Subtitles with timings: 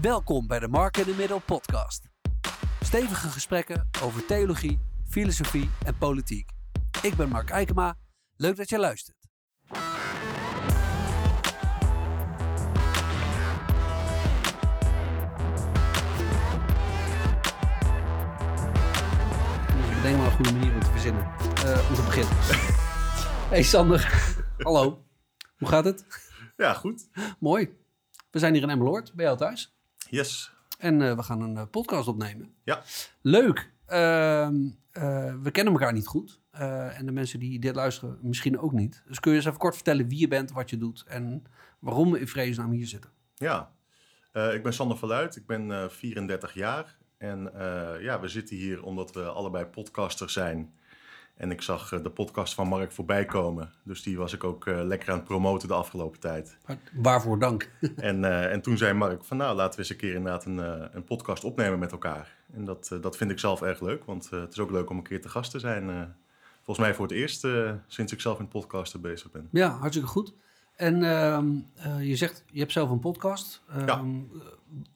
[0.00, 2.08] Welkom bij de Mark in the Middle podcast.
[2.80, 6.50] Stevige gesprekken over theologie, filosofie en politiek.
[7.02, 7.96] Ik ben Mark Eikema.
[8.36, 9.16] Leuk dat je luistert.
[20.02, 21.22] Denk maar een goede manier om te verzinnen.
[21.64, 22.36] Eh, om te beginnen.
[23.48, 25.04] Hey Sander, hallo.
[25.58, 26.06] Hoe gaat het?
[26.56, 27.08] Ja, goed.
[27.38, 27.76] Mooi.
[28.30, 29.75] We zijn hier in Emmeloord, bij jou thuis.
[30.10, 30.50] Yes.
[30.78, 32.54] En eh, we gaan een eh, podcast opnemen.
[32.64, 32.82] Ja.
[33.20, 33.72] Leuk.
[33.86, 34.54] Ehm,
[34.92, 36.40] eh, we kennen elkaar niet goed.
[36.50, 39.02] En de mensen die dit luisteren misschien ook niet.
[39.06, 41.04] Dus kun je eens even kort vertellen wie je bent, wat je doet...
[41.06, 41.44] en
[41.78, 43.10] waarom we in vredesnaam hier zitten?
[43.34, 43.72] Ja.
[44.32, 45.36] Ik ben Sander Verluid.
[45.36, 46.96] Ik ben eh 34 jaar.
[47.18, 47.50] En
[48.00, 50.74] ja, we zitten hier omdat we allebei podcasters zijn.
[51.36, 53.72] En ik zag eh, de podcast van Mark voorbij komen.
[53.82, 56.56] Dus die was ik ook eh, lekker aan het promoten de afgelopen tijd.
[56.94, 57.70] Waarvoor dank.
[57.96, 60.58] En, eh, en toen zei Mark van nou, laten we eens een keer inderdaad een,
[60.96, 62.36] een podcast opnemen met elkaar.
[62.52, 64.04] En dat, dat vind ik zelf erg leuk.
[64.04, 66.14] Want het is ook leuk om een keer te gast te zijn.
[66.62, 67.46] volgens mij voor het eerst
[67.86, 69.48] sinds ik zelf in podcasten bezig ben.
[69.52, 70.34] Ja, hartstikke goed.
[70.76, 73.62] En ehm, eh, je zegt, je hebt zelf een podcast.
[73.68, 74.04] Ehm, Ja.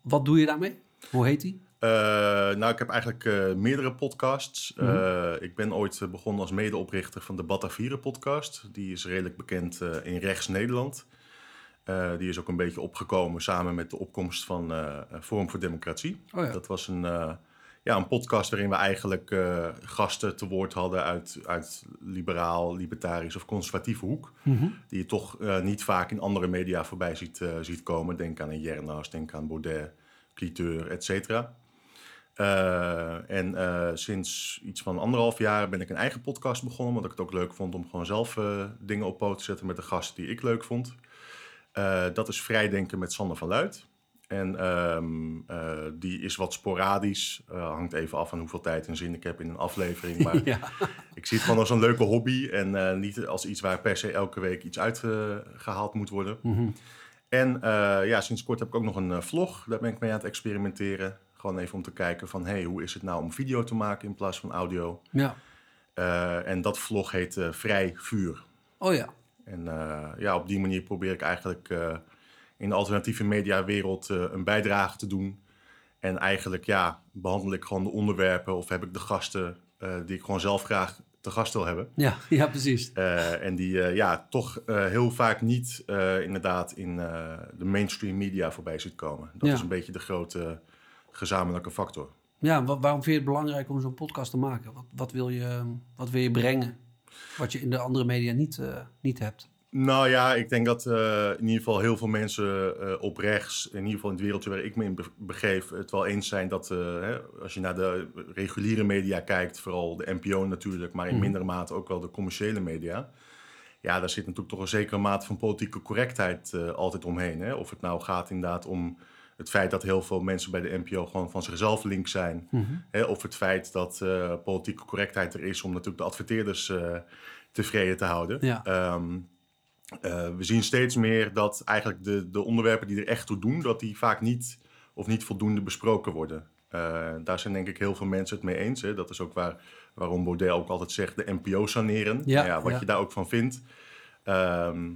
[0.00, 0.80] Wat doe je daarmee?
[1.10, 1.60] Hoe heet die?
[1.80, 1.90] Eh,
[2.56, 4.74] nou, ik heb eigenlijk eh, meerdere podcasts.
[4.76, 8.68] Eh, ik ben ooit begonnen als medeoprichter van de Batavieren podcast.
[8.72, 11.06] Die is redelijk bekend in rechts Nederland.
[12.18, 14.72] Die is ook een beetje opgekomen samen met de opkomst van
[15.20, 16.20] Forum voor Democratie.
[16.34, 16.52] Oh ja.
[16.52, 17.02] Dat was een,
[17.82, 19.36] ja, een podcast waarin we eigenlijk
[19.82, 24.32] gasten te woord hadden uit, uit liberaal, libertarisch of conservatieve hoek.
[24.42, 24.68] Mhm.
[24.88, 28.16] Die je toch niet vaak in andere media voorbij ziet, ziet komen.
[28.16, 29.92] Denk aan een Jernas, denk aan Baudet,
[30.34, 31.54] Cliteur, et cetera.
[32.40, 36.94] Eh, en eh, sinds iets van anderhalf jaar ben ik een eigen podcast begonnen.
[36.94, 39.66] Omdat ik het ook leuk vond om gewoon zelf eh, dingen op poot te zetten
[39.66, 40.94] met de gasten die ik leuk vond.
[42.12, 43.86] Dat is Vrijdenken met Sander van Luid.
[44.26, 47.42] En ehm, eh, die is wat sporadisch.
[47.48, 50.22] Hangt even af van hoeveel tijd en zin ik heb in een aflevering.
[50.24, 50.58] Maar Ja.
[51.14, 52.48] ik zie het gewoon als een leuke hobby.
[52.52, 56.38] En niet als iets waar per se elke week iets uitgehaald moet worden.
[56.42, 56.68] Mhm.
[57.28, 57.58] En
[58.06, 59.64] ja, sinds kort heb ik ook nog een vlog.
[59.68, 61.18] Daar ben ik mee aan het experimenteren.
[61.40, 62.46] Gewoon even om te kijken van...
[62.46, 65.02] hey, hoe is het nou om video te maken in plaats van audio?
[65.10, 65.36] ja.
[65.94, 68.44] Eh, en dat vlog heet eh, Vrij Vuur.
[68.78, 69.08] Oh ja.
[69.44, 71.68] En eh, ja, op die manier probeer ik eigenlijk
[72.56, 75.40] in de alternatieve mediawereld een bijdrage te doen.
[75.98, 79.56] En eigenlijk ja, behandel ik gewoon de onderwerpen of heb ik de gasten
[80.06, 81.88] die ik gewoon zelf graag te gast wil hebben.
[81.96, 82.92] Ja, ja precies.
[82.92, 85.82] En die ja, toch heel vaak niet
[86.22, 86.96] inderdaad in
[87.58, 89.30] de mainstream media voorbij ziet komen.
[89.34, 89.54] Dat Ja.
[89.54, 90.60] is een beetje de grote
[91.20, 92.08] gezamenlijke factor.
[92.38, 94.72] Ja, wa- waarom vind je het belangrijk om zo'n podcast te maken?
[94.72, 95.62] Wat, wat, wil je,
[95.96, 96.76] wat wil je brengen
[97.36, 99.48] wat je in de andere media niet, eh, niet hebt?
[99.70, 103.68] Nou ja, ik denk dat eh, in ieder geval heel veel mensen eh, op rechts,
[103.72, 106.28] in ieder geval in het wereldje waar ik me in be- begeef, het wel eens
[106.28, 111.06] zijn dat hè, als je naar de reguliere media kijkt, vooral de NPO natuurlijk, maar
[111.06, 111.22] in Mhm.
[111.22, 113.10] mindere mate ook wel de commerciële media.
[113.80, 117.40] Ja, daar zit natuurlijk toch een zekere mate van politieke correctheid altijd omheen.
[117.40, 117.54] Hè?
[117.54, 118.98] Of het nou gaat inderdaad om
[119.40, 122.48] het feit dat heel veel mensen bij de NPO gewoon van zichzelf links zijn.
[122.90, 126.96] Hè, of het feit dat eh, politieke correctheid er is om natuurlijk de adverteerders eh,
[127.52, 128.38] tevreden te houden.
[128.40, 128.64] Ja.
[128.64, 129.18] Ehm,
[130.00, 133.60] eh, we zien steeds meer dat eigenlijk de, de onderwerpen die er echt toe doen,
[133.60, 134.58] dat die vaak niet
[134.94, 136.46] of niet voldoende besproken worden.
[137.24, 138.82] Daar zijn denk ik heel veel mensen het mee eens.
[138.82, 138.94] Hè.
[138.94, 139.62] Dat is ook waar,
[139.94, 142.22] waarom Baudet ook altijd zegt de NPO saneren.
[142.24, 142.78] Ja, Nou wat ja.
[142.80, 143.62] je daar ook van vindt.
[144.22, 144.88] Ehm,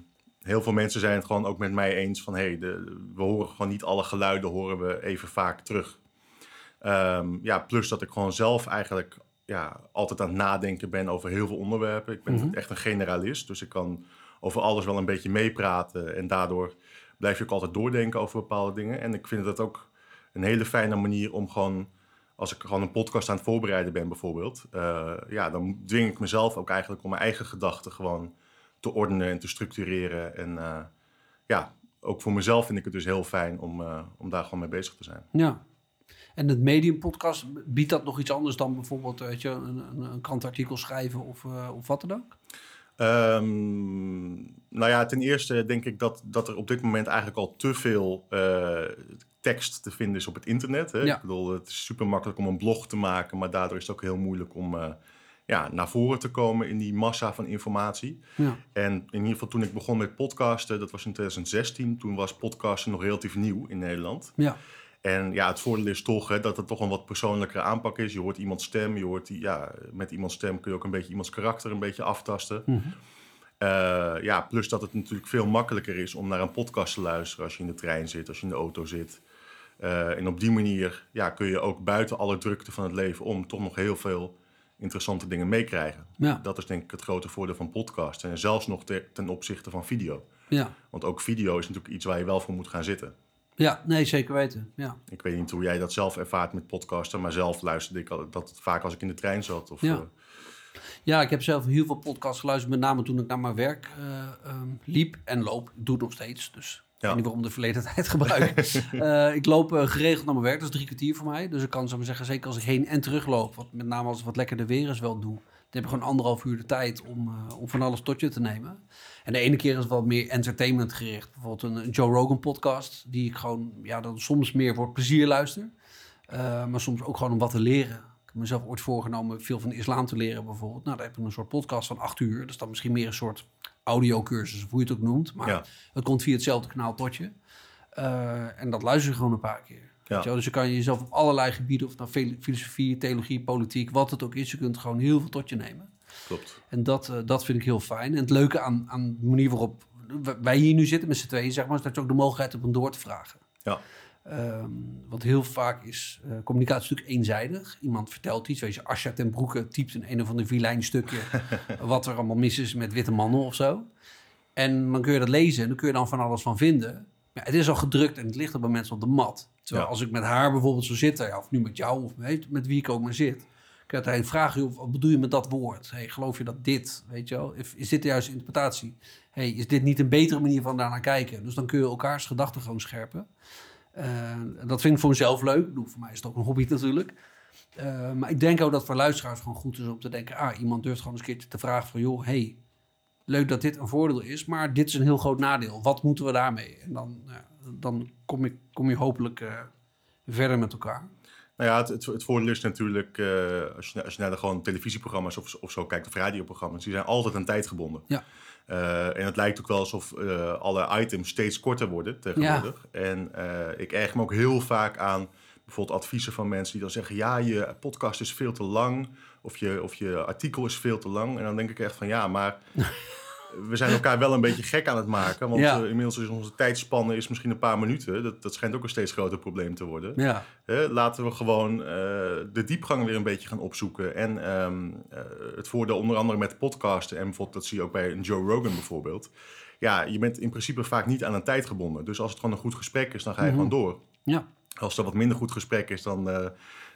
[0.44, 2.34] heel veel mensen zijn het gewoon ook met mij eens van...
[2.34, 5.98] hey, de, we horen gewoon niet alle geluiden horen we even vaak terug.
[6.80, 11.30] Ehm, ja, plus dat ik gewoon zelf eigenlijk ja, altijd aan het nadenken ben over
[11.30, 12.14] heel veel onderwerpen.
[12.14, 12.54] Ik ben Mhm.
[12.54, 14.04] echt een generalist, dus ik kan
[14.40, 16.16] over alles wel een beetje meepraten.
[16.16, 16.74] En daardoor
[17.18, 19.00] blijf je ook altijd doordenken over bepaalde dingen.
[19.00, 19.90] En ik vind dat ook
[20.32, 21.88] een hele fijne manier om gewoon...
[22.36, 24.64] Als ik gewoon een podcast aan het voorbereiden ben bijvoorbeeld...
[24.70, 28.34] eh, ja, dan dwing ik mezelf ook eigenlijk om mijn eigen gedachten gewoon
[28.84, 30.36] te ordenen en te structureren.
[30.36, 30.80] En eh,
[31.46, 34.58] ja, ook voor mezelf vind ik het dus heel fijn om, eh, om daar gewoon
[34.58, 35.22] mee bezig te zijn.
[35.32, 35.66] Ja.
[36.34, 40.00] En het Medium podcast, biedt dat nog iets anders dan bijvoorbeeld weet je, een, een,
[40.00, 42.36] een krantartikel schrijven of, eh, of wat dan ook?
[42.96, 44.34] Ehm,
[44.68, 47.74] nou ja, ten eerste denk ik dat, dat er op dit moment eigenlijk al te
[47.74, 48.26] veel
[49.40, 50.92] tekst te vinden is op het internet.
[50.92, 50.98] Hè?
[50.98, 51.14] Ja.
[51.14, 53.96] Ik bedoel, het is super makkelijk om een blog te maken, maar daardoor is het
[53.96, 54.96] ook heel moeilijk om
[55.46, 58.20] ja, naar voren te komen in die massa van informatie.
[58.34, 58.56] Ja.
[58.72, 62.36] En in ieder geval toen ik begon met podcasten, dat was in 2016, toen was
[62.36, 64.32] podcasten nog relatief nieuw in Nederland.
[64.36, 64.56] Ja.
[65.00, 68.12] En ja, het voordeel is toch hè, dat het toch een wat persoonlijkere aanpak is.
[68.12, 70.90] Je hoort iemands stem, je hoort die, ja, met iemands stem kun je ook een
[70.90, 72.64] beetje iemands karakter een beetje aftasten.
[73.58, 77.44] Eh, ja, plus dat het natuurlijk veel makkelijker is om naar een podcast te luisteren
[77.44, 79.20] als je in de trein zit, als je in de auto zit.
[79.76, 83.24] Eh, en op die manier ja, kun je ook buiten alle drukte van het leven
[83.24, 84.38] om toch nog heel veel
[84.78, 86.06] interessante dingen meekrijgen.
[86.16, 86.40] Ja.
[86.42, 88.30] Dat is denk ik het grote voordeel van podcasten.
[88.30, 90.26] En zelfs nog te- ten opzichte van video.
[90.48, 90.74] Ja.
[90.90, 93.14] Want ook video is natuurlijk iets waar je wel voor moet gaan zitten.
[93.56, 94.72] ja, nee, zeker weten.
[94.76, 94.96] Ja.
[95.08, 98.30] Ik weet niet hoe jij dat zelf ervaart met podcasten, maar zelf luisterde ik al-
[98.30, 99.70] dat vaak als ik in de trein zat.
[99.70, 99.94] Of, Ja.
[99.94, 100.00] eh,
[101.02, 103.88] Ja, ik heb zelf heel veel podcasts geluisterd, met name toen ik naar mijn werk
[103.98, 105.68] eh, ehm, liep en loop.
[105.68, 107.14] Ik doe het nog steeds, dus Ja.
[107.14, 108.58] weet niet waarom de verleden tijd gebruik.
[108.92, 111.48] Eh, ik loop eh, geregeld naar mijn werk, dat is drie kwartier voor mij.
[111.48, 113.86] Dus ik kan zo maar zeggen, zeker als ik heen en terug loop, wat, met
[113.86, 116.56] name als het wat lekkerder weer is wel doe, dan heb je gewoon anderhalf uur
[116.56, 118.78] de tijd om, eh, om van alles tot je te nemen.
[119.24, 121.30] En de ene keer is het wat meer entertainment gericht.
[121.32, 125.70] Bijvoorbeeld een, Joe Rogan podcast, die ik gewoon ja, dan soms meer voor plezier luister.
[126.68, 127.96] Maar soms ook gewoon om wat te leren.
[127.96, 130.84] Ik heb mezelf ooit voorgenomen veel van de islam te leren bijvoorbeeld.
[130.84, 132.40] Nou, daar heb ik een soort podcast van acht uur.
[132.40, 133.48] Dat is dan misschien meer een soort
[133.84, 135.34] audiocursus, of hoe je het ook noemt.
[135.34, 135.64] Maar Ja.
[135.92, 137.30] het komt via hetzelfde kanaal tot je.
[137.90, 139.92] Eh, en dat luister je gewoon een paar keer.
[140.04, 140.20] Ja.
[140.22, 144.22] Dus je kan jezelf op allerlei gebieden, of nou fil- filosofie, theologie, politiek, wat het
[144.22, 145.88] ook is, je kunt gewoon heel veel tot je nemen.
[146.26, 146.60] klopt.
[146.68, 148.12] En dat, eh, dat vind ik heel fijn.
[148.12, 149.84] En het leuke aan, aan de manier waarop
[150.42, 152.52] wij hier nu zitten met z'n tweeën, zeg maar, is dat je ook de mogelijkheid
[152.52, 153.38] hebt om door te vragen.
[153.62, 153.80] Ja.
[154.24, 154.70] Ehm,
[155.08, 157.76] want heel vaak is eh, communicatie natuurlijk eenzijdig.
[157.80, 161.18] Iemand vertelt iets, weet je, Asja ten Broeke typt in een of ander vilijn stukje
[161.80, 163.82] wat er allemaal mis is met witte mannen of zo.
[164.52, 167.06] En dan kun je dat lezen en dan kun je dan van alles van vinden.
[167.32, 169.50] Ja, het is al gedrukt en het ligt er bij mensen op de mat.
[169.62, 169.92] Terwijl Ja.
[169.92, 172.66] als ik met haar bijvoorbeeld zo zit, ja, of nu met jou of met, met
[172.66, 173.36] wie ik ook maar zit,
[173.86, 175.90] kun je uiteindelijk vragen, wat bedoel je met dat woord?
[175.90, 177.52] Hey, geloof je dat dit, weet je wel?
[177.52, 178.96] Is, is dit de juiste interpretatie?
[179.30, 181.44] Hey, is dit niet een betere manier van daarnaar kijken?
[181.44, 183.26] Dus dan kun je elkaars gedachten gewoon scherpen.
[183.94, 185.68] Eh, dat vind ik voor mezelf leuk.
[185.74, 187.12] Voor mij is het ook een hobby natuurlijk.
[187.74, 190.36] Eh, maar ik denk ook dat voor luisteraars gewoon goed is om te denken...
[190.36, 192.00] ah, iemand durft gewoon eens een keertje te vragen van...
[192.00, 192.56] joh, hey,
[193.24, 195.82] leuk dat dit een voordeel is, maar dit is een heel groot nadeel.
[195.82, 196.78] Wat moeten we daarmee?
[196.78, 199.60] En dan, ja, dan kom, ik, kom je hopelijk eh,
[200.26, 201.08] verder met elkaar.
[201.56, 203.18] Nou ja, het, het, het voordeel is natuurlijk,
[203.76, 206.92] als, je, als je naar de gewoon televisieprogramma's of, of zo kijkt, of radioprogramma's, die
[206.92, 208.02] zijn altijd aan tijd gebonden.
[208.06, 208.24] Ja.
[208.66, 212.86] Eh, en het lijkt ook wel alsof eh, alle items steeds korter worden tegenwoordig.
[212.90, 215.28] En eh, ik erg me ook heel vaak aan
[215.64, 219.08] bijvoorbeeld adviezen van mensen die dan zeggen: ja, je podcast is veel te lang,
[219.40, 221.38] of je, of je artikel is veel te lang.
[221.38, 222.56] En dan denk ik echt van ja, maar.
[223.68, 225.48] We zijn elkaar wel een beetje gek aan het maken.
[225.48, 225.78] Want Ja.
[225.82, 228.22] eh, inmiddels is onze tijdspanne is misschien een paar minuten.
[228.22, 230.12] Dat, dat schijnt ook een steeds groter probleem te worden.
[230.16, 230.42] Ja,
[230.90, 231.86] laten we gewoon eh,
[232.52, 234.14] de diepgang weer een beetje gaan opzoeken.
[234.14, 235.20] En ehm, eh,
[235.56, 237.16] het voordeel onder andere met podcasten...
[237.18, 239.30] en bijvoorbeeld dat zie je ook bij een Joe Rogan bijvoorbeeld...
[239.78, 242.04] ja, je bent in principe vaak niet aan een tijd gebonden.
[242.04, 243.54] Dus als het gewoon een goed gesprek is, dan ga je Mhm.
[243.56, 243.98] gewoon door.
[244.22, 244.46] ja,
[244.80, 246.28] Als er wat minder goed gesprek is, dan,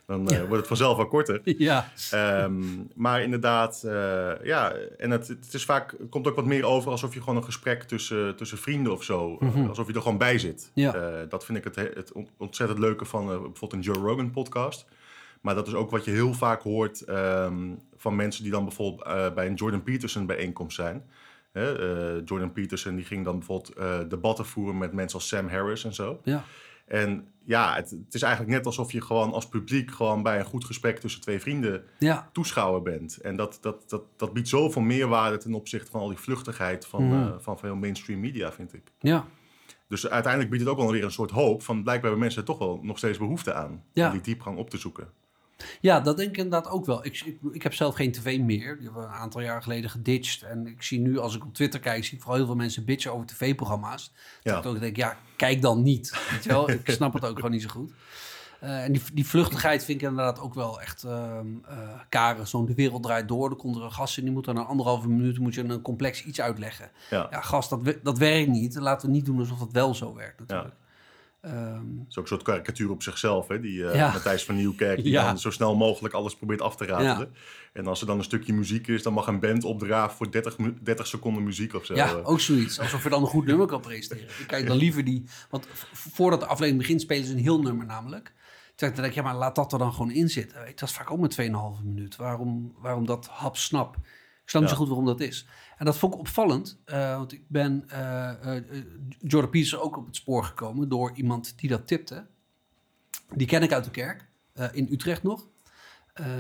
[0.08, 1.40] dan eh, wordt het vanzelf wel korter.
[1.44, 2.62] ja, Ehm,
[2.94, 6.90] maar inderdaad, eh, ja, en het, het is vaak, het komt ook wat meer over
[6.90, 9.66] alsof je gewoon een gesprek tussen, tussen vrienden of zo, Mhm.
[9.69, 10.70] alsof je er gewoon bij zit.
[10.75, 10.94] Ja.
[10.94, 14.31] Eh, dat vind ik het, he- het on- ontzettend leuke van bijvoorbeeld een Joe Rogan
[14.31, 14.87] podcast.
[15.40, 17.56] Maar dat is ook wat je heel vaak hoort ehm,
[17.96, 21.05] van mensen die dan bijvoorbeeld bij een Jordan Peterson bijeenkomst zijn.
[21.52, 21.70] Hè,
[22.25, 25.94] Jordan Peterson die ging dan bijvoorbeeld eh, debatten voeren met mensen als Sam Harris en
[25.94, 26.20] zo.
[26.25, 26.44] ja,
[26.87, 30.44] En ja, het, het is eigenlijk net alsof je gewoon als publiek gewoon bij een
[30.44, 33.16] goed gesprek tussen twee vrienden ja, toeschouwer bent.
[33.16, 37.06] En dat, dat, dat, dat biedt zoveel meerwaarde ten opzichte van al die vluchtigheid van,
[37.08, 37.22] Mhm.
[37.28, 38.82] eh, van veel mainstream media, vind ik.
[38.98, 39.24] ja.
[39.88, 42.46] Dus uiteindelijk biedt het ook wel weer een soort hoop van blijkbaar hebben mensen er
[42.46, 44.06] toch wel nog steeds behoefte aan Ja.
[44.06, 45.08] om die diepgang op te zoeken.
[45.81, 47.05] Ja, dat denk ik inderdaad ook wel.
[47.05, 48.77] Ik, ik, ik heb zelf geen tv meer.
[48.77, 50.43] Die hebben we een aantal jaar geleden geditcht.
[50.43, 52.84] En ik zie nu, als ik op Twitter kijk, zie ik vooral heel veel mensen
[52.84, 54.12] bitchen over tv-programma's.
[54.43, 54.55] Ja.
[54.55, 56.31] Dat ik ook denk, ja, kijk dan niet.
[56.31, 56.70] Weet je wel?
[56.84, 57.93] Ik snap het ook gewoon niet zo goed.
[58.60, 62.48] Eh, en die, die vluchtigheid vind ik inderdaad ook wel echt ehm eh, karig.
[62.48, 63.50] Zo'n De Wereld Draait Door.
[63.50, 65.82] Er komt er een gast in, die moet dan na anderhalve minuut moet je een
[65.82, 66.91] complex iets uitleggen.
[67.10, 67.27] Ja.
[67.31, 68.74] Ja, gast, dat, dat werkt niet.
[68.74, 70.74] Laten we niet doen alsof het wel zo werkt natuurlijk.
[71.40, 73.60] Ehm, Dat is ook een soort karikatuur op zichzelf, hè?
[73.60, 74.10] die Ja.
[74.12, 75.26] Matthijs van Nieuwkerk, die Ja.
[75.26, 77.32] dan zo snel mogelijk alles probeert af te ratelen.
[77.72, 80.58] En als er dan een stukje muziek is, dan mag een band opdraven voor 30,
[80.58, 81.94] mu- 30 seconden muziek of zo.
[81.94, 82.80] Ja, ook zoiets.
[82.80, 84.24] Alsof je dan een goed nummer kan presenteren.
[84.38, 85.24] Ik kijk dan liever die...
[85.50, 88.32] Want voordat de aflevering begint spelen ze een heel nummer namelijk.
[88.74, 90.58] Toen denk ik, ja, maar laat dat er dan gewoon in zitten.
[90.74, 92.16] Dat is vaak ook met 2,5 minuut.
[92.16, 93.96] Waarom, waarom dat hap snap?
[94.48, 95.46] Ik snap niet zo goed waarom dat is.
[95.76, 96.81] En dat vond ik opvallend.
[96.84, 98.64] eh, want ik ben eh, eh,
[99.19, 100.88] Jordan Peterson ook op het spoor gekomen...
[100.88, 102.26] door iemand die dat tipte.
[103.34, 104.28] Die ken ik uit de kerk.
[104.72, 105.48] in Utrecht nog.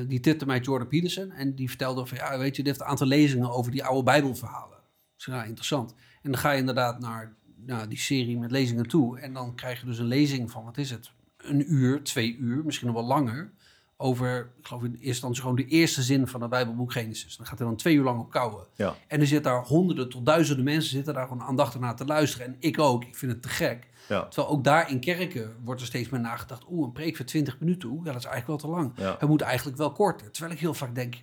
[0.06, 1.30] Die tipte mij Jordan Peterson.
[1.30, 4.02] En die vertelde van, ja, weet je, dit heeft een aantal lezingen over die oude
[4.02, 4.78] Bijbelverhalen.
[5.16, 5.94] Ik zei, nou, interessant.
[6.22, 9.18] En dan ga je inderdaad naar nou, die serie met lezingen toe.
[9.18, 11.10] En dan krijg je dus een lezing van, wat is het?
[11.36, 13.52] Een uur, twee uur, misschien nog wel langer.
[14.00, 17.36] Over, ik geloof in eerste instantie gewoon de eerste zin van het Bijbelboek Genesis.
[17.36, 18.66] Dan gaat hij dan twee uur lang op kouwen.
[18.74, 18.96] Ja.
[19.06, 22.46] En er zitten daar honderden tot duizenden mensen zitten daar gewoon aandachtig naar te luisteren.
[22.46, 23.88] En ik ook, ik vind het te gek.
[24.08, 24.24] Ja.
[24.24, 26.64] Terwijl ook daar in kerken wordt er steeds meer nagedacht.
[26.70, 28.92] Oeh, een preek van 20 minuten, oeh, ja, dat is eigenlijk wel te lang.
[28.96, 29.16] Ja.
[29.18, 30.30] Het moet eigenlijk wel korter.
[30.30, 31.22] Terwijl ik heel vaak denk,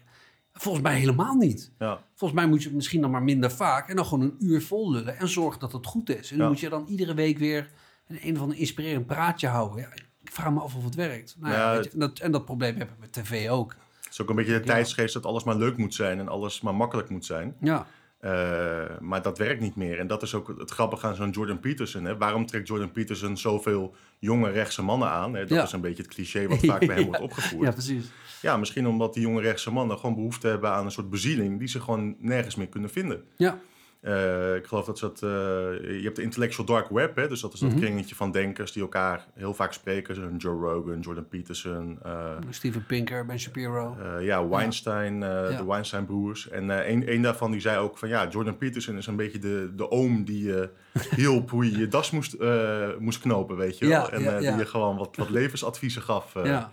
[0.53, 1.71] volgens mij helemaal niet.
[1.79, 2.03] Ja.
[2.15, 4.61] Volgens mij moet je het misschien dan maar minder vaak en dan gewoon een uur
[4.61, 6.31] vol lullen en zorgen dat het goed is.
[6.31, 7.71] En dan moet je dan iedere week weer
[8.07, 9.79] een, een of ander inspirerend praatje houden.
[9.79, 9.89] Ja,
[10.35, 11.35] vraag me af of het werkt.
[11.39, 13.75] Nou, ja, Ja, weet je, en, dat, en dat probleem heb ik met tv ook.
[14.03, 16.61] Het is ook een beetje de tijdsgeest dat alles maar leuk moet zijn en alles
[16.61, 17.55] maar makkelijk moet zijn.
[17.59, 17.85] Ja,
[18.19, 19.99] Eh, maar dat werkt niet meer.
[19.99, 22.03] En dat is ook het grappige aan zo'n Jordan Peterson.
[22.05, 22.17] Hè.
[22.17, 25.33] Waarom trekt Jordan Peterson zoveel jonge rechtse mannen aan?
[25.33, 25.39] Hè?
[25.39, 25.63] Dat Ja.
[25.63, 27.61] is een beetje het cliché wat vaak bij hem wordt opgevoerd.
[27.61, 27.71] ja Ja.
[27.73, 28.05] precies.
[28.59, 31.59] misschien omdat die jonge rechtse mannen gewoon behoefte hebben aan een soort bezieling...
[31.59, 33.23] die ze gewoon nergens meer kunnen vinden.
[33.37, 33.57] Ja,
[34.05, 35.23] Eh, ik geloof dat ze dat...
[35.23, 35.29] eh,
[35.97, 37.27] je hebt de intellectual dark web, hè?
[37.27, 37.79] dus dat is dat Mhm.
[37.79, 38.71] kringetje van denkers...
[38.71, 40.15] die elkaar heel vaak spreken.
[40.15, 41.99] Zo'n Joe Rogan, Jordan Peterson...
[42.03, 43.97] eh, Steven Pinker, Ben Shapiro.
[44.19, 45.57] ja, Weinstein, Ja.
[45.57, 46.49] de Weinstein-broers.
[46.49, 48.09] En een, een daarvan die zei ook van...
[48.09, 50.53] ja, Jordan Peterson is een beetje de, de oom die
[51.15, 52.35] hielp hoe je je das moest,
[52.99, 53.99] moest knopen, weet je wel.
[54.01, 56.33] Ja, en ja, die je gewoon wat, wat levensadviezen gaf.
[56.43, 56.71] ja.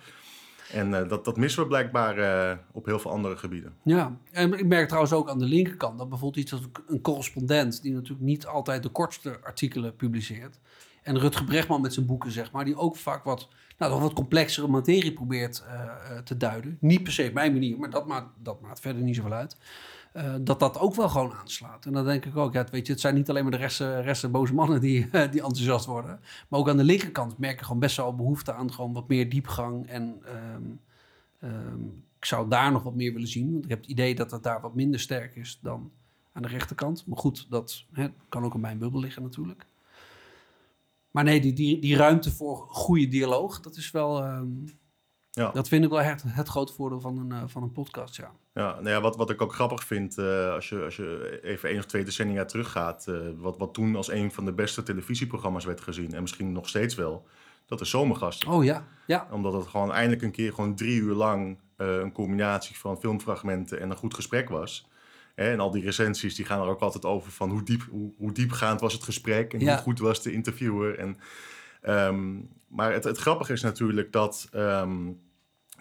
[0.73, 3.75] En eh, dat, dat missen we blijkbaar eh, op heel veel andere gebieden.
[3.83, 7.83] Ja, en ik merk trouwens ook aan de linkerkant dat bijvoorbeeld iets als een correspondent,
[7.83, 10.59] die natuurlijk niet altijd de kortste artikelen publiceert.
[11.03, 13.49] En Rutger Bregman met zijn boeken, zeg maar, die ook vaak wat,
[13.79, 16.77] nou, wat complexere materie probeert eh, te duiden.
[16.81, 19.57] Niet per se op mijn manier, maar dat maakt, dat maakt verder niet zoveel uit.
[20.13, 21.87] Eh, dat dat ook wel gewoon aanslaat.
[21.87, 24.01] En dan denk ik ook, ja, weet je, het zijn niet alleen maar de rechtse,
[24.01, 26.21] rechtse boze mannen die, die enthousiast worden.
[26.49, 29.31] Maar ook aan de linkerkant merk ik gewoon best wel behoefte aan gewoon wat meer
[29.31, 29.87] diepgang.
[29.87, 30.63] En ehm,
[31.39, 31.85] ehm,
[32.19, 33.53] ik zou daar nog wat meer willen zien.
[33.53, 35.91] Want ik heb het idee dat het daar wat minder sterk is dan
[36.33, 37.07] aan de rechterkant.
[37.07, 39.67] Maar goed, dat hè, kan ook in mijn bubbel liggen natuurlijk.
[41.11, 44.23] Maar nee, die, die, die ruimte voor goede dialoog, dat is wel...
[44.23, 44.47] ehm,
[45.35, 45.51] Ja.
[45.51, 48.31] Dat vind ik wel echt het grote voordeel van een, eh, van een podcast, ja.
[48.55, 51.69] Ja, nou ja, wat, wat ik ook grappig vind, eh, als, je, als je even
[51.69, 55.65] één of twee decennia teruggaat, eh wat, wat toen als een van de beste televisieprogramma's
[55.65, 57.27] werd gezien, en misschien nog steeds wel,
[57.67, 58.49] dat is Zomergasten.
[58.49, 59.27] Oh ja, ja.
[59.31, 63.91] Omdat het gewoon eindelijk een keer gewoon drie uur lang een combinatie van filmfragmenten en
[63.91, 64.89] een goed gesprek was.
[65.35, 68.13] Hè, en al die recensies die gaan er ook altijd over van hoe, diep, hoe,
[68.17, 69.73] hoe diepgaand was het gesprek en Ja.
[69.75, 70.99] hoe goed was de interviewer.
[70.99, 71.19] En,
[71.83, 72.33] ehm,
[72.69, 74.99] maar het, het grappige is natuurlijk dat ehm,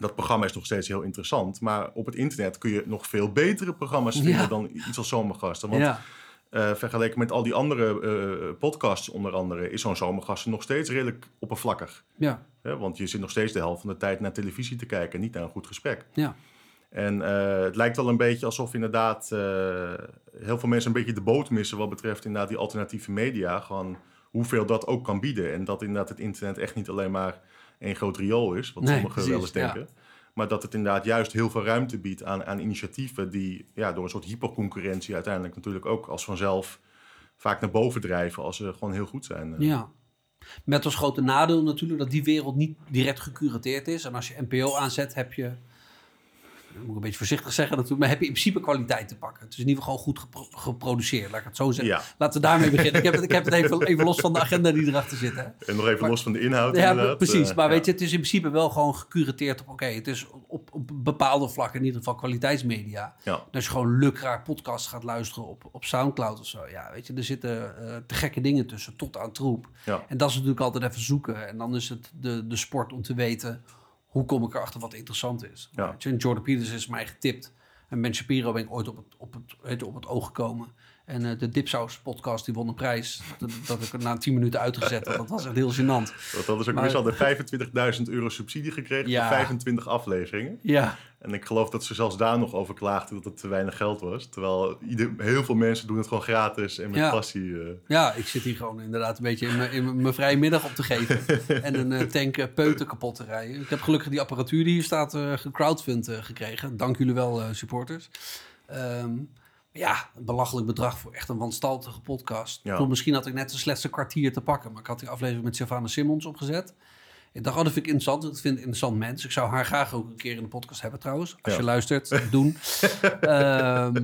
[0.01, 1.61] dat programma is nog steeds heel interessant.
[1.61, 4.47] Maar op het internet kun je nog veel betere programma's vinden Ja.
[4.47, 5.69] dan iets als Zomergasten.
[5.69, 6.01] Want ja.
[6.49, 10.89] eh, vergeleken met al die andere eh, podcasts onder andere is zo'n Zomergasten nog steeds
[10.89, 12.03] redelijk oppervlakkig.
[12.15, 12.41] ja.
[12.61, 15.33] Want je zit nog steeds de helft van de tijd naar televisie te kijken, niet
[15.33, 16.05] naar een goed gesprek.
[16.13, 16.35] Ja.
[16.89, 19.29] En eh, het lijkt wel een beetje alsof inderdaad
[20.39, 23.59] heel veel mensen een beetje de boot missen wat betreft inderdaad die alternatieve media.
[23.59, 25.53] Gewoon hoeveel dat ook kan bieden.
[25.53, 27.39] En dat inderdaad het internet echt niet alleen maar
[27.81, 29.73] één groot riool is, wat Nee, sommigen wel eens ja.
[29.73, 29.93] denken.
[30.33, 34.03] Maar dat het inderdaad juist heel veel ruimte biedt aan, aan initiatieven die ja, door
[34.03, 36.79] een soort hyperconcurrentie uiteindelijk natuurlijk ook als vanzelf
[37.37, 39.55] vaak naar boven drijven als ze gewoon heel goed zijn.
[39.59, 39.91] Ja.
[40.65, 44.05] Met als grote nadeel natuurlijk dat die wereld niet direct gecurateerd is.
[44.05, 45.51] En als je NPO aanzet, heb je,
[46.79, 49.43] moet ik een beetje voorzichtig zeggen natuurlijk, maar heb je in principe kwaliteit te pakken.
[49.43, 51.95] Het is in ieder geval goed gepro- geproduceerd, laat ik het zo zeggen.
[51.95, 52.01] Ja.
[52.17, 52.95] Laten we daarmee beginnen.
[52.95, 55.35] Ik heb het, ik heb het even, even los van de agenda die erachter zit.
[55.35, 55.41] Hè.
[55.43, 57.17] En nog even Maar- los van de inhoud Ja, inderdaad.
[57.17, 57.49] precies.
[57.49, 60.27] eh, Maar weet je, het is in principe wel gewoon gecurateerd op, oké, het is
[60.47, 63.15] op, op bepaalde vlakken in ieder geval kwaliteitsmedia.
[63.23, 63.43] Ja.
[63.51, 67.23] Je gewoon lukraak podcast gaat luisteren op, op Soundcloud of zo, ja, weet je, er
[67.23, 69.69] zitten eh, te gekke dingen tussen, tot aan troep.
[69.85, 70.03] Ja.
[70.07, 71.47] En dat is natuurlijk altijd even zoeken.
[71.47, 73.63] En dan is het de, de sport om te weten,
[74.11, 75.69] hoe kom ik erachter wat interessant is.
[75.71, 75.95] Ja.
[75.97, 77.53] Jordan Peters is mij getipt.
[77.87, 80.67] En Ben Shapiro ben ik ooit op het, op het, je, op het oog gekomen.
[81.11, 83.21] En eh, de Dipsaus podcast, die won een prijs.
[83.39, 85.17] Dat, dat ik er na 10 minuten uitgezet had.
[85.17, 85.85] Dat was echt heel gênant.
[86.33, 87.13] Want dat is ook Maar- weer al de
[87.97, 89.27] 25.000 euro subsidie gekregen Ja.
[89.27, 90.59] voor 25 afleveringen.
[90.61, 93.77] Ja, En ik geloof dat ze zelfs daar nog over klaagden dat het te weinig
[93.77, 94.25] geld was.
[94.29, 97.09] Terwijl ieder, heel veel mensen doen het gewoon gratis en met Ja.
[97.11, 97.53] passie.
[97.59, 97.67] eh.
[97.87, 101.39] Ja, ik zit hier gewoon inderdaad een beetje in mijn, vrije middag op te geven.
[101.63, 103.61] en een eh, tank peuten kapot te rijden.
[103.61, 106.77] Ik heb gelukkig die apparatuur die hier staat gecrowdfund gekregen.
[106.77, 108.09] Dank jullie wel, supporters.
[108.65, 109.09] Ehm,
[109.71, 112.59] ja, een belachelijk bedrag voor echt een wanstaltige podcast.
[112.63, 112.71] Ja.
[112.71, 114.71] Bedoel, misschien had ik net een slechtste kwartier te pakken.
[114.71, 116.73] Maar ik had die aflevering met Sylvana Simmons opgezet.
[117.33, 118.21] Ik dacht, oh, dat vind ik interessant.
[118.23, 119.25] Dat vind ik interessant mens.
[119.25, 121.35] Ik zou haar graag ook een keer in de podcast hebben trouwens.
[121.41, 121.59] Als Ja.
[121.59, 122.57] je luistert, doen.
[123.21, 123.95] Ehm,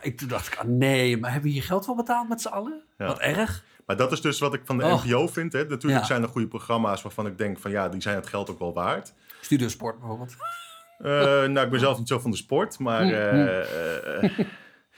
[0.00, 2.48] ik, toen dacht ik, ah, nee, maar hebben we hier geld voor betaald met z'n
[2.48, 2.82] allen?
[2.98, 3.06] Ja.
[3.06, 3.64] Wat erg.
[3.86, 4.84] Maar dat is dus wat ik van de.
[5.04, 5.52] NPO vind.
[5.52, 5.64] Hè.
[5.64, 8.58] Natuurlijk zijn er goede programma's waarvan ik denk van ja, die zijn het geld ook
[8.58, 9.12] wel waard.
[9.40, 10.36] Studiosport bijvoorbeeld.
[10.98, 14.46] Eh, nou, ik ben zelf niet zo van de sport, maar, Mm, eh, eh, eh,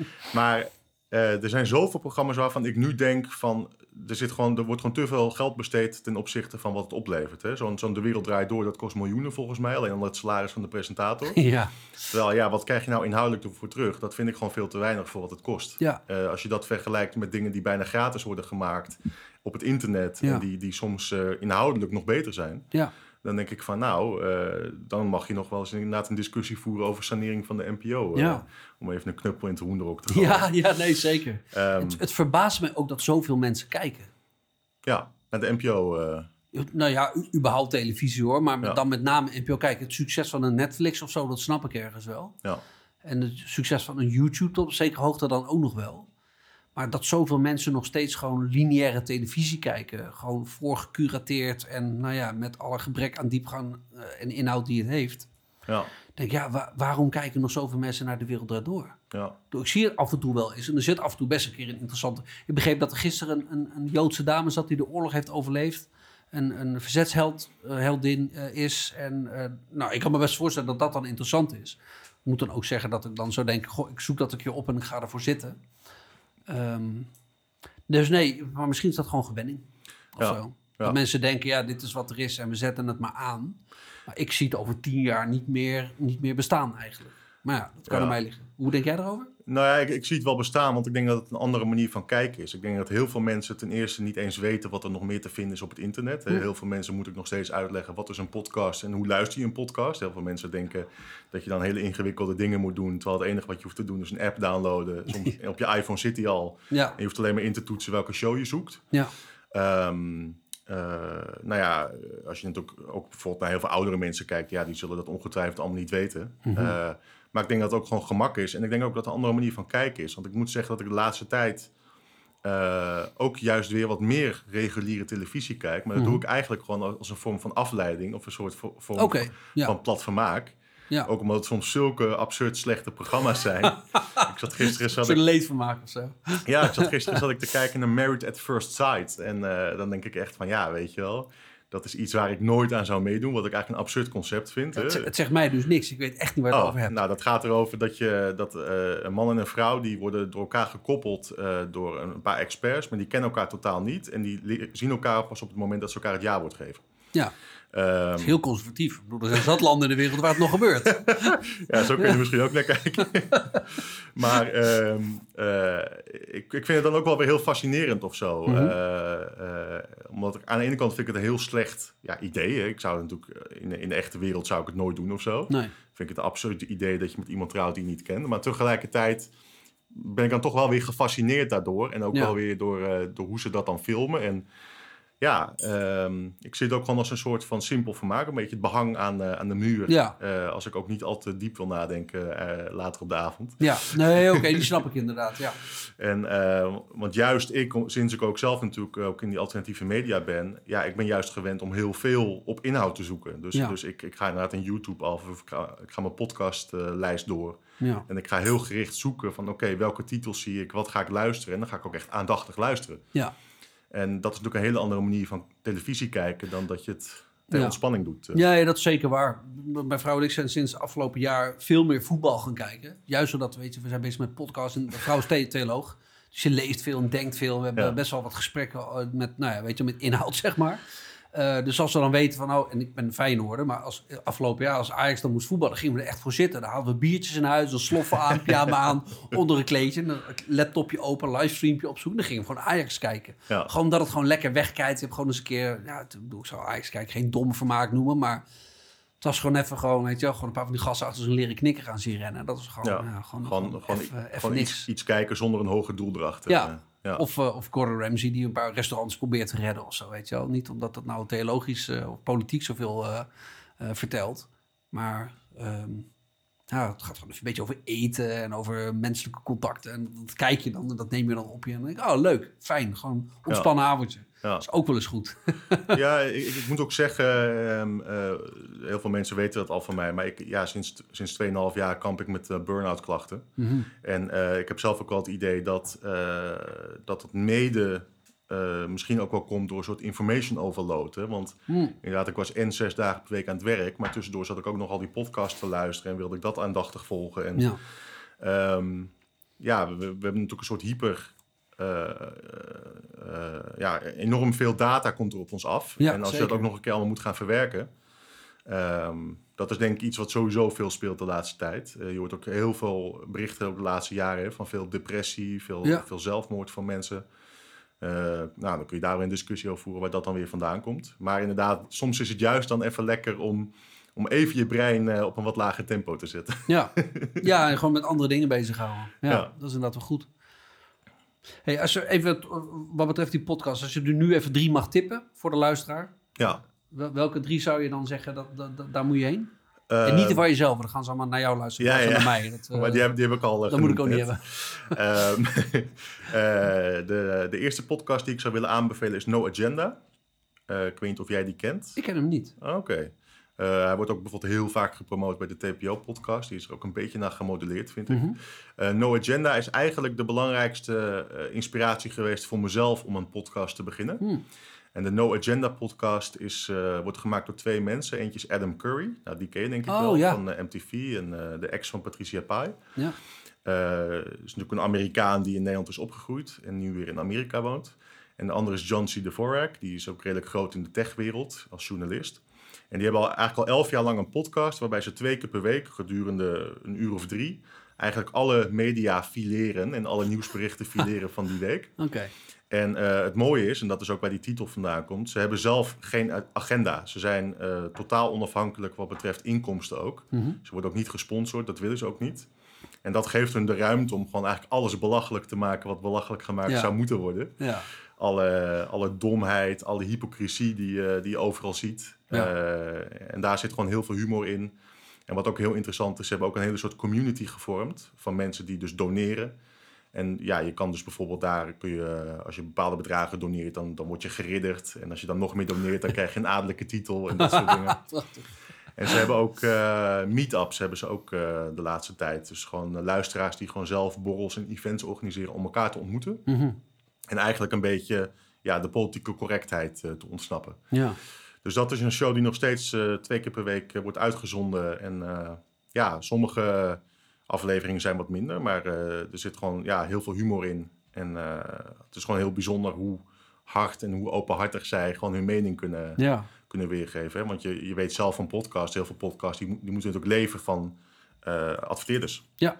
[0.33, 0.69] maar
[1.09, 3.71] eh, er zijn zoveel programma's waarvan ik nu denk van...
[4.09, 6.93] Er, zit gewoon, er wordt gewoon te veel geld besteed ten opzichte van wat het
[6.93, 7.43] oplevert.
[7.43, 7.57] hè.
[7.57, 9.77] Zo'n De Wereld Draait Door, dat kost miljoenen volgens mij.
[9.77, 11.31] Alleen al het salaris van de presentator.
[11.41, 11.71] Ja,
[12.11, 13.99] Terwijl, ja, wat krijg je nou inhoudelijk ervoor terug?
[13.99, 15.75] Dat vind ik gewoon veel te weinig voor wat het kost.
[15.79, 18.99] ja, Eh, als je dat vergelijkt met dingen die bijna gratis worden gemaakt
[19.43, 20.19] op het internet...
[20.23, 20.33] Ja.
[20.35, 22.65] en die, die soms eh, inhoudelijk nog beter zijn...
[22.69, 22.93] ja.
[23.23, 26.59] Dan denk ik van nou, eh, dan mag je nog wel eens inderdaad een discussie
[26.59, 26.87] voeren...
[26.87, 28.15] over sanering van de NPO.
[28.15, 28.39] eh.
[28.79, 30.29] Om even een knuppel in het hoenderok te gooien.
[30.29, 31.43] Ja, ja, nee, zeker.
[31.53, 34.05] Ehm, Het, het verbaast me ook dat zoveel mensen kijken.
[34.81, 35.97] ja, naar de NPO...
[35.97, 36.25] eh,
[36.73, 38.73] Nou ja, überhaupt televisie hoor, maar Ja.
[38.73, 39.57] dan met name NPO.
[39.57, 42.35] Kijk, het succes van een Netflix of zo, dat snap ik ergens wel.
[42.41, 42.59] ja.
[43.01, 46.09] En het succes van een YouTube tot op zekere hoogte dan ook nog wel.
[46.75, 50.13] Maar dat zoveel mensen nog steeds gewoon lineaire televisie kijken.
[50.13, 54.91] Gewoon voorgecurateerd en nou ja, met alle gebrek aan diepgang eh, en inhoud die het
[54.91, 55.29] heeft.
[55.67, 55.85] Ja,
[56.15, 58.97] Denk ja, wa- waarom kijken nog zoveel mensen naar de wereld Draait door?
[59.09, 60.69] ja, Ik zie het af en toe wel eens.
[60.69, 62.23] En er zit af en toe best een keer een interessante...
[62.47, 65.31] Ik begreep dat er gisteren een, een, een Joodse dame zat die de oorlog heeft
[65.31, 65.89] overleefd.
[66.31, 68.95] Een, een verzetsheldin heldin eh, is.
[68.97, 71.79] En eh, nou, ik kan me best voorstellen dat dat dan interessant is.
[72.11, 73.67] Ik moet dan ook zeggen dat ik dan zo denk...
[73.67, 75.63] Goh, ik zoek dat een keer op en ik ga ervoor zitten.
[76.51, 76.89] Ehm,
[77.87, 79.61] dus nee, maar misschien is dat gewoon gewenning.
[80.17, 80.55] Of Ja, zo.
[80.79, 80.85] ja.
[80.85, 83.57] Dat mensen denken, ja, dit is wat er is en we zetten het maar aan.
[84.07, 87.15] Maar ik zie het over tien jaar niet meer, niet meer bestaan eigenlijk.
[87.43, 88.43] Maar ja, dat kan aan mij liggen.
[88.57, 89.27] Hoe denk jij daarover?
[89.51, 91.65] Nou ja, ik, ik zie het wel bestaan, want ik denk dat het een andere
[91.65, 92.55] manier van kijken is.
[92.55, 95.21] Ik denk dat heel veel mensen ten eerste niet eens weten wat er nog meer
[95.21, 96.25] te vinden is op het internet.
[96.25, 96.31] Hm.
[96.31, 99.39] Heel veel mensen moet ik nog steeds uitleggen wat is een podcast en hoe luister
[99.39, 100.01] je een podcast.
[100.01, 100.87] Heel veel mensen denken
[101.31, 103.85] dat je dan hele ingewikkelde dingen moet doen, terwijl het enige wat je hoeft te
[103.85, 105.03] doen is een app downloaden.
[105.11, 107.63] Soms op je iPhone zit die al Ja, en je hoeft alleen maar in te
[107.63, 108.81] toetsen welke show je zoekt.
[108.89, 109.09] ja,
[109.51, 110.29] Ehm,
[110.65, 110.77] eh,
[111.43, 111.91] nou ja,
[112.27, 115.09] als je natuurlijk ook bijvoorbeeld naar heel veel oudere mensen kijkt, ja, die zullen dat
[115.09, 116.35] ongetwijfeld allemaal niet weten.
[116.43, 116.91] Eh,
[117.31, 118.55] maar ik denk dat het ook gewoon gemak is.
[118.55, 120.15] En ik denk ook dat het een andere manier van kijken is.
[120.15, 121.73] Want ik moet zeggen dat ik de laatste tijd
[122.41, 125.85] eh, ook juist weer wat meer reguliere televisie kijk.
[125.85, 126.13] Maar dat Mhm.
[126.15, 129.29] doe ik eigenlijk gewoon als een vorm van afleiding of een soort vo- vorm van,
[129.55, 130.55] ja, van plat vermaak.
[130.89, 131.07] ja.
[131.07, 133.65] Ook omdat het soms zulke absurd slechte programma's zijn.
[134.33, 136.13] ik zat gisteren zat ik, leedvermaak of zo.
[136.45, 139.19] ja, ik zat gisteren zat ik te kijken naar Married at First Sight.
[139.19, 141.31] En eh, dan denk ik echt van ja, weet je wel.
[141.71, 143.33] Dat is iets waar ik nooit aan zou meedoen.
[143.33, 144.75] Wat ik eigenlijk een absurd concept vind.
[144.75, 145.91] Het, het zegt mij dus niks.
[145.93, 146.93] Ik weet echt niet waar het Oh, over hebt.
[146.93, 149.81] nou, dat gaat erover dat, je, dat eh, een man en een vrouw...
[149.81, 152.89] die worden door elkaar gekoppeld eh, door een paar experts...
[152.89, 154.09] maar die kennen elkaar totaal niet.
[154.09, 156.83] En die zien elkaar pas op het moment dat ze elkaar het ja-woord geven.
[157.11, 157.33] Ja,
[157.71, 158.95] Ehm, is heel conservatief.
[158.97, 161.03] Ik bedoel, er zijn zat landen in de wereld waar het nog gebeurt.
[161.69, 163.07] ja, zo kun je misschien ook naar kijken.
[164.15, 165.03] maar ehm,
[165.35, 165.79] eh,
[166.31, 168.47] ik, ik vind het dan ook wel weer heel fascinerend of zo.
[168.47, 168.57] Mhm.
[168.57, 169.21] Eh,
[169.77, 172.59] eh, omdat ik, aan de ene kant vind ik het een heel slecht ja, idee.
[172.61, 172.67] Hè.
[172.67, 175.13] Ik zou het natuurlijk in, de- in de echte wereld zou ik het nooit doen
[175.13, 175.47] of zo.
[175.49, 175.61] Nee.
[175.93, 178.27] vind ik het een absurd idee dat je met iemand trouwt die je niet kent.
[178.27, 179.31] Maar tegelijkertijd
[179.89, 181.91] ben ik dan toch wel weer gefascineerd daardoor.
[181.91, 182.21] En ook Ja.
[182.21, 184.23] wel weer door, door hoe ze dat dan filmen.
[184.23, 184.47] En
[185.21, 188.27] ja, ehm, ik zie het ook gewoon als een soort van simpel vermaak.
[188.27, 189.91] Een beetje het behang aan, eh, aan de muur.
[189.91, 190.17] Ja.
[190.19, 193.55] Eh, als ik ook niet al te diep wil nadenken eh, later op de avond.
[193.59, 195.37] Ja, nee, oké, die snap ik inderdaad.
[195.37, 195.53] Ja.
[195.97, 196.21] En,
[196.93, 200.59] want juist ik, sinds ik ook zelf natuurlijk ook in die alternatieve media ben...
[200.65, 203.41] ja, ik ben juist gewend om heel veel op inhoud te zoeken.
[203.41, 203.69] Dus, Ja.
[203.69, 207.27] dus ik, ik ga inderdaad een YouTube af of ik ga, ik ga mijn podcastlijst
[207.27, 207.59] door...
[207.77, 208.05] Ja.
[208.07, 211.09] En ik ga heel gericht zoeken van oké, welke titels zie ik, wat ga ik
[211.09, 211.55] luisteren?
[211.55, 213.01] En dan ga ik ook echt aandachtig luisteren.
[213.11, 213.35] Ja.
[213.91, 217.25] En dat is natuurlijk een hele andere manier van televisie kijken dan dat je het
[217.49, 217.65] ter Ja.
[217.65, 218.29] ontspanning doet.
[218.29, 218.37] eh.
[218.37, 219.41] Ja, ja, dat is zeker waar.
[219.65, 222.97] Mijn vrouw en ik zijn sinds afgelopen jaar veel meer voetbal gaan kijken.
[223.05, 225.99] Juist zodat, weet je, we zijn bezig met podcasts en mijn vrouw is the- theoloog.
[226.31, 227.59] Dus je leest veel en denkt veel.
[227.59, 227.93] We hebben Ja.
[227.93, 230.81] best wel wat gesprekken eh, met, nou ja, weet je, met inhoud, zeg maar.
[231.31, 234.65] Eh, dus als we dan weten van, oh, en ik ben Feyenoorder, maar als, afgelopen
[234.65, 236.61] jaar als Ajax dan moest voetballen, gingen we er echt voor zitten.
[236.61, 240.21] Dan hadden we biertjes in huis, een sloffen aan, pyjama aan, onder een kleedje, een
[240.47, 242.21] laptopje open, livestreampje opzoeken.
[242.21, 243.35] Dan gingen we gewoon Ajax kijken.
[243.49, 243.65] Ja.
[243.67, 244.95] Gewoon dat het gewoon lekker wegkijkt.
[244.95, 247.93] Je hebt gewoon eens een keer, ja, ik ik zou Ajax kijken, geen domme vermaak
[247.93, 248.45] noemen, maar
[249.15, 251.25] het was gewoon even gewoon, weet je wel, gewoon een paar van die gasten achter
[251.25, 252.47] zo'n leren knikker gaan zien rennen.
[252.47, 253.11] Dat was gewoon, Ja.
[253.11, 254.71] ja, gewoon, Gewoon, gewoon gewoon, even, even gewoon niks.
[254.71, 256.51] iets, iets kijken zonder een hoger doel erachter.
[256.51, 256.83] Ja.
[257.03, 257.17] Ja.
[257.17, 260.29] Of, eh, of Gordon Ramsay die een paar restaurants probeert te redden of zo, weet
[260.29, 260.49] je wel.
[260.49, 263.25] Niet omdat het nou theologisch eh, of politiek zoveel eh,
[263.93, 264.49] vertelt.
[264.89, 265.91] Maar ehm,
[266.67, 269.93] ja, het gaat gewoon een beetje over eten en over menselijke contacten.
[269.93, 271.73] En dat kijk je dan en dat neem je dan op je.
[271.73, 274.21] En dan denk ik, oh leuk, fijn, gewoon ontspannen avondje.
[274.43, 274.49] Ja.
[274.53, 275.37] Dat is ook wel eens goed.
[275.87, 277.25] ja, ik, ik moet ook zeggen,
[277.69, 278.35] ehm, eh,
[278.81, 280.13] heel veel mensen weten dat al van mij.
[280.13, 283.43] Maar ik, ja, sinds, sinds 2,5 jaar kamp ik met eh, burn-out klachten.
[283.55, 283.81] Mhm.
[284.03, 285.99] En eh, ik heb zelf ook wel het idee dat,
[287.05, 288.05] dat het mede
[288.89, 291.15] misschien ook wel komt door een soort information overload.
[291.15, 291.27] Hè?
[291.27, 291.95] Want Hmm.
[292.01, 293.97] inderdaad, ik was en zes dagen per week aan het werk.
[293.97, 296.13] Maar tussendoor zat ik ook nog al die podcast te luisteren.
[296.13, 297.47] En wilde ik dat aandachtig volgen.
[297.47, 297.77] En, Ja.
[298.39, 299.03] ehm,
[299.57, 301.35] ja, we, we hebben natuurlijk een soort hyper...
[303.81, 305.95] ja, enorm veel data komt er op ons af.
[305.99, 307.91] Ja, en als je dat ook nog een keer allemaal moet gaan verwerken...
[308.65, 309.19] ehm,
[309.55, 311.97] dat is denk ik iets wat sowieso veel speelt de laatste tijd.
[312.01, 314.45] Eh, je hoort ook heel veel berichten ook de laatste jaren...
[314.45, 316.03] hè, van veel depressie, veel, Ja.
[316.07, 317.27] veel zelfmoord van mensen...
[317.99, 318.11] Eh,
[318.55, 320.81] nou, dan kun je daar weer een discussie over voeren waar dat dan weer vandaan
[320.81, 321.15] komt.
[321.19, 323.75] Maar inderdaad, soms is het juist dan even lekker om,
[324.15, 326.55] om even je brein eh, op een wat lager tempo te zetten.
[326.67, 326.93] Ja.
[327.43, 329.09] ja, en gewoon met andere dingen bezighouden.
[329.21, 329.53] Ja, Ja.
[329.59, 330.29] dat is inderdaad wel goed.
[331.63, 332.39] Hey, als je even,
[332.97, 336.13] wat betreft die podcast, als je er nu even drie mag tippen voor de luisteraar,
[336.33, 336.63] Ja.
[336.89, 339.49] wel- welke drie zou je dan zeggen, dat, dat, dat- daar moet je heen?
[339.87, 342.51] Eh, en niet van jezelf, dan gaan ze allemaal naar jou luisteren, ja, naar mij.
[342.51, 343.65] Dat, eh, maar die heb, die heb ik al.
[343.65, 344.41] eh, dat moet ik ook niet hebben.
[345.07, 345.45] Ehm,
[346.27, 350.01] eh, de, de eerste podcast die ik zou willen aanbevelen is No Agenda.
[350.67, 351.93] Eh, ik weet niet of jij die kent.
[351.95, 352.55] Ik ken hem niet.
[352.61, 353.11] Oké.
[353.61, 356.49] Eh, hij wordt ook bijvoorbeeld heel vaak gepromoot bij de TPO-podcast.
[356.49, 358.17] Die is er ook een beetje naar gemodelleerd, vind ik.
[358.17, 358.33] Mhm.
[358.77, 363.77] Eh, no Agenda is eigenlijk de belangrijkste eh, inspiratie geweest voor mezelf om een podcast
[363.77, 364.17] te beginnen.
[364.19, 364.45] Hmm.
[364.93, 368.19] En de No Agenda podcast is, wordt gemaakt door twee mensen.
[368.19, 370.35] Eentje is Adam Curry, nou, die ken je denk ik Oh, wel, ja.
[370.35, 372.75] van MTV en de ex van Patricia Pai.
[372.95, 373.13] Ja.
[374.23, 377.97] Is natuurlijk een Amerikaan die in Nederland is opgegroeid en nu weer in Amerika woont.
[378.37, 379.09] En de andere is John C.
[379.09, 382.43] Dvorak, die is ook redelijk groot in de techwereld als journalist.
[382.91, 385.49] En die hebben al, eigenlijk al elf jaar lang een podcast waarbij ze twee keer
[385.49, 387.61] per week gedurende een uur of drie
[388.01, 391.91] eigenlijk alle media fileren en alle nieuwsberichten fileren van die week.
[391.97, 392.29] Oké.
[392.69, 395.39] En eh, het mooie is, en dat is ook waar die titel vandaan komt, ze
[395.39, 397.07] hebben zelf geen agenda.
[397.07, 400.25] Ze zijn eh, totaal onafhankelijk wat betreft inkomsten ook.
[400.31, 400.51] Mhm.
[400.63, 402.49] Ze worden ook niet gesponsord, dat willen ze ook niet.
[403.03, 406.43] En dat geeft hun de ruimte om gewoon eigenlijk alles belachelijk te maken wat belachelijk
[406.43, 406.81] gemaakt Ja.
[406.81, 407.53] zou moeten worden.
[407.57, 407.83] Ja.
[408.21, 412.17] Alle, alle domheid, alle hypocrisie die, eh, die je overal ziet.
[412.29, 412.47] Ja.
[412.47, 414.79] Eh, en daar zit gewoon heel veel humor in.
[415.25, 418.37] En wat ook heel interessant is, ze hebben ook een hele soort community gevormd van
[418.37, 419.57] mensen die dus doneren.
[420.11, 423.95] En ja, je kan dus bijvoorbeeld daar, kun je, als je bepaalde bedragen doneert, dan,
[423.95, 424.97] dan word je geridderd.
[425.03, 427.51] En als je dan nog meer doneert, dan krijg je een adellijke titel en dat
[427.51, 427.99] soort dingen.
[428.95, 432.49] En ze hebben ook eh meetups, hebben ze ook de laatste tijd.
[432.49, 436.41] Dus gewoon luisteraars die gewoon zelf borrels en events organiseren om elkaar te ontmoeten.
[436.45, 436.71] Mhm.
[437.31, 440.75] En eigenlijk een beetje ja, de politieke correctheid eh, te ontsnappen.
[440.89, 441.13] Ja.
[441.63, 444.19] Dus dat is een show die nog steeds eh, twee keer per week eh, wordt
[444.19, 445.01] uitgezonden.
[445.01, 445.23] En
[445.89, 446.99] ja, sommige
[447.47, 450.91] afleveringen zijn wat minder, maar er zit gewoon ja, heel veel humor in.
[451.11, 451.35] En
[452.07, 453.19] het is gewoon heel bijzonder hoe
[453.65, 456.45] hard en hoe openhartig zij gewoon hun mening kunnen, Ja.
[456.67, 457.41] kunnen weergeven.
[457.41, 457.47] Hè?
[457.47, 460.61] Want je, je weet zelf van podcasts, heel veel podcasts, die, die moeten natuurlijk leven
[460.61, 460.99] van
[461.41, 462.51] eh, adverteerders.
[462.57, 462.77] Ja.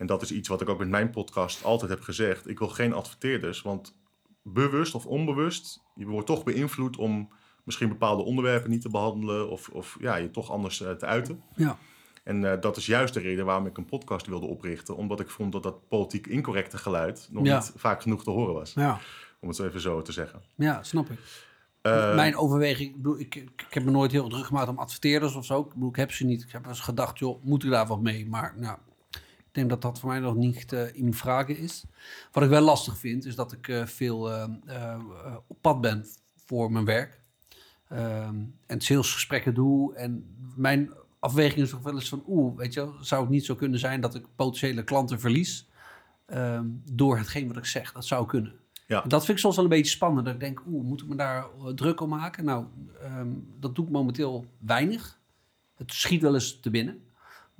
[0.00, 2.48] En dat is iets wat ik ook met mijn podcast altijd heb gezegd.
[2.48, 3.96] Ik wil geen adverteerders, want
[4.42, 7.28] bewust of onbewust, je wordt toch beïnvloed om
[7.64, 11.42] misschien bepaalde onderwerpen niet te behandelen of, of ja, je toch anders eh, te uiten.
[11.56, 11.78] Ja.
[12.24, 15.30] En eh, dat is juist de reden waarom ik een podcast wilde oprichten, omdat ik
[15.30, 17.54] vond dat dat politiek incorrecte geluid nog Ja.
[17.58, 18.98] niet vaak genoeg te horen was, Ja.
[19.40, 20.42] om het zo even zo te zeggen.
[20.54, 21.18] Ja, snap ik.
[21.82, 25.44] Eh, Mijn overweging, ik, bedoel, ik, heb me nooit heel druk gemaakt om adverteerders of
[25.44, 25.60] zo.
[25.60, 26.42] Ik bedoel, ik heb ze niet.
[26.42, 28.28] Ik heb eens gedacht, joh, moet ik daar wat mee?
[28.28, 28.78] Maar nou,
[29.50, 31.84] ik denk dat dat voor mij nog niet eh, in vragen is.
[32.32, 35.00] Wat ik wel lastig vind, is dat ik eh, veel eh, eh,
[35.46, 36.06] op pad ben
[36.46, 37.20] voor mijn werk.
[37.88, 38.36] Ehm,
[38.66, 39.94] en salesgesprekken doe.
[39.94, 43.54] En mijn afweging is toch wel eens van, oeh, weet je zou het niet zo
[43.54, 45.68] kunnen zijn dat ik potentiële klanten verlies
[46.26, 47.92] ehm, door hetgeen wat ik zeg?
[47.92, 48.54] Dat zou kunnen.
[48.86, 49.00] Ja.
[49.00, 50.24] Dat vind ik soms wel een beetje spannend.
[50.24, 52.44] Dat ik denk, oeh, moet ik me daar druk om maken?
[52.44, 52.64] Nou,
[53.00, 55.20] ehm, dat doe ik momenteel weinig.
[55.74, 57.02] Het schiet wel eens te binnen.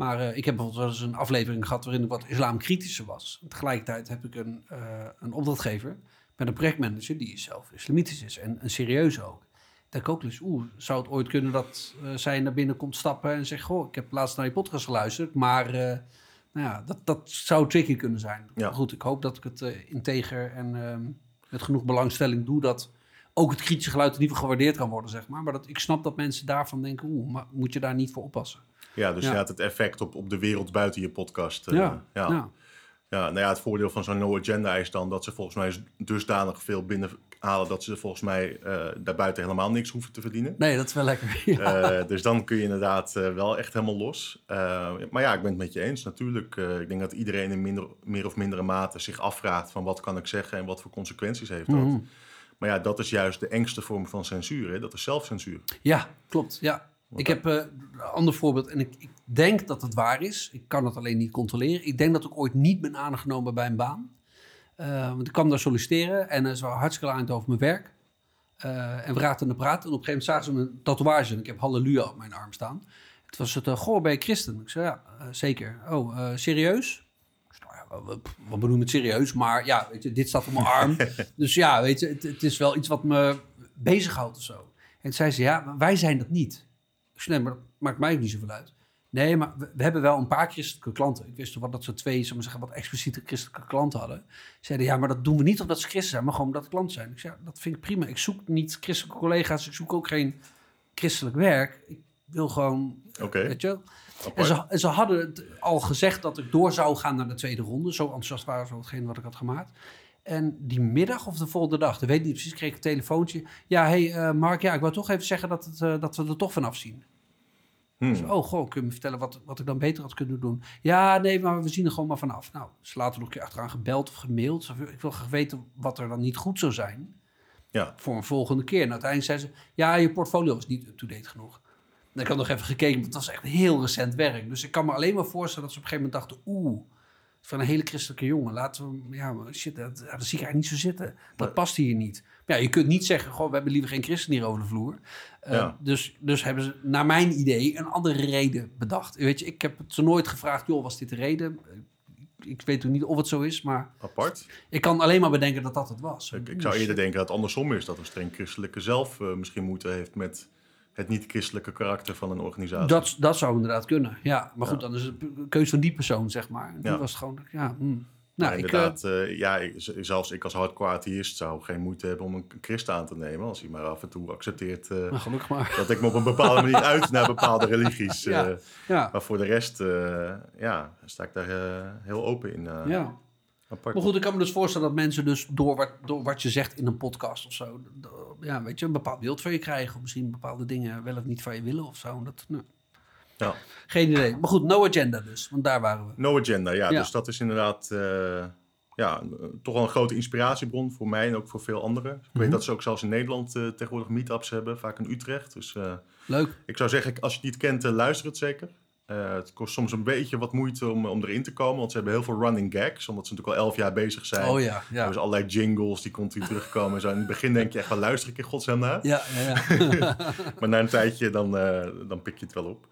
[0.00, 3.42] Maar eh, ik heb bijvoorbeeld wel eens een aflevering gehad waarin ik wat islamkritischer was.
[3.48, 5.96] Tegelijkertijd heb ik een, eh, een opdrachtgever
[6.36, 9.42] met een projectmanager die zelf islamitisch is en, en serieus ook.
[9.88, 12.96] Dat ik ook dus, oeh, zou het ooit kunnen dat eh, zij naar binnen komt
[12.96, 15.72] stappen en zegt, goh, ik heb laatst naar je podcast geluisterd, maar
[16.52, 18.50] nou ja, dat, dat zou tricky kunnen zijn.
[18.54, 18.64] Ja.
[18.64, 21.02] Maar Goed, ik hoop dat ik het integer en ehm,
[21.50, 22.90] met genoeg belangstelling doe dat
[23.34, 25.42] ook het kritische geluid in ieder geval gewaardeerd kan worden, zeg maar.
[25.42, 28.22] Maar dat, ik snap dat mensen daarvan denken, oeh, maar moet je daar niet voor
[28.22, 28.60] oppassen?
[28.94, 29.30] Ja, dus Ja.
[29.30, 31.66] je had het effect op, op de wereld buiten je podcast.
[31.68, 32.28] eh, ja, ja.
[32.28, 32.50] ja.
[33.08, 36.62] Nou ja, het voordeel van zo'n no agenda is dan dat ze volgens mij dusdanig
[36.62, 40.54] veel binnenhalen dat ze volgens mij eh, daarbuiten helemaal niks hoeven te verdienen.
[40.58, 41.42] Nee, dat is wel lekker.
[41.44, 41.80] Ja.
[41.90, 44.44] Eh, dus dan kun je inderdaad wel echt helemaal los.
[45.10, 46.56] Maar ja, ik ben het met je eens natuurlijk.
[46.56, 50.16] Ik denk dat iedereen in minder, meer of mindere mate zich afvraagt van wat kan
[50.16, 51.76] ik zeggen en wat voor consequenties heeft dat.
[51.76, 51.98] Mhm.
[52.58, 54.72] Maar ja, dat is juist de engste vorm van censuur.
[54.72, 54.78] Hè?
[54.78, 55.60] Dat is zelfcensuur.
[55.80, 56.58] Ja, klopt.
[56.60, 56.89] Ja.
[57.16, 60.48] Ik heb eh, een ander voorbeeld en ik, ik denk dat het waar is.
[60.52, 61.86] Ik kan het alleen niet controleren.
[61.86, 64.10] Ik denk dat ik ooit niet ben aangenomen bij een baan.
[64.76, 67.94] Eh, want ik kwam daar solliciteren en eh, ze waren hartstikke aan over mijn werk.
[68.56, 69.84] Eh, en we raakten aan de praat.
[69.84, 72.32] En op een gegeven moment zagen ze een tatoeage en ik heb halleluja op mijn
[72.32, 72.82] arm staan.
[73.30, 74.60] Het was het, eh, goh, ben je christen?
[74.60, 75.80] Ik zei, ja, eh, zeker.
[75.90, 77.08] Oh, eh, serieus?
[77.60, 79.32] Nou wat bedoel je met serieus?
[79.32, 80.96] Maar ja, weet je, dit staat op mijn arm.
[81.36, 83.40] dus ja, weet je, het, het is wel iets wat me
[83.74, 84.54] bezighoudt of zo.
[84.54, 86.66] En toen zei ze, ja, wij zijn dat niet.
[87.20, 88.72] Ik zei, nee, maar dat maakt mij ook niet zoveel uit.
[89.10, 91.26] Nee, maar we, we hebben wel een paar christelijke klanten.
[91.26, 94.24] Ik wist toch wat dat ze twee, zullen we zeggen, wat expliciete christelijke klanten hadden.
[94.60, 96.70] Zeiden, ja, maar dat doen we niet omdat ze christen zijn, maar gewoon omdat het
[96.70, 97.10] klanten zijn.
[97.10, 98.06] Ik zei, ja, dat vind ik prima.
[98.06, 100.40] Ik zoek niet christelijke collega's, ik zoek ook geen
[100.94, 101.80] christelijk werk.
[101.86, 103.78] Ik wil gewoon, Oké, weet je
[104.36, 107.62] ze, en ze hadden het al gezegd dat ik door zou gaan naar de tweede
[107.62, 107.94] ronde.
[107.94, 109.70] Zo enthousiast waren ze over hetgeen wat ik had gemaakt.
[110.22, 112.80] En die middag of de volgende dag, dat weet ik niet precies, kreeg ik een
[112.80, 113.46] telefoontje.
[113.66, 116.26] Ja, hey eh, Mark, ja, ik wil toch even zeggen dat, het, eh, dat we
[116.28, 117.04] er toch vanaf zien.
[117.98, 118.08] Hmm.
[118.08, 120.62] Dus, oh, goh, kun je me vertellen wat, wat ik dan beter had kunnen doen?
[120.82, 122.52] Ja, nee, maar we zien er gewoon maar vanaf.
[122.52, 124.64] Nou, ze later nog een keer achteraan gebeld of gemaild.
[124.64, 127.14] Ze- Ik wil graag weten wat er dan niet goed zou zijn
[127.70, 128.82] Ja, voor een volgende keer.
[128.82, 131.60] En uiteindelijk zei ze, ja, je portfolio was niet up-to-date genoeg.
[132.14, 134.48] En ik had nog even gekeken, want het was echt heel recent werk.
[134.48, 136.52] Dus ik kan me alleen maar voorstellen dat ze op een gegeven moment dachten...
[136.52, 136.80] oeh,
[137.40, 139.16] van een hele christelijke jongen, laten we.
[139.16, 141.14] Ja, shit, dat, zie ik eigenlijk niet zo zitten.
[141.36, 142.22] Dat past hier niet.
[142.46, 144.66] Maar ja, je kunt niet zeggen, goh, we hebben liever geen christen hier over de
[144.66, 144.98] vloer.
[145.40, 145.76] Eh, Ja.
[145.80, 149.16] dus, dus hebben ze, naar mijn idee, een andere reden bedacht.
[149.16, 151.58] Weet je, ik heb het ze nooit gevraagd, joh, was dit de reden?
[152.40, 154.46] Ik weet ook niet of het zo is, maar apart.
[154.68, 156.32] ik kan alleen maar bedenken dat dat het was.
[156.32, 157.84] Ik, ik zou eerder denken dat het andersom is.
[157.84, 160.48] Dat een streng christelijke zelf eh, misschien moeite heeft met
[160.92, 162.86] het niet-christelijke karakter van een organisatie.
[162.88, 164.52] Dat, dat zou inderdaad kunnen, ja.
[164.56, 164.86] Maar goed, Ja.
[164.86, 166.74] dan is het een keuze van die persoon, zeg maar.
[166.80, 166.98] Die Ja.
[166.98, 167.74] was gewoon, ja...
[167.78, 168.06] hmm.
[168.34, 172.06] Nou, ik, inderdaad, eh, ja, ik- z- zelfs ik als hardcore atheïst zou geen moeite
[172.06, 173.46] hebben om een christen aan te nemen.
[173.46, 175.72] Als hij maar af en toe accepteert eh, nou, maar.
[175.76, 178.26] dat ik me op een bepaalde manier uit naar bepaalde religies.
[178.26, 178.56] eh, Ja.
[178.88, 182.66] Ja, Maar voor de rest, eh, ja, sta ik daar eh, heel open in.
[182.66, 183.14] eh, ja.
[183.70, 183.94] Apart.
[183.94, 186.50] Maar goed, ik kan me dus voorstellen dat mensen dus door wat, door wat je
[186.50, 187.80] zegt in een podcast of zo...
[188.40, 189.94] Ja, weet je, een bepaald beeld van je krijgen.
[189.94, 192.22] Of misschien bepaalde dingen wel of niet van je willen of zo.
[192.22, 192.62] Dat, nou,
[193.36, 193.54] Ja.
[193.86, 194.36] Geen idee.
[194.36, 195.48] Maar goed, no agenda dus.
[195.50, 196.12] Want daar waren we.
[196.16, 196.98] No agenda, ja, Ja.
[197.00, 198.44] Dus dat is inderdaad eh,
[198.94, 202.12] ja, een- toch wel een grote inspiratiebron voor mij en ook voor veel anderen.
[202.14, 202.50] Ik weet Mhm.
[202.50, 205.52] dat ze ook zelfs in Nederland eh, tegenwoordig meetups hebben, vaak in Utrecht.
[205.52, 205.92] Dus eh,
[206.26, 206.56] Leuk.
[206.66, 208.68] ik zou zeggen, als je het niet kent, eh, luister het zeker.
[209.10, 211.96] Eh, het kost soms een beetje wat moeite om, om erin te komen, want ze
[211.96, 214.48] hebben heel veel running gags, omdat ze natuurlijk al elf jaar bezig zijn.
[214.48, 215.06] Oh ja, ja.
[215.06, 216.94] Dus allerlei jingles die continu terugkomen.
[216.94, 217.08] en Zo.
[217.08, 218.98] In het begin denk je echt, wel luister ik in godsnaam naar?
[219.02, 220.16] Ja, ja, ja.
[220.60, 222.86] Maar na een tijdje, dan, eh, dan pik je het wel op.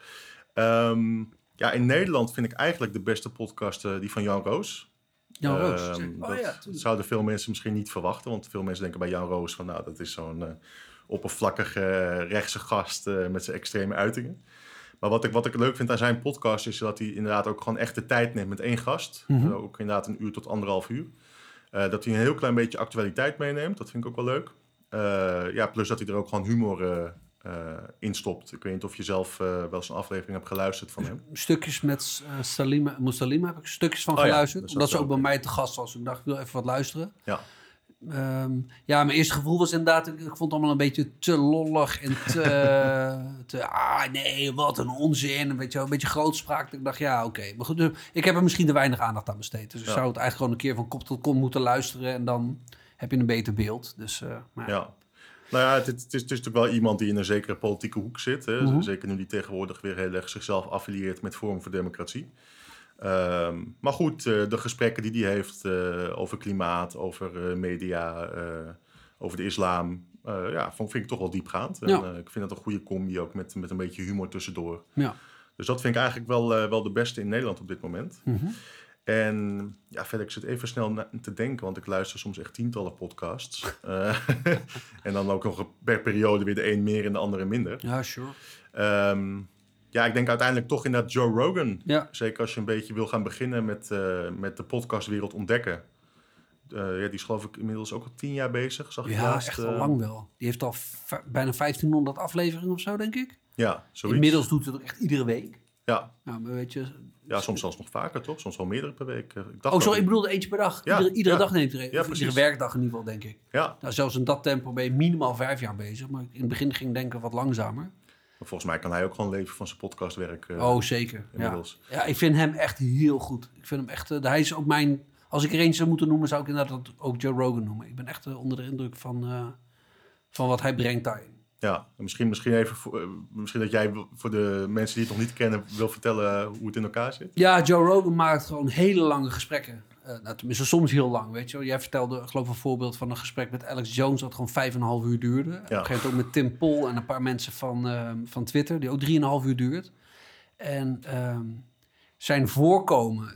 [0.54, 1.18] Ehm,
[1.56, 4.92] ja, in Nederland vind ik eigenlijk de beste podcast eh, die van Jan Roos.
[5.26, 5.80] Jan Roos.
[5.80, 6.08] Ehm, zeg.
[6.20, 8.30] Oh dat, ja, dat zouden veel mensen misschien niet verwachten.
[8.30, 9.66] Want veel mensen denken bij Jan Roos van...
[9.66, 10.58] nou, dat is zo'n
[11.06, 14.42] oppervlakkige rechtse gast met zijn extreme uitingen.
[15.00, 16.66] Maar wat ik, wat ik leuk vind aan zijn podcast...
[16.66, 19.24] is dat hij inderdaad ook gewoon echt de tijd neemt met één gast.
[19.26, 19.52] Mhm.
[19.52, 21.06] Ook inderdaad een uur tot anderhalf uur.
[21.70, 23.78] Eh, dat hij een heel klein beetje actualiteit meeneemt.
[23.78, 24.50] Dat vind ik ook wel leuk.
[24.88, 26.84] Eh, ja, plus dat hij er ook gewoon humor
[27.38, 28.52] eh, in stopt.
[28.52, 31.22] Ik weet niet of je zelf wel eens een aflevering hebt geluisterd van hem.
[31.32, 34.60] stukjes met uh, Salima, Moussalima heb ik stukjes van Oh ja, geluisterd.
[34.60, 35.94] dat is omdat ze ook bij mij te gast was.
[35.94, 37.12] Ik dacht, ik wil even wat luisteren.
[37.24, 37.40] Ja.
[38.08, 38.52] Ehm,
[38.84, 40.06] ja, mijn eerste gevoel was inderdaad...
[40.06, 42.42] Ik, ik vond het allemaal een beetje te lollig en te...
[43.46, 45.50] te ah, nee, wat een onzin.
[45.50, 46.72] Een beetje, een beetje grootspraak.
[46.72, 47.52] Ik dacht, ja, oké.
[47.56, 49.70] Maar goed, dus ik heb er misschien te weinig aandacht aan besteed.
[49.70, 52.12] Dus ik zou het eigenlijk gewoon een keer van kop tot kop moeten luisteren.
[52.12, 52.58] En dan
[52.96, 53.94] heb je een beter beeld.
[53.96, 54.96] Dus, eh, maar, Ja.
[55.50, 57.98] Nou ja, het, het, is, het is natuurlijk wel iemand die in een zekere politieke
[57.98, 58.46] hoek zit.
[58.46, 58.62] Hè?
[58.62, 58.80] Mhm.
[58.80, 62.30] Zeker nu die tegenwoordig weer heel erg zichzelf affilieert met Forum voor Democratie.
[62.98, 68.30] Ehm, maar goed, eh, de gesprekken die hij heeft eh, over klimaat, over eh, media,
[69.18, 71.78] over de islam, ja, vond, vind ik toch wel diepgaand.
[71.80, 72.12] Ja.
[72.14, 74.82] ik vind dat een goede combi ook met, met een beetje humor tussendoor.
[74.94, 75.14] ja.
[75.56, 78.20] Dus dat vind ik eigenlijk wel, wel de beste in Nederland op dit moment.
[78.24, 78.46] Mhm.
[79.04, 82.54] En ja, verder, ik zit even snel na- te denken, want ik luister soms echt
[82.54, 83.64] tientallen podcasts.
[85.02, 87.76] En dan ook nog per periode weer de een meer en de andere minder.
[87.80, 88.28] ja, sure.
[88.72, 89.38] Ehm,
[89.90, 91.80] ja, ik denk uiteindelijk toch inderdaad Joe Rogan.
[91.84, 95.82] Ja, Zeker als je een beetje wil gaan beginnen met, eh, met de podcastwereld ontdekken.
[96.70, 98.92] Eh, ja, die is geloof ik inmiddels ook al tien jaar bezig.
[98.92, 100.30] Zag ik ja laatst, echt eh, al lang wel.
[100.36, 100.74] Die heeft al
[101.26, 103.38] bijna 1500 afleveringen of zo, denk ik.
[103.54, 104.18] Ja, zoiets.
[104.18, 105.58] Inmiddels doet het ook echt iedere week.
[105.84, 106.86] Ja, Nou, maar weet je...
[107.26, 108.40] ja, soms zelfs nog vaker, toch?
[108.40, 109.34] Soms wel meerdere per week.
[109.34, 110.80] Eh, Ik dacht Oh, sorry, ook- ik bedoelde eentje per dag.
[110.84, 111.40] Ja, iedere iedere ja.
[111.40, 111.90] dag neemt er een.
[111.90, 113.38] Ja, iedere werkdag in ieder geval, denk ik.
[113.50, 116.08] Ja, Nou, zelfs in dat tempo ben je minimaal vijf jaar bezig.
[116.08, 117.90] Maar in het begin ging ik denken wat langzamer.
[118.38, 120.48] Maar volgens mij kan hij ook gewoon leven van zijn podcastwerk.
[120.48, 121.18] eh, oh, zeker.
[121.18, 121.38] Ja.
[121.38, 121.80] inmiddels.
[121.90, 123.50] ja, ik vind hem echt heel goed.
[123.54, 124.10] Ik vind hem echt...
[124.10, 125.02] eh, hij is ook mijn...
[125.28, 127.86] Als ik er eentje zou moeten noemen, zou ik inderdaad ook Joe Rogan noemen.
[127.86, 129.54] Ik ben echt eh, onder de indruk van,
[130.30, 131.36] van wat hij brengt daarin.
[131.58, 135.26] Ja, en misschien, misschien even voor, misschien dat jij voor de mensen die het nog
[135.26, 137.30] niet kennen wil vertellen hoe het in elkaar zit.
[137.34, 139.82] Ja, Joe Rogan maakt gewoon hele lange gesprekken.
[140.08, 141.66] Eh nou, tenminste, soms heel lang, weet je wel.
[141.66, 144.20] Jij vertelde, geloof ik, een voorbeeld van een gesprek met Alex Jones...
[144.20, 145.50] dat gewoon vijf en een half uur duurde.
[145.50, 148.44] Op een gegeven moment ook met Tim Pool en een paar mensen van, ehm, van
[148.44, 148.80] Twitter...
[148.80, 149.92] die ook drieënhalf uur duurt.
[150.56, 151.46] En ehm,
[152.16, 153.34] zijn voorkomen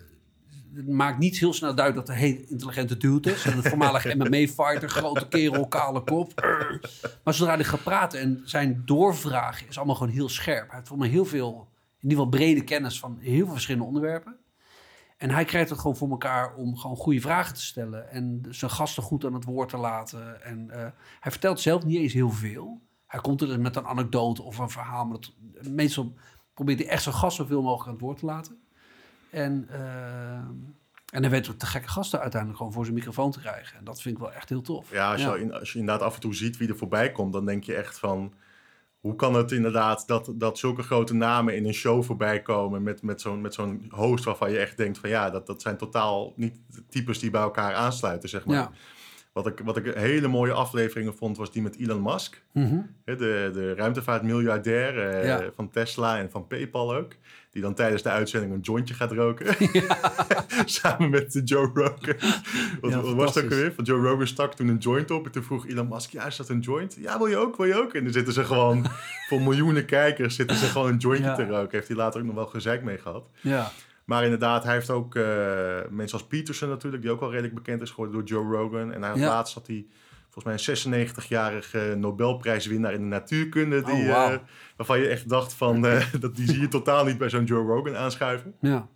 [0.74, 3.44] het maakt niet heel snel duidelijk dat hij een heel intelligente dude is.
[3.44, 6.32] En een voormalig MMA-fighter, grote kerel, kale kop.
[7.24, 10.66] Maar zodra hij gaat praten en zijn doorvragen is allemaal gewoon heel scherp.
[10.66, 11.68] Hij heeft voor mij heel veel,
[12.00, 14.36] in ieder geval brede kennis van heel veel verschillende onderwerpen.
[15.22, 18.10] En hij krijgt het gewoon voor elkaar om gewoon goede vragen te stellen.
[18.10, 20.44] En zijn gasten goed aan het woord te laten.
[20.44, 20.86] En eh,
[21.20, 22.80] hij vertelt zelf niet eens heel veel.
[23.06, 25.04] Hij komt er dus met een anekdote of een verhaal.
[25.04, 25.32] Maar dat,
[25.70, 26.14] meestal
[26.54, 28.58] probeert hij echt zijn gast zoveel mogelijk aan het woord te laten.
[29.30, 30.34] En, eh,
[31.10, 33.78] en hij weet ook de gekke gasten uiteindelijk gewoon voor zijn microfoon te krijgen.
[33.78, 34.90] En dat vind ik wel echt heel tof.
[34.90, 37.44] Ja, als, Je, als je inderdaad af en toe ziet wie er voorbij komt, dan
[37.44, 38.32] denk je echt van...
[39.02, 43.02] Hoe kan het inderdaad dat, dat zulke grote namen in een show voorbij komen met,
[43.02, 46.32] met zo'n met zo'n host waarvan je echt denkt van ja, dat, dat zijn totaal
[46.36, 48.56] niet de types die bij elkaar aansluiten, zeg maar.
[48.56, 48.70] Ja.
[49.32, 52.42] Wat, ik, wat ik hele mooie afleveringen vond, was die met Elon Musk.
[52.52, 52.80] Mhm.
[53.04, 53.14] De,
[53.52, 55.50] de ruimtevaartmiljardair eh, Ja.
[55.54, 57.12] van Tesla en van PayPal ook.
[57.52, 59.46] Die dan tijdens de uitzending een jointje gaat roken.
[60.64, 61.98] Samen met Joe Rogan.
[62.80, 63.72] Wat, Ja, wat was het ook alweer?
[63.72, 65.24] Van Joe Rogan stak toen een joint op.
[65.26, 66.96] En toen vroeg Elon Musk, ja, is dat een joint?
[67.00, 67.56] Ja, wil je ook?
[67.56, 67.94] Wil je ook?
[67.94, 68.86] En dan zitten ze gewoon,
[69.28, 71.34] voor miljoenen kijkers, zitten ze gewoon een jointje Ja.
[71.34, 71.70] te roken.
[71.70, 73.28] Heeft hij later ook nog wel gezeik mee gehad.
[73.40, 73.70] Ja.
[74.04, 75.22] Maar inderdaad, hij heeft ook eh,
[75.90, 78.92] mensen als Peterson natuurlijk, die ook wel redelijk bekend is geworden door Joe Rogan.
[78.92, 79.26] En hij Ja.
[79.28, 79.86] laatst had hij
[80.32, 83.82] volgens mij een 96-jarige Nobelprijswinnaar in de natuurkunde.
[83.82, 84.38] Die, Oh, eh,
[84.76, 87.66] waarvan je echt dacht van, eh, dat, die zie je totaal niet bij zo'n Joe
[87.66, 88.54] Rogan aanschuiven.
[88.60, 88.88] Ja.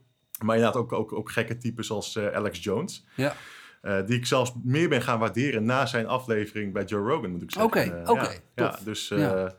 [0.44, 3.06] Maar inderdaad ook, ook, ook gekke types als eh, Alex Jones.
[3.14, 3.34] Ja.
[4.06, 7.50] Die ik zelfs meer ben gaan waarderen na zijn aflevering bij Joe Rogan, moet ik
[7.50, 7.70] zeggen.
[7.70, 9.54] Oké, oké, ja, ja, dus, Ja.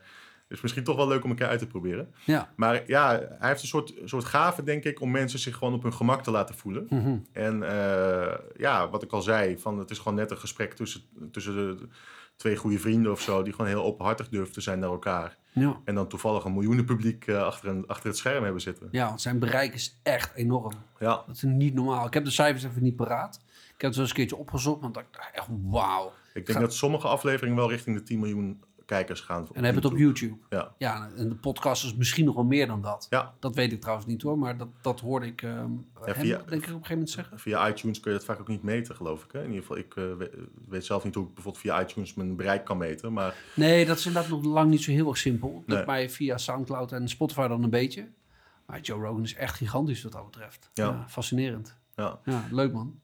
[0.47, 2.13] Dus misschien toch wel leuk om een keer uit te proberen.
[2.25, 2.49] Ja.
[2.55, 5.83] Maar ja, hij heeft een soort, soort gave, denk ik, om mensen zich gewoon op
[5.83, 6.87] hun gemak te laten voelen.
[6.89, 7.17] Mhm.
[7.31, 11.01] En eh, ja, wat ik al zei, van, het is gewoon net een gesprek tussen,
[11.31, 11.87] tussen de
[12.35, 15.37] twee goede vrienden of zo, die gewoon heel openhartig durven te zijn naar elkaar.
[15.51, 15.79] Ja.
[15.83, 18.87] En dan toevallig een miljoenen publiek eh, achter, een, achter het scherm hebben zitten.
[18.91, 20.73] ja, want zijn bereik is echt enorm.
[20.99, 22.05] Ja, Dat is niet normaal.
[22.05, 23.35] Ik heb de cijfers even niet paraat.
[23.45, 26.11] Ik heb het wel eens een keertje opgezocht, want ik dacht echt wauw.
[26.33, 29.41] ik denk dat sommige afleveringen wel richting de 10 miljoen kijkers gaan.
[29.41, 30.37] En dan heb je het op YouTube.
[30.49, 33.07] Ja, Ja, en de podcast is misschien nog wel meer dan dat.
[33.09, 33.33] ja.
[33.39, 35.55] Dat weet ik trouwens niet hoor, maar dat, dat hoorde ik ehm
[36.01, 37.39] hem, via- denk ik op een gegeven moment zeggen.
[37.39, 39.31] via iTunes kun je dat vaak ook niet meten, geloof ik.
[39.31, 39.39] Hè?
[39.39, 42.35] In ieder geval, ik eh, we- weet zelf niet hoe ik bijvoorbeeld via iTunes mijn
[42.35, 43.13] bereik kan meten.
[43.13, 45.63] Maar Nee, dat is inderdaad nog lang niet zo heel erg simpel.
[45.67, 45.85] Dat Nee.
[45.85, 48.07] mij via Soundcloud en Spotify dan een beetje.
[48.65, 50.69] Maar Joe Rogan is echt gigantisch wat dat betreft.
[50.73, 51.05] Ja.
[51.07, 51.77] fascinerend.
[51.95, 52.99] ja, Ja, leuk man.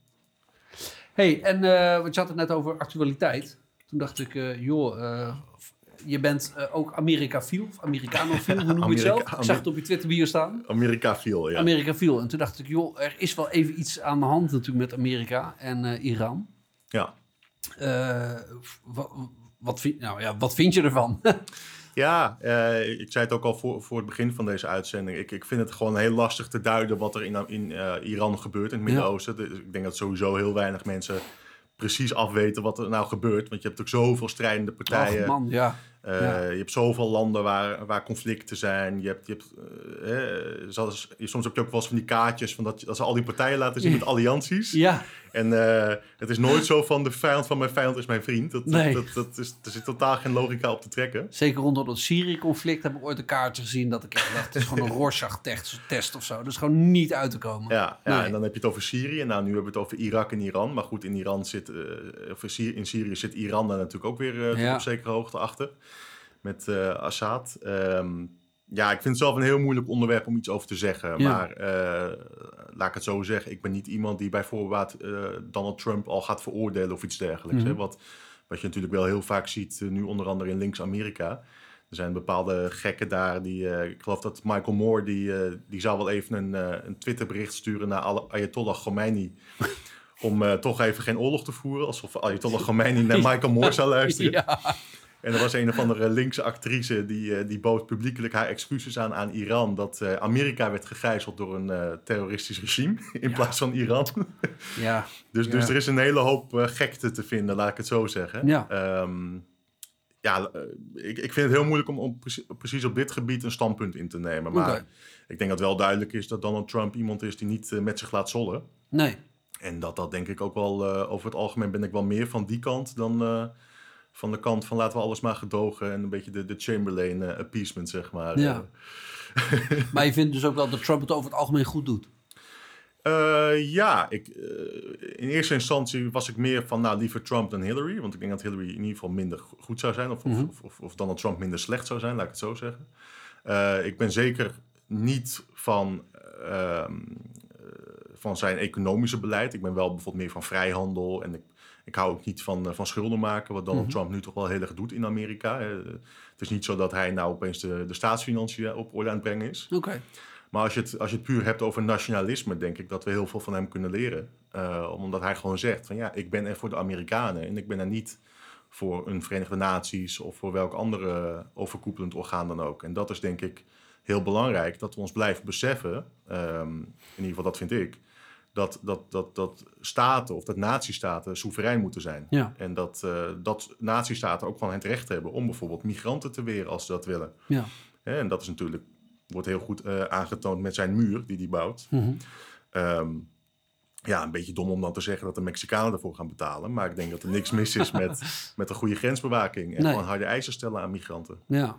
[1.14, 3.58] hey, en eh want je had het net over actualiteit.
[3.86, 5.36] Toen dacht ik, eh, joh, eh,
[6.06, 9.22] je bent eh, ook Amerikafiel, of Americanofiel, hoe noem je het zelf?
[9.22, 10.64] Ik zag het op je Twitter bio staan.
[10.68, 11.60] Amerika viel, ja.
[11.60, 12.20] Amerikafiel.
[12.20, 15.00] En toen dacht ik, joh, er is wel even iets aan de hand natuurlijk met
[15.00, 16.48] Amerika en eh, Iran.
[16.88, 17.14] ja.
[17.78, 18.32] Eh,
[18.84, 19.12] wat,
[19.60, 21.20] wat, vind, nou, ja, wat vind je ervan?
[21.96, 25.18] Ja, eh, ik zei het ook al voor, voor het begin van deze uitzending.
[25.18, 27.72] Ik, ik vind het gewoon heel lastig te duiden wat er in, in
[28.04, 29.36] Iran gebeurt, in het Midden-Oosten.
[29.36, 31.20] Dus Ik denk dat sowieso heel weinig mensen
[31.76, 33.50] precies afweten wat er nou gebeurt.
[33.50, 35.22] Want je hebt ook zoveel strijdende partijen.
[35.22, 35.76] Och, man, ja.
[36.04, 36.44] Eh, Ja.
[36.50, 39.02] Je hebt zoveel landen waar, waar conflicten zijn.
[39.02, 39.54] Je hebt, je hebt,
[40.04, 42.56] eh, eh, soms heb je ook wel eens van die kaartjes...
[42.56, 44.72] Van dat, dat ze al die partijen laten zien met allianties.
[44.72, 45.54] Ja, En
[45.88, 48.52] eh, het is nooit zo van de vijand van mijn vijand is mijn vriend.
[48.52, 48.94] Dat, Nee.
[48.94, 51.28] dat, dat is, er zit totaal geen logica op te trekken.
[51.30, 54.64] zeker rondom het Syrië-conflict heb ik ooit een kaartje gezien dat ik dacht, het is
[54.64, 56.38] gewoon een Rorschach-test test of zo.
[56.38, 57.74] Dat is gewoon niet uit te komen.
[57.76, 58.26] Ja, ja Nee.
[58.26, 59.24] en dan heb je het over Syrië.
[59.24, 60.74] Nou, nu hebben we het over Irak en Iran.
[60.74, 61.72] Maar goed, in, Iran zit,
[62.32, 65.70] of in Syrië- zit Iran daar natuurlijk ook weer op zekere hoogte achter.
[66.44, 67.58] Met eh, Assad.
[67.62, 68.26] Ehm,
[68.74, 71.18] ja, ik vind het zelf een heel moeilijk onderwerp om iets over te zeggen.
[71.18, 71.30] Ja.
[71.30, 72.18] Maar eh,
[72.74, 73.52] laat ik het zo zeggen.
[73.52, 75.10] Ik ben niet iemand die bij voorbaat eh,
[75.44, 77.62] Donald Trump al gaat veroordelen of iets dergelijks.
[77.62, 77.72] Mhm.
[77.72, 77.78] hè.
[77.78, 78.00] Wat,
[78.48, 81.30] wat je natuurlijk wel heel vaak ziet, nu onder andere in links-Amerika.
[81.90, 85.32] Er zijn bepaalde gekken daar die, ik geloof dat Michael Moore, die,
[85.70, 89.34] die zou wel even een, eh, een Twitterbericht sturen naar Ayatollah Khomeini.
[90.22, 91.88] om toch even geen oorlog te voeren.
[91.88, 94.32] Alsof Ayatollah Khomeini naar Michael Moore zou luisteren.
[94.32, 94.60] Ja,
[95.24, 99.00] En er was een of andere linkse actrice die, eh, die bood publiekelijk haar excuses
[99.00, 99.76] aan aan Iran.
[99.76, 103.36] Dat eh, Amerika werd gegijzeld door een eh, terroristisch regime in Ja.
[103.36, 104.08] plaats van Iran.
[104.80, 105.06] ja.
[105.32, 105.52] Dus, Ja.
[105.52, 108.48] dus er is een hele hoop gekte te vinden, laat ik het zo zeggen.
[108.48, 108.70] Ja.
[108.70, 109.38] Ehm,
[110.20, 110.50] ja,
[110.96, 113.96] ik, ik vind het heel moeilijk om, om precies, precies op dit gebied een standpunt
[113.96, 114.52] in te nemen.
[114.52, 114.86] Maar
[115.28, 118.12] ik denk dat wel duidelijk is dat Donald Trump iemand is die niet met zich
[118.12, 118.64] laat zollen.
[118.90, 119.16] Nee.
[119.60, 122.46] En dat dat denk ik ook wel, over het algemeen ben ik wel meer van
[122.46, 123.52] die kant dan
[124.16, 127.24] van de kant van laten we alles maar gedogen en een beetje de, de Chamberlain
[127.24, 128.40] eh, appeasement, zeg maar.
[128.40, 128.66] Ja.
[129.94, 132.08] Maar je vindt dus ook wel dat Trump het over het algemeen goed doet.
[133.02, 134.44] Eh, ja, ik, eh,
[135.16, 138.00] in eerste instantie was ik meer van, nou, liever Trump dan Hillary.
[138.02, 140.12] Want ik denk dat Hillary in ieder geval minder go- goed zou zijn.
[140.12, 140.44] Of, Mhm.
[140.44, 142.88] of, of, of Donald Trump minder slecht zou zijn, laat ik het zo zeggen.
[143.44, 144.52] Eh, ik ben zeker
[144.88, 146.04] niet van,
[146.44, 146.94] ehm,
[147.60, 147.66] eh,
[148.14, 149.54] van zijn economische beleid.
[149.54, 151.42] Ik ben wel bijvoorbeeld meer van vrijhandel en ik,
[151.84, 154.62] ik hou ook niet van, van schulden maken, wat Donald Trump nu toch wel heel
[154.62, 155.60] erg doet in Amerika.
[155.60, 159.24] het is niet zo dat hij nou opeens de, de staatsfinanciën op orde aan het
[159.24, 159.68] brengen is.
[159.72, 160.02] Oké.
[160.50, 163.10] Maar als je, het, als je het puur hebt over nationalisme, denk ik dat we
[163.10, 164.30] heel veel van hem kunnen leren.
[164.98, 167.80] omdat hij gewoon zegt van ja, ik ben er voor de Amerikanen en ik ben
[167.80, 168.20] er niet
[168.70, 172.84] voor een Verenigde Naties of voor welk andere overkoepelend orgaan dan ook.
[172.84, 173.64] En dat is denk ik
[174.04, 178.00] heel belangrijk, dat we ons blijven beseffen, um, in ieder geval dat vind ik,
[178.54, 182.28] dat, dat, dat, dat staten of dat natiestaten soeverein moeten zijn.
[182.30, 182.54] Ja.
[182.58, 186.72] En dat, uh, dat natiestaten ook gewoon het recht hebben om bijvoorbeeld migranten te weren
[186.72, 187.34] als ze dat willen.
[187.48, 187.66] Ja.
[188.04, 188.84] En dat is natuurlijk,
[189.28, 191.88] wordt heel goed uh, aangetoond met zijn muur die hij bouwt.
[191.90, 192.18] Mm -hmm.
[192.82, 193.32] um,
[193.96, 196.74] ja, een beetje dom om dan te zeggen dat de Mexicanen ervoor gaan betalen.
[196.74, 199.76] Maar ik denk dat er niks mis is met, met een goede grensbewaking.
[199.76, 199.92] En Nee.
[199.92, 201.40] gewoon harde eisen stellen aan migranten.
[201.48, 201.78] Ja.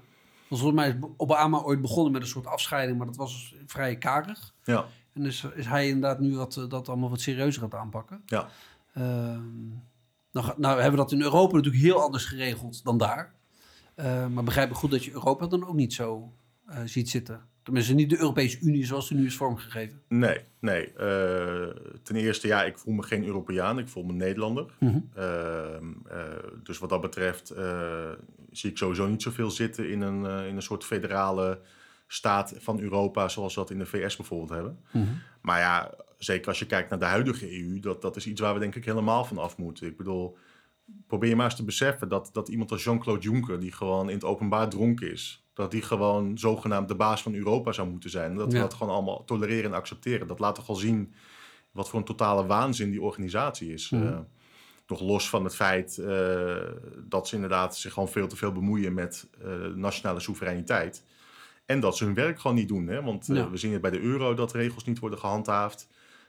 [0.49, 4.55] Volgens mij is Obama ooit begonnen met een soort afscheiding, maar dat was vrij karig.
[4.65, 8.23] Ja, En dus is hij inderdaad nu wat, eh, dat allemaal wat serieuzer het aanpakken.
[8.27, 8.49] ja.
[8.95, 9.69] Ehm,
[10.33, 13.35] nou, nou hebben we dat in Europa natuurlijk heel anders geregeld dan daar.
[13.95, 16.33] Eh, maar begrijp ik goed dat je Europa dan ook niet zo
[16.67, 17.41] eh, ziet zitten.
[17.63, 20.01] Tenminste, niet de Europese Unie zoals die nu is vormgegeven.
[20.09, 20.93] Nee, nee.
[20.93, 23.79] Eh, ten eerste, ja, ik voel me geen Europeaan.
[23.79, 24.67] Ik voel me Nederlander.
[24.79, 24.99] Mhm.
[25.15, 26.23] Ehm, eh,
[26.63, 27.53] dus wat dat betreft
[28.51, 31.61] zie ik sowieso niet zoveel zitten in een, in een soort federale
[32.07, 34.79] staat van Europa, zoals we dat in de VS bijvoorbeeld hebben.
[35.41, 38.55] Maar ja, zeker als je kijkt naar de huidige EU, dat, dat is iets waar
[38.55, 39.87] we denk ik helemaal van af moeten.
[39.87, 40.37] Ik bedoel,
[41.07, 44.15] probeer je maar eens te beseffen dat, dat iemand als Jean-Claude Juncker, die gewoon in
[44.15, 48.31] het openbaar dronken is, dat die gewoon zogenaamd de baas van Europa zou moeten zijn.
[48.31, 50.27] En dat we dat gewoon allemaal tolereren en accepteren.
[50.27, 51.15] Dat laat toch al zien
[51.71, 53.91] wat voor een totale waanzin die organisatie is.
[53.91, 54.07] Mhm.
[54.07, 54.19] Eh,
[54.87, 56.57] nog los van het feit eh,
[57.05, 61.05] dat ze inderdaad zich gewoon veel te veel bemoeien met eh, nationale soevereiniteit.
[61.67, 62.87] En dat ze hun werk gewoon niet doen.
[62.87, 63.03] Hè?
[63.03, 65.89] Want eh, we zien het bij de euro dat regels niet worden gehandhaafd.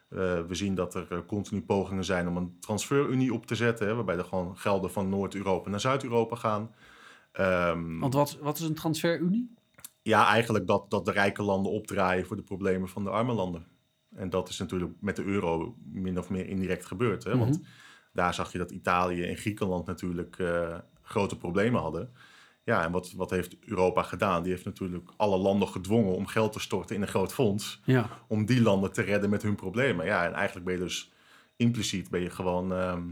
[0.09, 3.87] Eh, we zien dat er eh, continu pogingen zijn om een transferunie op te zetten.
[3.87, 3.95] Hè?
[3.95, 6.75] Waarbij er gewoon gelden van Noord-Europa naar Zuid-Europa gaan.
[7.31, 9.53] Ehm, Want wat, wat is een transferunie?
[10.01, 13.67] ja, eigenlijk dat, dat de rijke landen opdraaien voor de problemen van de arme landen.
[14.15, 17.23] En dat is natuurlijk met de euro min of meer indirect gebeurd.
[17.23, 17.37] Hè?
[17.37, 17.59] Want
[18.13, 20.43] daar zag je dat Italië en Griekenland natuurlijk
[21.01, 22.13] grote problemen hadden.
[22.65, 24.43] Ja, en wat, wat heeft Europa gedaan?
[24.43, 27.81] Die heeft natuurlijk alle landen gedwongen om geld te storten in een groot fonds.
[27.83, 28.09] Ja.
[28.27, 30.05] Om die landen te redden met hun problemen.
[30.05, 31.11] Ja, en eigenlijk ben je dus
[31.55, 33.03] impliciet ben je gewoon ehm,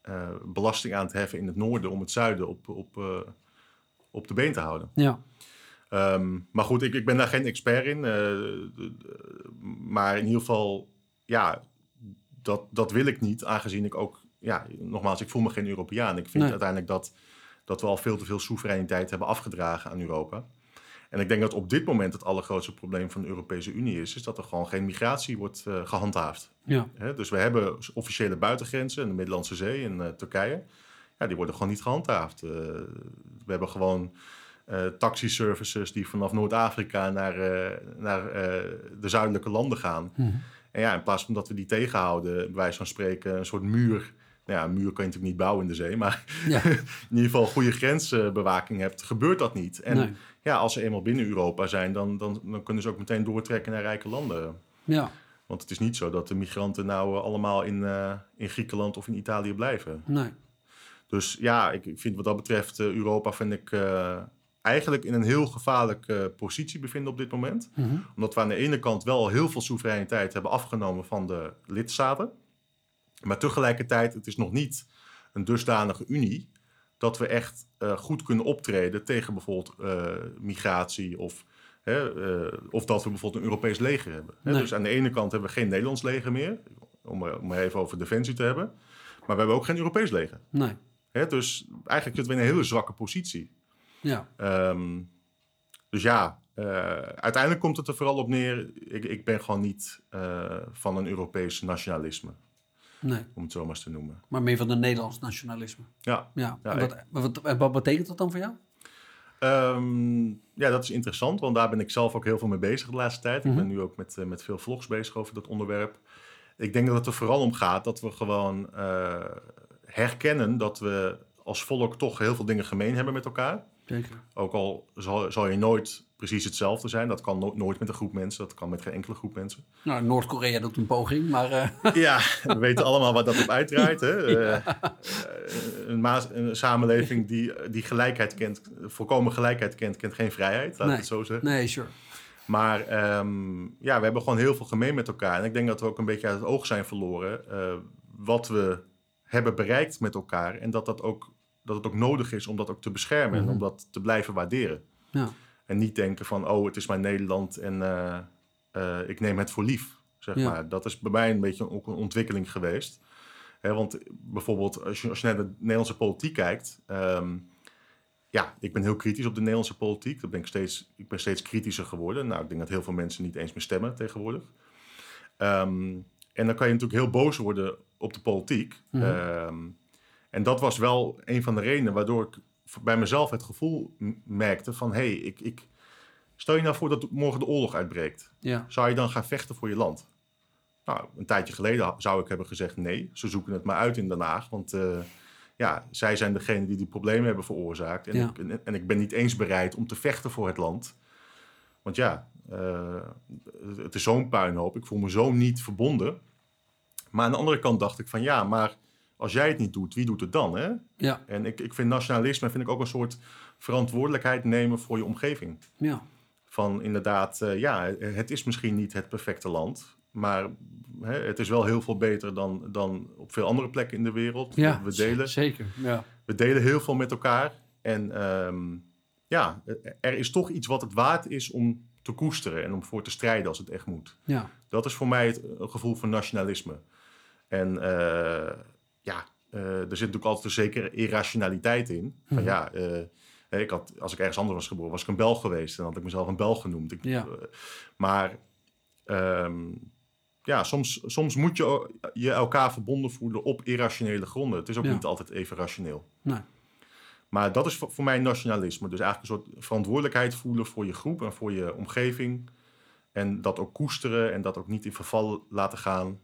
[0.00, 3.20] eh, belasting aan het heffen in het noorden om het zuiden op, op, eh,
[4.10, 4.90] op de been te houden.
[4.94, 5.20] Ja.
[5.88, 8.04] Ehm, maar goed, ik, ik ben daar geen expert in.
[8.04, 8.36] eh,
[9.88, 10.88] maar in ieder geval,
[11.24, 11.62] ja,
[12.42, 13.44] dat, dat wil ik niet.
[13.44, 16.16] Aangezien ik ook, ja, nogmaals, ik voel me geen Europeaan.
[16.18, 16.50] Ik vind Nee.
[16.50, 17.14] uiteindelijk dat,
[17.68, 20.44] dat we al veel te veel soevereiniteit hebben afgedragen aan Europa.
[21.10, 24.16] En ik denk dat op dit moment het allergrootste probleem van de Europese Unie is,
[24.16, 26.52] is dat er gewoon geen migratie wordt eh, gehandhaafd.
[26.64, 26.86] Ja.
[27.16, 30.62] Dus we hebben officiële buitengrenzen in de Middellandse Zee en eh, Turkije.
[31.18, 32.42] Ja, die worden gewoon niet gehandhaafd.
[32.42, 32.50] Eh,
[33.44, 34.12] we hebben gewoon
[34.98, 37.34] taxiservices die vanaf Noord-Afrika naar,
[37.96, 38.22] naar
[39.00, 40.12] de zuidelijke landen gaan.
[40.16, 40.30] Mhm.
[40.70, 43.62] En ja, in plaats van dat we die tegenhouden, bij wijze van spreken, een soort
[43.62, 44.12] muur.
[44.48, 46.64] Nou ja, een muur kan je natuurlijk niet bouwen in de zee, maar Ja.
[47.10, 49.80] in ieder geval goede grensbewaking hebt, gebeurt dat niet.
[49.80, 50.12] En Nee.
[50.42, 53.72] ja, als ze eenmaal binnen Europa zijn, dan, dan, dan kunnen ze ook meteen doortrekken
[53.72, 54.56] naar rijke landen.
[54.84, 55.10] Ja.
[55.48, 58.96] Want het is niet zo dat de migranten nou eh, allemaal in, eh, in Griekenland
[58.96, 60.02] of in Italië blijven.
[60.06, 60.30] Nee.
[61.06, 63.72] Dus ja, ik, vind wat dat betreft eh, Europa vind ik
[64.62, 67.70] eigenlijk in een heel gevaarlijke positie bevinden op dit moment.
[67.74, 67.96] Mhm.
[68.16, 72.30] Omdat we aan de ene kant wel heel veel soevereiniteit hebben afgenomen van de lidstaten.
[73.22, 74.86] Maar tegelijkertijd, het is nog niet
[75.32, 76.50] een dusdanige unie
[76.98, 81.44] dat we echt eh, goed kunnen optreden tegen bijvoorbeeld eh, migratie of,
[81.82, 84.34] hè, eh, of dat we bijvoorbeeld een Europees leger hebben.
[84.42, 84.52] Hè?
[84.52, 84.60] Nee.
[84.60, 86.60] Dus aan de ene kant hebben we geen Nederlands leger meer,
[87.02, 88.64] om, om even over defensie te hebben.
[89.18, 90.40] Maar we hebben ook geen Europees leger.
[90.50, 90.76] Nee.
[91.10, 91.26] Hè?
[91.26, 93.56] Dus eigenlijk zitten we in een hele zwakke positie.
[94.00, 94.28] Ja.
[94.36, 95.02] Ehm,
[95.88, 96.42] dus ja,
[97.14, 98.70] uiteindelijk komt het er vooral op neer.
[98.74, 100.00] Ik, ik ben gewoon niet
[100.72, 102.34] van een Europees nationalisme,
[103.00, 103.24] Nee.
[103.34, 104.22] om het zo maar eens te noemen.
[104.28, 105.84] Maar meer van een Nederlands nationalisme.
[106.00, 106.58] Ja, Ja.
[106.62, 106.78] Ja, en
[107.10, 108.52] wat, wat, wat betekent dat dan voor jou?
[109.38, 112.88] Ehm, ja, dat is interessant, want daar ben ik zelf ook heel veel mee bezig
[112.88, 113.44] de laatste tijd.
[113.44, 113.52] Mhm.
[113.52, 115.98] Ik ben nu ook met, eh, met veel vlogs bezig over dat onderwerp.
[116.56, 119.24] Ik denk dat het er vooral om gaat dat we gewoon eh,
[119.86, 123.64] herkennen dat we als volk toch heel veel dingen gemeen hebben met elkaar.
[123.84, 124.22] Zeker.
[124.34, 127.08] Ook al zal, zal je nooit precies hetzelfde zijn.
[127.08, 128.44] Dat kan no- nooit met een groep mensen.
[128.44, 129.64] Dat kan met geen enkele groep mensen.
[129.82, 131.50] Nou, Noord-Korea doet een poging, maar...
[131.52, 134.00] eh, Ja, we weten allemaal wat dat op uitdraait.
[134.00, 134.16] Hè?
[134.26, 134.62] Eh, eh,
[136.32, 140.78] een, samenleving die, die gelijkheid kent, volkomen gelijkheid kent, kent geen vrijheid.
[140.78, 140.96] Laat Nee.
[140.96, 141.46] het zo zeggen.
[141.48, 141.86] nee, sure.
[142.46, 145.38] Maar ehm, ja, we hebben gewoon heel veel gemeen met elkaar.
[145.38, 147.40] En ik denk dat we ook een beetje uit het oog zijn verloren
[148.16, 148.78] wat we
[149.22, 150.54] hebben bereikt met elkaar.
[150.58, 153.44] En dat, dat, ook, dat het ook nodig is om dat ook te beschermen en
[153.44, 153.52] Mhm.
[153.52, 154.82] om dat te blijven waarderen.
[155.10, 155.28] Ja.
[155.68, 158.18] En niet denken van, oh, het is maar Nederland en eh,
[158.70, 159.96] eh, ik neem het voor lief.
[160.18, 160.50] Zeg Ja.
[160.50, 160.68] maar.
[160.68, 163.00] Dat is bij mij een beetje ook een ontwikkeling geweest.
[163.60, 166.80] Want bijvoorbeeld, als je, als je naar de Nederlandse politiek kijkt.
[166.86, 167.36] ehm,
[168.30, 170.20] ja, ik ben heel kritisch op de Nederlandse politiek.
[170.20, 172.26] Dat ben ik, steeds, ik ben steeds kritischer geworden.
[172.26, 174.42] Nou, ik denk dat heel veel mensen niet eens meer stemmen tegenwoordig.
[175.36, 175.96] Ehm,
[176.32, 178.82] en dan kan je natuurlijk heel boos worden op de politiek.
[178.90, 179.02] Mhm.
[179.04, 179.68] Ehm,
[180.30, 182.38] en dat was wel een van de redenen waardoor ik
[182.82, 184.90] bij mezelf het gevoel merkte van...
[184.92, 185.68] hé, hey, ik, ik,
[186.36, 188.32] stel je nou voor dat morgen de oorlog uitbreekt.
[188.38, 188.64] Ja.
[188.68, 190.08] Zou je dan gaan vechten voor je land?
[190.84, 193.10] Nou, een tijdje geleden zou ik hebben gezegd nee.
[193.12, 194.48] Ze zoeken het maar uit in Den Haag.
[194.48, 194.98] Want eh,
[195.56, 198.06] ja, zij zijn degene die die problemen hebben veroorzaakt.
[198.06, 198.28] En, Ja.
[198.28, 200.96] ik, en, en ik ben niet eens bereid om te vechten voor het land.
[201.82, 203.00] Want ja, eh,
[203.76, 204.76] het is zo'n puinhoop.
[204.76, 206.20] Ik voel me zo niet verbonden.
[207.10, 208.76] Maar aan de andere kant dacht ik van ja, maar
[209.18, 210.56] als jij het niet doet, wie doet het dan?
[210.58, 210.70] Hè?
[210.96, 211.22] Ja.
[211.26, 213.18] En ik, ik vind nationalisme vind ik ook een soort
[213.58, 216.02] verantwoordelijkheid nemen voor je omgeving Ja.
[216.44, 220.46] van inderdaad, eh, ja, het is misschien niet het perfecte land, maar
[221.02, 224.12] hè, het is wel heel veel beter dan, dan op veel andere plekken in de
[224.12, 224.54] wereld.
[224.56, 224.80] Ja.
[224.84, 225.66] We, delen, Zeker.
[225.82, 226.04] Ja.
[226.24, 227.52] we delen heel veel met elkaar.
[227.82, 228.76] En ehm,
[229.26, 229.62] ja,
[230.00, 233.10] er is toch iets wat het waard is om te koesteren en om voor te
[233.10, 234.16] strijden als het echt moet.
[234.24, 234.50] Ja.
[234.68, 236.80] Dat is voor mij het eh, gevoel van nationalisme.
[237.48, 238.52] En eh,
[239.00, 242.20] ja, eh, er zit natuurlijk altijd een zekere irrationaliteit in.
[242.26, 242.46] Van Mhm.
[242.46, 245.70] ja, eh, ik had, als ik ergens anders was geboren, was ik een Belg geweest.
[245.70, 246.92] En dan had ik mezelf een Belg genoemd.
[246.92, 247.26] Ik, Ja.
[247.26, 247.32] eh,
[247.96, 248.38] maar
[249.04, 249.66] ehm,
[250.42, 254.58] ja, soms, soms moet je je elkaar verbonden voelen op irrationele gronden.
[254.58, 254.92] Het is ook Ja.
[254.92, 256.08] niet altijd even rationeel.
[256.22, 256.40] Nee.
[257.28, 258.88] Maar dat is voor voor mij nationalisme.
[258.88, 262.50] Dus eigenlijk een soort verantwoordelijkheid voelen voor je groep en voor je omgeving.
[263.12, 266.20] En dat ook koesteren en dat ook niet in verval laten gaan.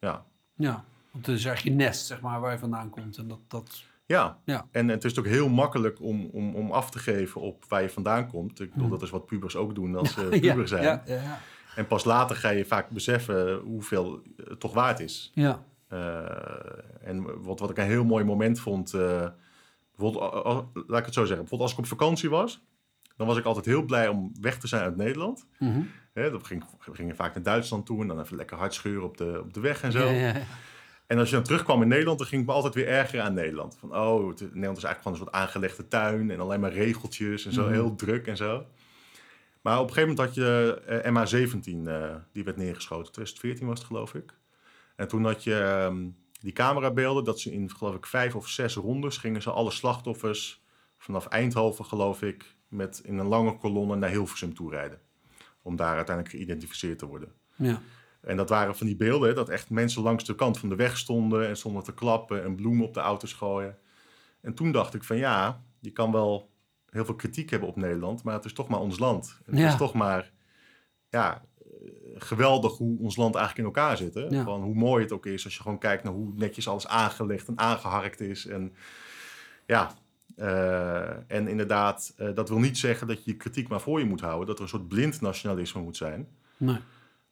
[0.00, 0.84] Ja, Ja.
[1.16, 3.16] Want het is eigenlijk je nest, zeg maar, waar je vandaan komt.
[3.16, 3.82] En dat, dat...
[4.06, 4.38] ja.
[4.44, 4.66] Ja.
[4.70, 7.88] En het is ook heel makkelijk om, om, om af te geven op waar je
[7.90, 8.60] vandaan komt.
[8.60, 8.90] Ik bedoel, Hmm.
[8.90, 10.82] dat is wat pubers ook doen als ze puber zijn.
[10.82, 11.38] Ja, ja, ja.
[11.76, 15.30] En pas later ga je vaak beseffen hoeveel het toch waard is.
[15.34, 15.62] ja.
[15.88, 19.26] Eh, en wat, wat ik een heel mooi moment vond, eh,
[19.96, 20.32] bijvoorbeeld,
[20.86, 22.64] laat ik het zo zeggen, bijvoorbeeld als ik op vakantie was,
[23.16, 25.46] dan was ik altijd heel blij om weg te zijn uit Nederland.
[25.58, 25.80] Mhm.
[26.12, 29.04] Hè, dan ging, we gingen vaak naar Duitsland toe en dan even lekker hard scheuren
[29.04, 30.08] op de, op de weg en zo.
[31.06, 33.34] En als je dan terugkwam in Nederland, dan ging ik me altijd weer ergeren aan
[33.34, 33.76] Nederland.
[33.80, 37.46] Van, oh, het, Nederland is eigenlijk van een soort aangelegde tuin en alleen maar regeltjes
[37.46, 37.72] en zo, Mhm.
[37.72, 38.66] heel druk en zo.
[39.60, 43.12] Maar op een gegeven moment had je eh, MH17, eh, die werd neergeschoten.
[43.12, 44.34] 2014 was het, geloof ik.
[44.96, 46.06] En toen had je ehm,
[46.40, 50.64] die camerabeelden, dat ze in, geloof ik, vijf of zes rondes gingen ze alle slachtoffers
[50.98, 55.00] vanaf Eindhoven, geloof ik, met in een lange kolonne naar Hilversum toe rijden.
[55.62, 57.32] Om daar uiteindelijk geïdentificeerd te worden.
[57.56, 57.80] ja.
[58.26, 60.98] En dat waren van die beelden, dat echt mensen langs de kant van de weg
[60.98, 63.78] stonden en stonden te klappen en bloemen op de auto's gooien.
[64.40, 66.50] En toen dacht ik van ja, je kan wel
[66.90, 69.38] heel veel kritiek hebben op Nederland, maar het is toch maar ons land.
[69.44, 69.68] Het Ja.
[69.68, 70.32] is toch maar
[71.08, 71.66] ja, eh,
[72.14, 74.14] geweldig hoe ons land eigenlijk in elkaar zit.
[74.14, 74.20] Hè?
[74.20, 74.42] Ja.
[74.42, 77.48] Gewoon hoe mooi het ook is als je gewoon kijkt naar hoe netjes alles aangelegd
[77.48, 78.46] en aangeharkt is.
[78.46, 78.74] En
[79.66, 79.94] ja,
[80.36, 84.04] eh, en inderdaad, eh, dat wil niet zeggen dat je je kritiek maar voor je
[84.06, 86.28] moet houden, dat er een soort blind nationalisme moet zijn.
[86.56, 86.78] Nee.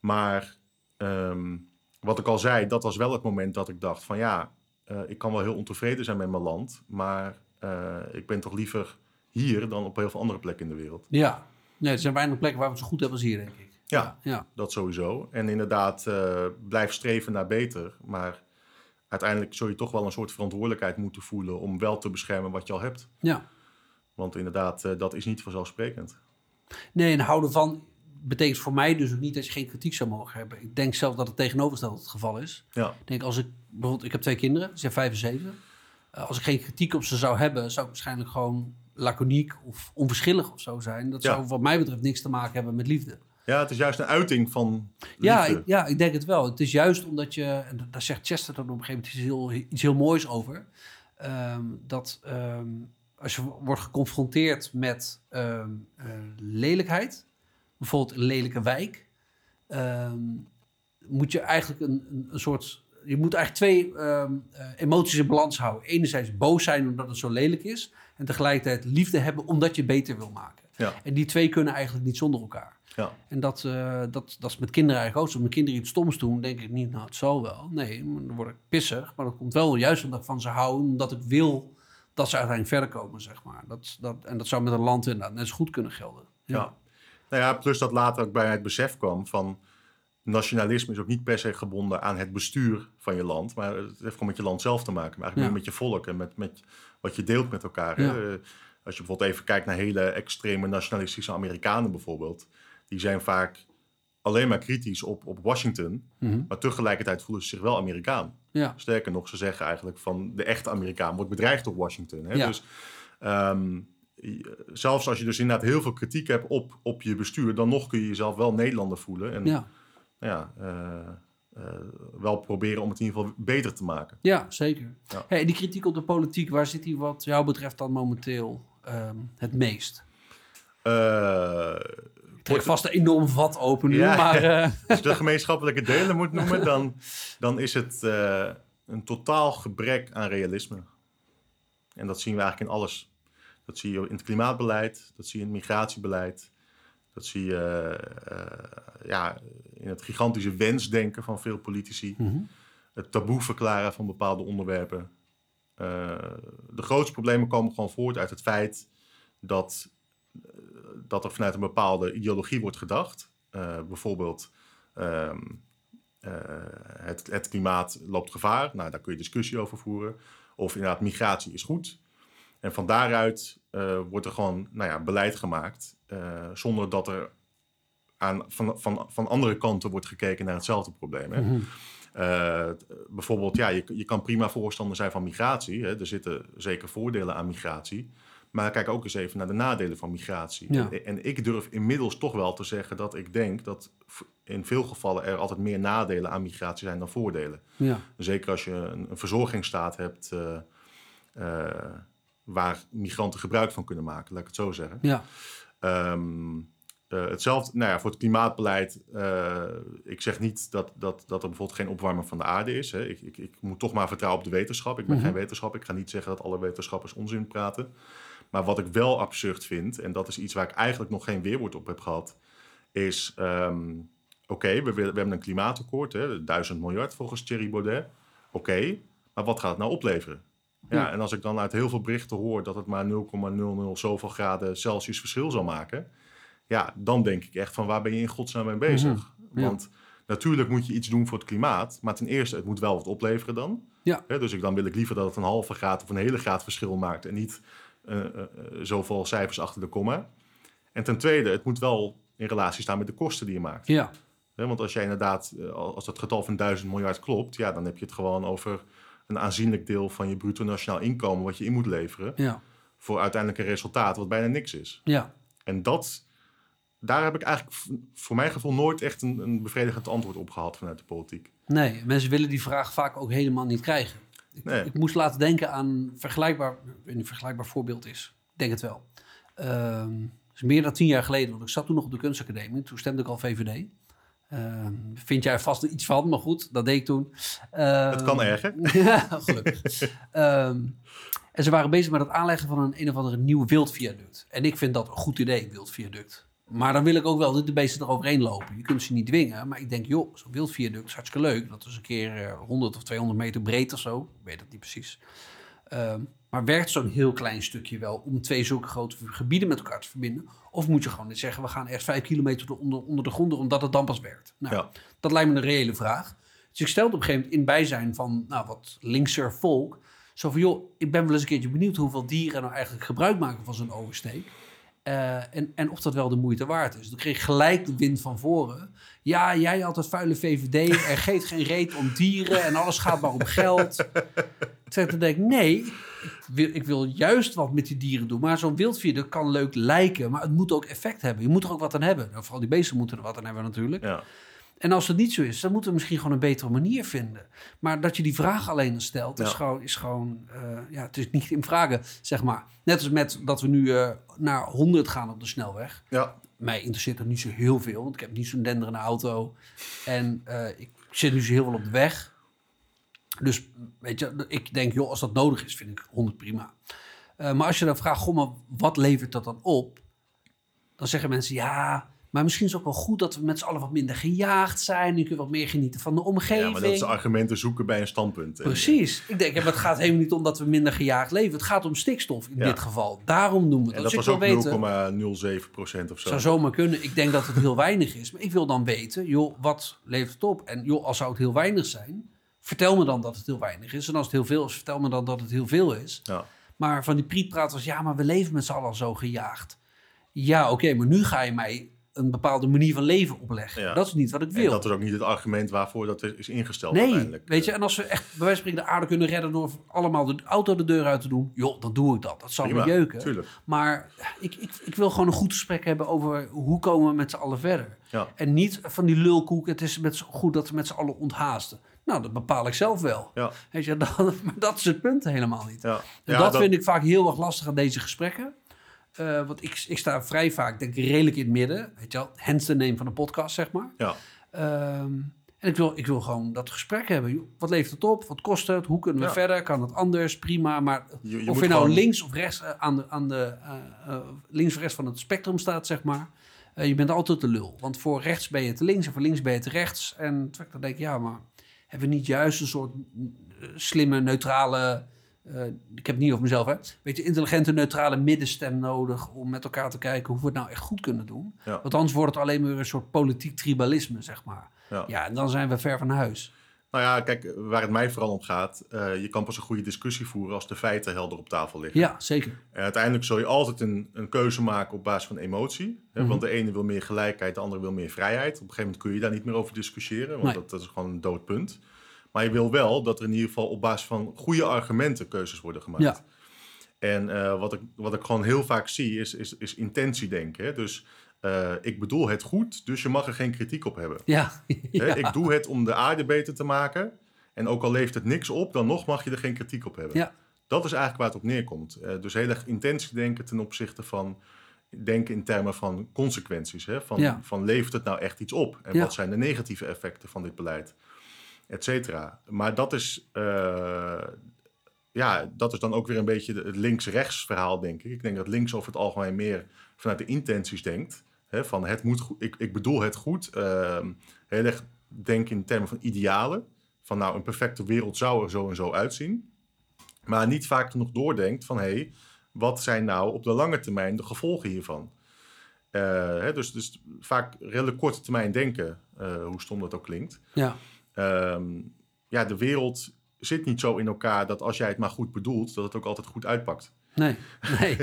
[0.01, 0.57] Maar
[0.97, 1.57] ehm,
[2.01, 4.53] wat ik al zei, dat was wel het moment dat ik dacht van ja,
[4.85, 8.53] eh, ik kan wel heel ontevreden zijn met mijn land, maar eh, ik ben toch
[8.53, 8.97] liever
[9.31, 11.07] hier dan op heel veel andere plekken in de wereld.
[11.09, 11.47] Ja.
[11.77, 13.81] Nee, er zijn weinig plekken waar we het zo goed hebben als hier, denk ik.
[13.87, 14.19] Ja.
[14.23, 14.47] Ja.
[14.55, 15.29] Dat sowieso.
[15.31, 18.43] En inderdaad, eh, blijf streven naar beter, maar
[19.09, 22.67] uiteindelijk zul je toch wel een soort verantwoordelijkheid moeten voelen om wel te beschermen wat
[22.67, 23.09] je al hebt.
[23.21, 23.53] ja.
[24.15, 26.19] Want inderdaad, dat is niet vanzelfsprekend.
[26.93, 27.85] Nee, en houden van
[28.29, 30.63] betekent voor mij dus ook niet dat je geen kritiek zou mogen hebben.
[30.63, 32.67] Ik denk zelf dat het tegenovergestelde het geval is.
[32.73, 35.55] Ja, Ik denk als ik bijvoorbeeld, ik heb twee kinderen, ze zijn vijf en zeven.
[36.11, 39.91] Eh, als ik geen kritiek op ze zou hebben, zou ik waarschijnlijk gewoon laconiek of
[39.95, 41.11] onverschillig of zo zijn.
[41.11, 41.35] Dat Ja.
[41.35, 43.19] zou wat mij betreft niks te maken hebben met liefde.
[43.47, 45.59] ja het is juist een uiting van Ja liefde.
[45.61, 46.45] ik, ja, ik denk het wel.
[46.45, 49.25] Het is juist omdat je, en daar zegt Chester dan op een gegeven moment iets
[49.25, 50.67] heel, iets heel moois over.
[51.17, 52.67] ehm, dat ehm,
[53.19, 56.07] als je wordt geconfronteerd met ehm, eh,
[56.37, 57.27] lelijkheid,
[57.79, 59.09] bijvoorbeeld een lelijke wijk,
[59.67, 60.19] ehm,
[61.07, 62.83] moet je eigenlijk een, een, soort.
[63.05, 64.31] Je moet eigenlijk twee eh,
[64.77, 65.89] emoties in balans houden.
[65.89, 67.93] Enerzijds boos zijn omdat het zo lelijk is.
[68.17, 70.65] En tegelijkertijd liefde hebben omdat je beter wil maken.
[70.77, 70.93] Ja.
[71.03, 72.77] En die twee kunnen eigenlijk niet zonder elkaar.
[72.97, 73.13] Ja.
[73.29, 75.33] En dat, eh, dat, dat is met kinderen eigenlijk ook.
[75.33, 77.69] Als mijn kinderen iets stoms doen, denk ik niet, nou, het zal wel.
[77.73, 79.13] Nee, dan word ik pissig.
[79.17, 80.81] Maar dat komt wel juist omdat ik van ze hou.
[80.81, 81.75] Omdat ik wil
[82.15, 83.65] dat ze uiteindelijk verder komen, zeg maar.
[83.67, 86.25] Dat, dat, en dat zou met een land inderdaad net zo goed kunnen gelden.
[86.45, 86.75] Ja.
[87.35, 89.59] Nou ja, plus dat later ook bij het besef kwam van
[90.23, 93.99] nationalisme is ook niet per se gebonden aan het bestuur van je land, maar het
[94.01, 95.43] heeft gewoon met je land zelf te maken, maar eigenlijk Ja.
[95.43, 96.61] meer met je volk en met, met
[97.01, 98.01] wat je deelt met elkaar.
[98.01, 98.15] Ja.
[98.17, 98.33] Eh,
[98.85, 102.47] Als je bijvoorbeeld even kijkt naar hele extreme nationalistische Amerikanen bijvoorbeeld,
[102.87, 103.67] die zijn vaak
[104.23, 106.43] alleen maar kritisch op, op Washington, Mhm.
[106.49, 108.39] maar tegelijkertijd voelen ze zich wel Amerikaan.
[108.51, 112.25] Ja, Sterker nog, ze zeggen eigenlijk van de echte Amerikaan wordt bedreigd door Washington.
[112.25, 112.35] Hè?
[112.35, 112.47] Ja.
[112.47, 112.63] Dus
[113.19, 113.81] ehm,
[114.73, 117.87] zelfs als je dus inderdaad heel veel kritiek hebt op, op je bestuur, dan nog
[117.87, 119.35] kun je jezelf wel Nederlander voelen.
[119.35, 119.69] En ja.
[120.19, 121.09] nou ja, eh,
[121.65, 121.81] eh,
[122.21, 124.19] wel proberen om het in ieder geval beter te maken.
[124.23, 124.95] ja zeker.
[125.07, 125.25] Ja.
[125.29, 129.17] Hey, die kritiek op de politiek, waar zit die wat jou betreft dan momenteel ehm,
[129.37, 130.05] het meest?
[130.83, 131.75] Eh,
[132.37, 134.17] Ik trek vast een enorm vat open nu, Ja.
[134.17, 134.43] maar...
[134.89, 136.95] als je de gemeenschappelijke delen moet noemen, dan,
[137.39, 138.03] dan is het
[138.87, 140.83] een totaal gebrek aan realisme.
[141.95, 143.14] En dat zien we eigenlijk in alles.
[143.65, 146.53] Dat zie je in het klimaatbeleid, dat zie je in het migratiebeleid,
[147.13, 147.99] dat zie je
[148.29, 149.41] eh, ja,
[149.73, 152.39] in het gigantische wensdenken van veel politici, mhm.
[152.95, 155.11] het taboe verklaren van bepaalde onderwerpen.
[155.75, 156.33] Eh,
[156.71, 158.89] de grootste problemen komen gewoon voort uit het feit
[159.41, 159.91] dat,
[160.43, 160.51] eh,
[161.07, 163.33] dat er vanuit een bepaalde ideologie wordt gedacht.
[163.89, 164.51] Bijvoorbeeld,
[164.95, 165.41] ehm,
[166.19, 166.33] eh,
[166.99, 168.71] het, het klimaat loopt gevaar.
[168.73, 170.17] Nou, daar kun je discussie over voeren.
[170.57, 172.01] Of inderdaad, migratie is goed.
[172.65, 175.97] En van daaruit eh, wordt er gewoon nou ja, beleid gemaakt.
[176.07, 177.31] eh, zonder dat er
[178.17, 181.33] aan, van, van, van andere kanten wordt gekeken naar hetzelfde probleem.
[181.33, 181.41] Hè?
[181.41, 181.59] Mhm.
[182.13, 182.71] Eh,
[183.09, 185.85] bijvoorbeeld, ja, je, je kan prima voorstander zijn van migratie.
[185.85, 185.99] Hè?
[185.99, 188.11] Er zitten zeker voordelen aan migratie.
[188.51, 190.73] Maar kijk ook eens even naar de nadelen van migratie.
[190.73, 190.91] Ja.
[190.91, 193.93] En, en ik durf inmiddels toch wel te zeggen dat ik denk dat
[194.45, 197.61] in veel gevallen er altijd meer nadelen aan migratie zijn dan voordelen.
[197.77, 200.33] Ja, Zeker als je een, een verzorgingsstaat hebt
[202.45, 204.99] waar migranten gebruik van kunnen maken, laat ik het zo zeggen.
[205.03, 205.25] ja,
[205.79, 206.57] Ehm,
[207.09, 209.03] eh, hetzelfde, nou ja, voor het klimaatbeleid.
[209.13, 209.63] eh,
[210.05, 212.93] ik zeg niet dat, dat, dat er bijvoorbeeld geen opwarming van de aarde is.
[212.93, 213.07] Hè.
[213.07, 214.99] Ik, ik, ik moet toch maar vertrouwen op de wetenschap.
[214.99, 215.25] Ik ben Mhm.
[215.25, 215.75] geen wetenschap.
[215.75, 217.93] Ik ga niet zeggen dat alle wetenschappers onzin praten.
[218.51, 221.43] Maar wat ik wel absurd vind, en dat is iets waar ik eigenlijk nog geen
[221.43, 222.37] weerwoord op heb gehad,
[222.93, 223.93] is: ehm,
[224.47, 228.07] oké, we, we hebben een klimaatakkoord, hè, 1000 miljard volgens Thierry Baudet.
[228.51, 228.99] Oké,
[229.35, 230.43] maar wat gaat het nou opleveren?
[230.89, 233.11] Ja, en als ik dan uit heel veel berichten hoor dat het maar 0,00
[233.93, 236.11] zoveel graden Celsius verschil zal maken,
[236.67, 239.35] ja, dan denk ik echt van waar ben je in godsnaam mee bezig?
[239.37, 239.67] Mhm, ja.
[239.67, 239.91] Want
[240.27, 243.07] natuurlijk moet je iets doen voor het klimaat, maar ten eerste, het moet wel wat
[243.07, 243.83] opleveren dan.
[244.03, 244.25] Ja.
[244.27, 246.63] Dus ik, dan wil ik liever dat het een halve graad of een hele graad
[246.63, 247.61] verschil maakt en niet
[248.05, 248.45] eh, eh,
[248.83, 250.31] zoveel cijfers achter de komma.
[250.93, 253.87] En ten tweede, het moet wel in relatie staan met de kosten die je maakt.
[253.87, 254.11] ja,
[254.67, 258.05] Want als jij inderdaad, als dat getal van 1000 miljard klopt, ja, dan heb je
[258.05, 258.85] het gewoon over
[259.27, 262.63] een aanzienlijk deel van je bruto nationaal inkomen wat je in moet leveren ja,
[262.99, 265.01] voor uiteindelijk een resultaat wat bijna niks is.
[265.05, 265.35] ja.
[265.65, 266.27] En dat,
[267.01, 267.77] daar heb ik eigenlijk
[268.15, 271.53] voor mijn gevoel nooit echt een, een bevredigend antwoord op gehad vanuit de politiek.
[271.67, 274.21] Nee, mensen willen die vraag vaak ook helemaal niet krijgen.
[274.53, 274.85] Ik, Nee.
[274.85, 278.35] ik moest laten denken aan vergelijkbaar, een vergelijkbaar voorbeeld is.
[278.53, 279.07] Ik denk het wel.
[280.55, 282.83] Is meer dan tien jaar geleden, want ik zat toen nog op de kunstacademie.
[282.83, 283.87] Toen stemde ik al VVD.
[284.55, 287.35] Ehm, vind jij er vast iets van, maar goed, dat deed ik toen.
[287.71, 288.75] Ehm, Het kan erger.
[289.45, 290.11] gelukkig.
[290.31, 290.81] Ehm,
[291.53, 294.47] en ze waren bezig met het aanleggen van een, een of andere nieuw wildviaduct.
[294.51, 296.47] En ik vind dat een goed idee, wildviaduct.
[296.69, 298.77] Maar dan wil ik ook wel dat de beesten eroverheen lopen.
[298.77, 301.69] Je kunt ze niet dwingen, maar ik denk, joh, zo'n wildviaduct is hartstikke leuk.
[301.69, 304.29] Dat is een keer eh, 100 of 200 meter breed of zo.
[304.39, 305.19] Ik weet het niet precies.
[306.55, 310.09] Maar werkt zo'n heel klein stukje wel om twee zulke grote gebieden met elkaar te
[310.09, 310.49] verbinden?
[310.71, 313.53] Of moet je gewoon eens zeggen, we gaan eerst vijf kilometer onder, onder de grond
[313.53, 314.55] omdat het dan pas werkt?
[314.59, 314.91] Nou, Ja.
[315.21, 316.37] dat lijkt me een reële vraag.
[316.71, 319.99] Dus ik stelde op een gegeven moment in bijzijn van nou, wat linkser volk.
[320.35, 323.39] Zo van, joh, ik ben wel eens een keertje benieuwd hoeveel dieren nou eigenlijk gebruik
[323.39, 324.47] maken van zo'n oversteek.
[325.03, 327.09] Eh, en, en of dat wel de moeite waard is.
[327.09, 328.95] Toen kreeg ik gelijk de wind van voren.
[329.23, 330.91] Ja, jij altijd vuile VVD.
[330.91, 333.97] Er geeft geen reet om dieren en alles gaat maar om geld.
[334.89, 335.93] Toen denk ik, nee,
[336.25, 338.41] ik wil, ik wil juist wat met die dieren doen.
[338.41, 341.43] Maar zo'n wildviaduct kan leuk lijken, maar het moet ook effect hebben.
[341.43, 342.29] Je moet er ook wat aan hebben.
[342.31, 344.03] Nou, vooral die beesten moeten er wat aan hebben natuurlijk.
[344.03, 344.23] Ja.
[344.79, 347.47] En als het niet zo is, dan moeten we misschien gewoon een betere manier vinden.
[347.79, 351.31] Maar dat je die vraag alleen stelt, is gewoon, is gewoon eh, ja, het is
[351.31, 352.65] niet in vragen, zeg maar.
[352.83, 356.05] Net als met dat we nu eh, naar 100 gaan op de snelweg.
[356.09, 356.43] ja.
[356.57, 359.55] Mij interesseert er niet zo heel veel, want ik heb niet zo'n denderende auto.
[360.05, 362.34] En eh, ik zit nu zo heel veel op de weg.
[363.43, 363.63] Dus
[364.01, 366.75] weet je, ik denk, joh, als dat nodig is, vind ik 100 prima.
[367.37, 370.01] Eh, maar als je dan vraagt, goh, maar wat levert dat dan op?
[370.97, 373.65] Dan zeggen mensen, ja, Maar misschien is het ook wel goed dat we met z'n
[373.65, 375.15] allen wat minder gejaagd zijn.
[375.15, 376.65] Nu kun je wat meer genieten van de omgeving.
[376.67, 378.59] Ja, maar dat is argumenten zoeken bij een standpunt.
[378.59, 379.23] En- Precies.
[379.29, 381.53] Ik denk, ja, maar het gaat helemaal niet om dat we minder gejaagd leven.
[381.53, 382.65] Het gaat om stikstof in Ja.
[382.65, 383.21] dit geval.
[383.25, 383.97] Daarom doen we het.
[383.97, 384.71] En Dus dat was ook weten,
[385.63, 386.29] 0,07 procent of zo.
[386.29, 387.03] zou zomaar kunnen.
[387.03, 388.33] Ik denk dat het heel weinig is.
[388.33, 390.61] Maar ik wil dan weten, joh, wat levert het op?
[390.65, 392.31] En joh, als zou het heel weinig zijn,
[392.65, 394.09] vertel me dan dat het heel weinig is.
[394.09, 396.21] En als het heel veel is, vertel me dan dat het heel veel is.
[396.23, 396.45] Ja.
[396.77, 399.79] Maar van die prietpraat was, ja, maar we leven met z'n allen al zo gejaagd.
[400.33, 403.83] Ja, oké, maar nu ga je mij een bepaalde manier van leven opleggen.
[403.83, 403.95] Ja.
[403.95, 404.71] Dat is niet wat ik En wil.
[404.71, 407.49] dat is ook niet het argument waarvoor dat is ingesteld Nee, uiteindelijk.
[407.49, 409.71] weet je, en als we echt bij wijze van spreken de aarde kunnen redden door
[409.87, 412.41] allemaal de auto de deur uit te doen, joh, dan doe ik dat.
[412.41, 413.19] Dat zal me jeuken.
[413.19, 413.49] tuurlijk.
[413.65, 414.11] Maar
[414.41, 417.37] ik, ik, ik wil gewoon een goed gesprek hebben over hoe komen we met z'n
[417.37, 417.97] allen verder.
[418.11, 418.29] Ja.
[418.35, 421.79] En niet van die lulkoek, het is met goed dat we met z'n allen onthaasten.
[422.05, 423.31] Nou, dat bepaal ik zelf wel.
[423.35, 423.51] Ja.
[423.71, 425.83] Weet je, dat, maar dat is het punt helemaal niet.
[425.83, 426.01] Ja.
[426.25, 428.55] En dat, vind ik vaak heel erg lastig aan deze gesprekken.
[429.13, 431.93] Eh, want ik, ik sta vrij vaak, denk ik, redelijk in het midden.
[431.99, 433.91] Weet je wel, hence de name van de podcast, zeg maar.
[433.99, 434.15] Ja.
[434.51, 435.13] Ehm,
[435.59, 437.55] en ik wil, ik wil gewoon dat gesprek hebben.
[437.59, 438.25] Wat levert het op?
[438.25, 438.87] Wat kost het?
[438.87, 439.33] Hoe kunnen we Ja.
[439.35, 439.63] verder?
[439.63, 440.39] Kan het anders?
[440.39, 440.81] Prima.
[440.81, 443.55] Maar Je- je of je nou gewoon- links of rechts eh, aan de, aan de
[444.07, 444.17] eh,
[444.49, 446.29] links of rechts van het spectrum staat, zeg maar.
[446.75, 447.77] je bent altijd de lul.
[447.81, 450.15] Want voor rechts ben je te links en voor links ben je te rechts.
[450.19, 451.41] En ik dan denk, ja, maar
[451.95, 452.93] hebben we niet juist een soort
[453.61, 455.05] eh, slimme, neutrale...
[455.43, 455.65] eh,
[455.95, 456.75] ik heb het niet over mezelf, hè.
[457.03, 459.31] Weet je, intelligente, neutrale middenstem nodig...
[459.31, 461.55] om met elkaar te kijken hoe we het nou echt goed kunnen doen.
[461.65, 461.81] Ja.
[461.83, 464.71] Want anders wordt het alleen maar een soort politiek tribalisme, zeg maar.
[464.91, 465.05] Ja.
[465.07, 466.55] Ja, en dan zijn we ver van huis.
[466.95, 469.83] Nou ja, kijk, waar het mij vooral om gaat, eh, je kan pas een goede
[469.83, 472.01] discussie voeren als de feiten helder op tafel liggen.
[472.01, 472.63] Ja, zeker.
[472.73, 476.05] En uiteindelijk zul je altijd een, een keuze maken op basis van emotie.
[476.13, 476.21] Hè?
[476.21, 476.29] Mhm.
[476.29, 478.55] Want de ene wil meer gelijkheid, de andere wil meer vrijheid.
[478.55, 480.55] Op een gegeven moment kun je daar niet meer over discussiëren, want Nee.
[480.55, 481.79] dat, dat is gewoon een dood punt.
[482.33, 485.61] Maar je wil wel dat er in ieder geval op basis van goede argumenten keuzes
[485.61, 486.05] worden gemaakt.
[486.05, 486.25] Ja.
[486.99, 490.65] En eh, wat, ik, wat ik gewoon heel vaak zie, is, is, is intentiedenken.
[490.65, 490.73] Hè?
[490.73, 491.07] Dus
[491.45, 494.19] eh, ik bedoel het goed, dus je mag er geen kritiek op hebben.
[494.25, 494.65] Ja.
[494.91, 497.19] Ik doe het om de aarde beter te maken.
[497.55, 499.97] En ook al levert het niks op, dan nog mag je er geen kritiek op
[499.97, 500.17] hebben.
[500.17, 500.35] Ja.
[500.67, 501.95] Dat is eigenlijk waar het op neerkomt.
[501.95, 504.39] Eh, dus heel erg intentiedenken ten opzichte van
[505.05, 506.87] denken in termen van consequenties.
[506.87, 507.01] Hè?
[507.01, 507.39] Van, Ja.
[507.43, 508.79] van levert het nou echt iets op?
[508.83, 510.95] En wat zijn de negatieve effecten van dit beleid?
[511.67, 512.41] Et cetera.
[512.49, 514.23] Maar dat is, eh,
[515.13, 518.11] ja, dat is dan ook weer een beetje het links-rechts verhaal, denk ik.
[518.13, 519.67] Ik denk dat links over het algemeen meer
[519.97, 521.25] vanuit de intenties denkt.
[521.55, 521.65] Hè?
[521.65, 523.49] Van het moet goed, ik, ik bedoel het goed.
[523.49, 524.13] ehm,
[524.47, 526.67] heel erg denken in termen van idealen.
[527.03, 529.53] Van nou, een perfecte wereld zou er zo en zo uitzien.
[530.25, 532.13] Maar niet vaak genoeg doordenkt van hé, hey,
[532.53, 535.11] wat zijn nou op de lange termijn de gevolgen hiervan?
[535.91, 536.03] Eh,
[536.39, 540.41] hè, dus, dus vaak redelijk korte termijn denken, eh, hoe stom dat ook klinkt.
[540.55, 540.77] ja.
[541.15, 541.81] Ehm,
[542.29, 545.75] ja, de wereld zit niet zo in elkaar dat als jij het maar goed bedoelt,
[545.75, 546.93] dat het ook altijd goed uitpakt.
[547.15, 547.37] Nee.
[547.81, 547.97] Nee.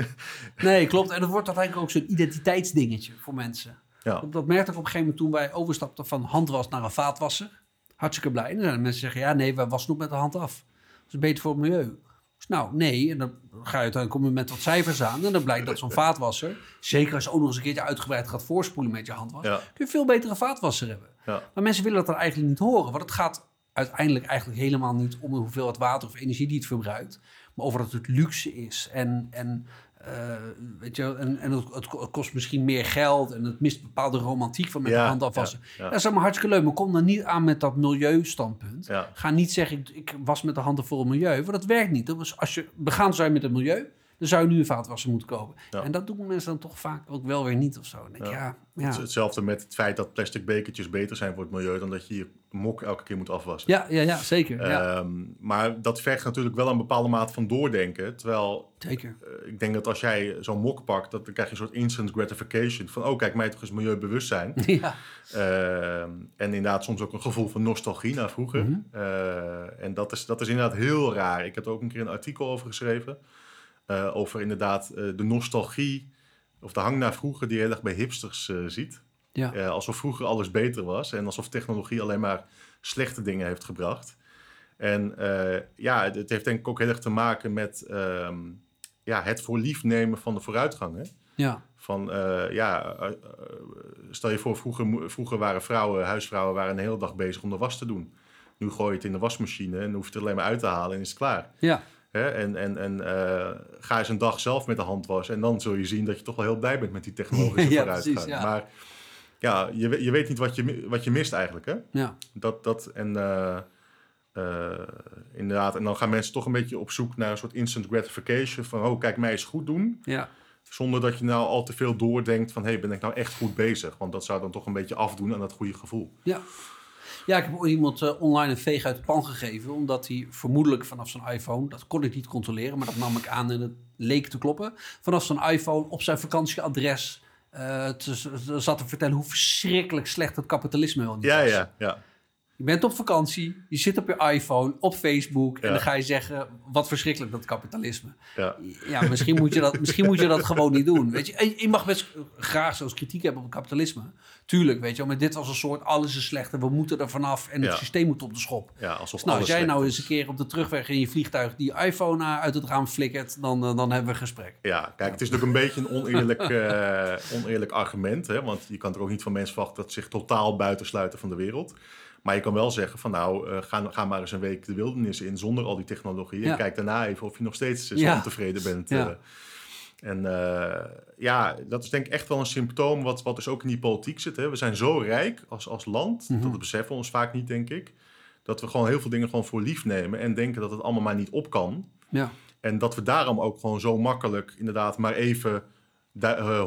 [0.56, 1.10] nee, klopt.
[1.10, 3.78] En dat wordt uiteindelijk ook zo'n identiteitsdingetje voor mensen.
[4.02, 6.90] Ja, Dat merkte ik op een gegeven moment toen wij overstapten van handwas naar een
[6.90, 7.60] vaatwasser.
[7.96, 8.50] Hartstikke blij.
[8.50, 10.64] En dan mensen zeggen, ja nee, wij wassen ook met de hand af.
[11.04, 11.98] Dat is beter voor het milieu.
[12.36, 13.10] Dus nou, nee.
[13.10, 15.24] En dan ga je uiteindelijk kom je met wat cijfers aan.
[15.24, 18.28] En dan blijkt dat zo'n vaatwasser, zeker als je ook nog eens een keertje uitgebreid
[18.28, 19.56] gaat voorspoelen met je handwas, Ja.
[19.74, 21.08] kun je veel betere vaatwasser hebben.
[21.26, 22.90] ja, Maar mensen willen dat dan eigenlijk niet horen.
[22.92, 26.66] Want het gaat uiteindelijk eigenlijk helemaal niet om de hoeveelheid water of energie die het
[26.66, 27.20] verbruikt.
[27.54, 28.88] Maar over dat het luxe is.
[28.92, 29.66] En, en,
[29.98, 30.36] eh,
[30.78, 33.30] weet je, en, en het, het ko- het kost misschien meer geld.
[33.30, 35.60] En het mist bepaalde romantiek van met Ja, de hand afwassen.
[35.62, 35.90] ja, ja.
[35.90, 36.64] Dat is allemaal hartstikke leuk.
[36.64, 38.88] Maar kom dan niet aan met dat milieustandpunt.
[39.14, 41.36] Ga niet zeggen, ik, ik was met de handen voor het milieu.
[41.36, 42.06] Want dat werkt niet.
[42.06, 43.86] Dus als je begaan zou met het milieu,
[44.22, 45.54] dan zou je nu een vaatwasser moeten kopen.
[45.70, 45.82] Ja.
[45.82, 47.96] En dat doen mensen dan toch vaak ook wel weer niet of zo.
[48.02, 48.30] Dan denk Ja.
[48.30, 48.84] ja, ja.
[48.84, 51.90] Het is Hetzelfde met het feit dat plastic bekertjes beter zijn voor het milieu dan
[51.90, 53.70] dat je je mok elke keer moet afwassen.
[53.72, 54.68] Ja, ja, ja, zeker.
[54.68, 58.16] ja, Ehm, maar dat vergt natuurlijk wel een bepaalde mate van doordenken.
[58.16, 59.16] Terwijl zeker.
[59.22, 61.76] eh, ik denk dat als jij zo'n mok pakt, dat, dan krijg je een soort
[61.76, 62.88] instant gratification.
[62.88, 64.52] Van, oh kijk, mij toch eens milieubewustzijn.
[64.66, 64.94] Ja,
[65.32, 68.64] Ehm, en inderdaad soms ook een gevoel van nostalgie naar vroeger.
[68.64, 68.78] Mhm.
[68.90, 71.46] Eh, en dat is, dat is inderdaad heel raar.
[71.46, 73.18] Ik heb er ook een keer een artikel over geschreven.
[73.86, 76.10] Eh, over inderdaad eh, de nostalgie
[76.60, 79.02] of de hang naar vroeger die je heel erg bij hipsters eh, ziet.
[79.32, 79.66] ja.
[79.66, 82.44] Alsof vroeger alles beter was en alsof technologie alleen maar
[82.80, 84.16] slechte dingen heeft gebracht.
[84.76, 85.14] En
[85.76, 88.38] ja, het, het heeft denk ik ook heel erg te maken met ehm,
[89.02, 90.96] ja, het voor lief nemen van de vooruitgang.
[90.96, 91.10] Hè?
[91.34, 91.66] ja.
[91.76, 92.10] Van
[92.50, 92.96] ja,
[94.10, 97.56] stel je voor, vroeger, vroeger waren vrouwen, huisvrouwen, waren een hele dag bezig om de
[97.56, 98.14] was te doen.
[98.58, 100.66] Nu gooi je het in de wasmachine en hoef je het alleen maar uit te
[100.66, 101.50] halen en is het klaar.
[101.58, 101.82] Ja,
[102.12, 102.30] Hè?
[102.30, 103.50] En, en, en eh,
[103.80, 105.34] ga eens een dag zelf met de hand wassen.
[105.34, 107.70] En dan zul je zien dat je toch wel heel blij bent met die technologische
[107.74, 108.14] Ja, vooruitgang.
[108.14, 108.42] precies, ja.
[108.42, 108.64] Maar
[109.38, 111.66] ja, je, je weet niet wat je, wat je mist eigenlijk.
[111.66, 111.74] Hè?
[111.90, 113.58] ja, Dat, dat en eh,
[114.32, 114.88] eh,
[115.34, 115.76] inderdaad.
[115.76, 118.64] En dan gaan mensen toch een beetje op zoek naar een soort instant gratification.
[118.64, 120.00] Van, oh, kijk, mij eens goed doen.
[120.02, 120.28] ja.
[120.62, 122.62] Zonder dat je nou al te veel doordenkt van...
[122.62, 123.94] hé, hey, ben ik nou echt goed bezig?
[123.98, 126.12] Want dat zou dan toch een beetje afdoen aan dat goede gevoel.
[126.22, 126.40] Ja.
[127.26, 129.72] Ja, ik heb ooit iemand eh, online een veeg uit de pan gegeven.
[129.74, 133.28] Omdat hij vermoedelijk vanaf zijn iPhone, dat kon ik niet controleren, maar dat nam ik
[133.28, 134.72] aan en het leek te kloppen.
[135.00, 140.36] Vanaf zijn iPhone op zijn vakantieadres eh, te, te- zat te vertellen hoe verschrikkelijk slecht
[140.36, 141.50] het kapitalisme wel niet Ja, was.
[141.50, 141.98] ja, ja.
[142.56, 146.02] Je bent op vakantie, je zit op je iPhone, op Facebook en dan ga je
[146.02, 148.12] zeggen, wat verschrikkelijk dat kapitalisme.
[148.36, 148.56] ja.
[148.86, 151.10] Ja, misschien moet je dat, misschien moet je dat gewoon niet doen.
[151.10, 152.06] Weet je, je mag best
[152.38, 154.02] graag zelfs kritiek hebben op het kapitalisme.
[154.44, 157.10] Tuurlijk, weet je maar dit was een soort, alles is slecht en we moeten er
[157.10, 158.72] vanaf en het systeem moet op de schop.
[158.78, 161.08] ja alsof Dus nou, als jij nou eens een keer op de terugweg in je
[161.08, 164.54] vliegtuig die iPhone eh, uit het raam flikkert, dan, eh, dan hebben we een gesprek.
[164.62, 168.26] Ja, kijk, het is natuurlijk een beetje een oneerlijk, eh, oneerlijk argument.
[168.26, 168.42] Hè?
[168.42, 171.28] Want je kan er ook niet van mensen verwachten dat ze zich totaal buitensluiten van
[171.28, 171.74] de wereld.
[172.22, 174.74] Maar je kan wel zeggen van nou, eh, ga, ga maar eens een week de
[174.74, 176.44] wildernis in zonder al die technologie.
[176.50, 178.14] En kijk daarna even of je nog steeds zo Ja.
[178.14, 178.88] ontevreden bent.
[178.88, 179.08] Ja.
[179.08, 180.08] eh.
[180.10, 180.84] en eh,
[181.16, 183.78] ja, dat is denk ik echt wel een symptoom wat, wat dus ook in die
[183.78, 184.36] politiek zit.
[184.36, 184.50] Hè?
[184.50, 186.40] We zijn zo rijk als, als land, Mhm.
[186.50, 187.92] dat beseffen we ons vaak niet, denk ik.
[188.42, 191.02] Dat we gewoon heel veel dingen gewoon voor lief nemen en denken dat het allemaal
[191.02, 191.88] maar niet op kan.
[192.10, 195.62] Ja, En dat we daarom ook gewoon zo makkelijk inderdaad maar even...
[196.20, 196.64] eh,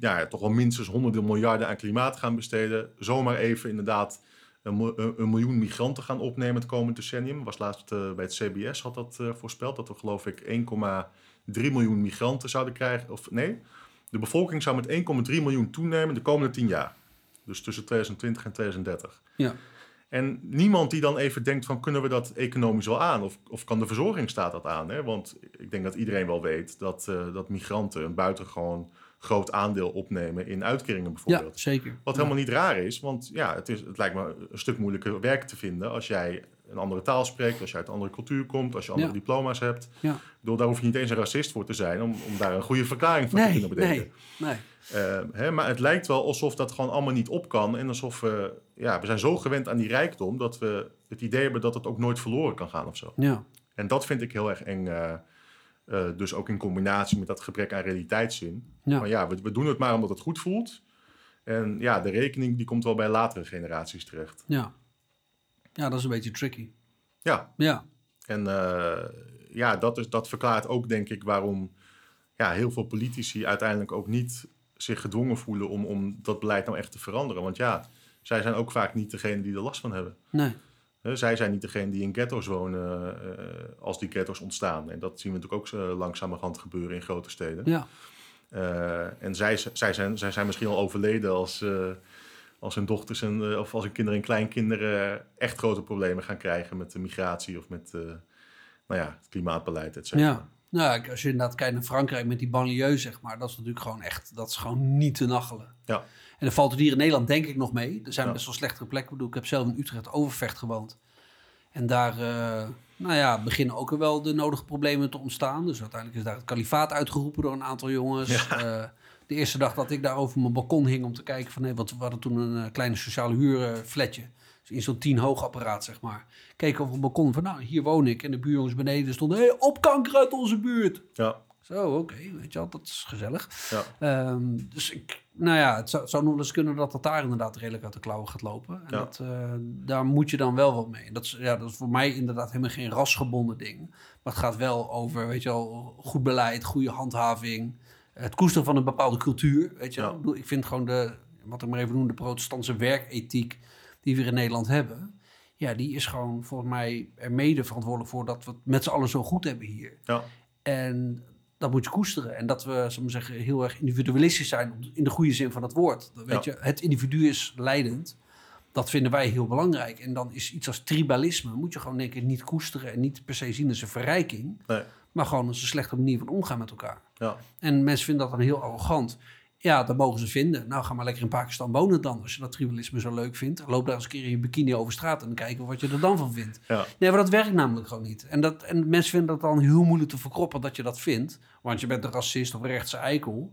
[0.00, 2.90] ja, toch wel minstens honderden miljarden aan klimaat gaan besteden.
[2.98, 4.22] Zomaar even inderdaad
[4.62, 7.44] een, mil- een- een miljoen migranten gaan opnemen het komende decennium.
[7.44, 9.76] Was laatst eh, bij het CBS had dat eh, voorspeld.
[9.76, 13.10] Dat we geloof ik 1,3 miljoen migranten zouden krijgen.
[13.10, 13.58] Of nee,
[14.10, 14.88] de bevolking zou met
[15.30, 16.96] 1,3 miljoen toenemen de komende 10 jaar.
[17.44, 19.22] Dus tussen 2020 en 2030.
[19.36, 19.54] ja,
[20.08, 23.22] En niemand die dan even denkt van kunnen we dat economisch wel aan?
[23.22, 24.88] Of, of kan de verzorgingsstaat dat aan?
[24.90, 25.02] Hè?
[25.04, 29.90] Want ik denk dat iedereen wel weet dat, eh, dat migranten een buitengewoon groot aandeel
[29.90, 31.58] opnemen in uitkeringen ja bijvoorbeeld.
[31.60, 31.96] zeker.
[32.04, 32.20] Wat Ja.
[32.22, 35.42] helemaal niet raar is, want ja, het, is, het lijkt me een stuk moeilijker werk
[35.44, 38.74] te vinden als jij een andere taal spreekt, als je uit een andere cultuur komt,
[38.74, 39.18] als je andere Ja.
[39.18, 39.88] diploma's hebt.
[40.00, 40.16] Ja.
[40.40, 42.62] Door, daar hoef je niet eens een racist voor te zijn om, om daar een
[42.62, 44.10] goede verklaring voor te kunnen bedenken.
[44.38, 45.02] nee, nee.
[45.02, 47.76] Eh, hè, maar het lijkt wel alsof dat gewoon allemaal niet op kan.
[47.78, 51.42] En alsof we, ja, we zijn zo gewend aan die rijkdom dat we het idee
[51.42, 53.12] hebben dat het ook nooit verloren kan gaan of zo.
[53.16, 53.44] Ja,
[53.74, 54.86] En dat vind ik heel erg eng.
[54.86, 55.12] eh,
[55.88, 58.72] eh, dus ook in combinatie met dat gebrek aan realiteitszin.
[58.84, 58.98] ja.
[58.98, 60.82] Maar ja, we, we doen het maar omdat het goed voelt.
[61.44, 64.44] En ja, de rekening die komt wel bij latere generaties terecht.
[64.46, 64.74] ja.
[65.72, 66.70] Ja, dat is een beetje tricky.
[67.20, 67.84] Ja, Ja,
[68.26, 69.08] en eh,
[69.50, 71.72] ja, dat, is, dat verklaart ook denk ik waarom
[72.34, 76.78] ja, heel veel politici uiteindelijk ook niet zich gedwongen voelen om, om dat beleid nou
[76.78, 77.42] echt te veranderen.
[77.42, 77.88] Want ja,
[78.22, 80.16] zij zijn ook vaak niet degene die er last van hebben.
[80.30, 80.52] nee.
[81.16, 83.44] Zij zijn niet degene die in ghetto's wonen eh,
[83.80, 84.90] als die ghetto's ontstaan.
[84.90, 87.64] En dat zien we natuurlijk ook uh, langzamerhand gebeuren in grote steden.
[87.64, 87.86] Ja,
[88.54, 91.64] Uh, en zij, zij, zijn, zij zijn misschien al overleden als,
[92.58, 96.76] als hun dochters en, of als hun kinderen en kleinkinderen echt grote problemen gaan krijgen
[96.76, 100.28] met de migratie of met nou ja, het klimaatbeleid, et cetera.
[100.28, 100.48] ja.
[100.70, 103.84] Nou, als je inderdaad kijkt naar Frankrijk met die banlieue, zeg maar, dat is natuurlijk
[103.84, 105.74] gewoon echt, dat is gewoon niet te nachelen.
[105.84, 106.04] Ja.
[106.38, 108.00] En dan valt het hier in Nederland denk ik nog mee.
[108.04, 108.32] Er zijn Ja.
[108.32, 109.10] best wel slechtere plekken.
[109.10, 110.98] Ik bedoel, ik heb zelf in Utrecht Overvecht gewoond.
[111.72, 115.66] En daar, uh, nou ja, beginnen ook wel de nodige problemen te ontstaan.
[115.66, 118.46] Dus uiteindelijk is daar het kalifaat uitgeroepen door een aantal jongens.
[118.48, 118.64] Ja.
[118.64, 118.84] Uh,
[119.26, 121.62] de eerste dag dat ik daar over mijn balkon hing om te kijken van...
[121.62, 124.22] Hey, wat, we hadden toen een uh, kleine sociale huurflatje.
[124.60, 126.26] Dus in zo'n tien hoog apparaat, zeg maar.
[126.56, 128.22] Keken over het balkon van, nou, hier woon ik.
[128.22, 131.02] En de buurjongens beneden stonden, hey, op kanker uit onze buurt.
[131.12, 131.36] Ja.
[131.68, 133.70] Zo, oké, okay, weet je wel, dat is gezellig.
[134.00, 134.30] Ja.
[134.30, 137.02] Um, dus ik, nou ja, het zou, het zou nog wel eens kunnen dat dat
[137.02, 138.74] daar inderdaad redelijk uit de klauwen gaat lopen.
[138.74, 138.98] En Ja.
[138.98, 141.12] dat, uh, daar moet je dan wel wat mee.
[141.12, 143.90] Dat is, ja, dat is voor mij inderdaad helemaal geen rasgebonden ding.
[144.22, 147.78] Maar het gaat wel over, weet je wel, goed beleid, goede handhaving.
[148.12, 150.20] Het koesteren van een bepaalde cultuur, weet je wel.
[150.24, 150.34] Ja.
[150.34, 151.14] Ik, vind gewoon de,
[151.44, 153.58] wat ik maar even noem, de protestantse werkethiek
[154.00, 155.20] die we hier in Nederland hebben.
[155.56, 158.90] Ja, die is gewoon volgens mij er mede verantwoordelijk voor dat we het met z'n
[158.90, 159.98] allen zo goed hebben hier.
[160.04, 160.22] Ja.
[160.62, 161.22] En
[161.58, 162.36] dat moet je koesteren.
[162.36, 165.72] En dat we, we zeggen, heel erg individualistisch zijn in de goede zin van het
[165.72, 166.10] woord.
[166.14, 166.52] Weet Ja.
[166.52, 168.16] je, het individu is leidend.
[168.72, 169.98] Dat vinden wij heel belangrijk.
[169.98, 173.24] En dan is iets als tribalisme, moet je gewoon denk ik niet koesteren en niet
[173.24, 174.62] per se zien als een verrijking.
[174.66, 174.82] Nee.
[175.12, 177.00] Maar gewoon als een slechte manier van omgaan met elkaar.
[177.14, 177.36] Ja.
[177.58, 179.18] En mensen vinden dat dan heel arrogant.
[179.60, 180.68] Ja, dat mogen ze vinden.
[180.68, 182.22] Nou, ga maar lekker in Pakistan wonen dan.
[182.22, 183.62] Als je dat tribalisme zo leuk vindt.
[183.66, 186.00] Loop daar eens een keer in je bikini over straat en kijken wat je er
[186.00, 186.60] dan van vindt.
[186.68, 186.84] Ja.
[186.98, 188.26] Nee, maar dat werkt namelijk gewoon niet.
[188.26, 191.38] En, dat, en mensen vinden dat dan heel moeilijk te verkroppen dat je dat vindt.
[191.62, 193.52] Want je bent een racist of een rechtse eikel.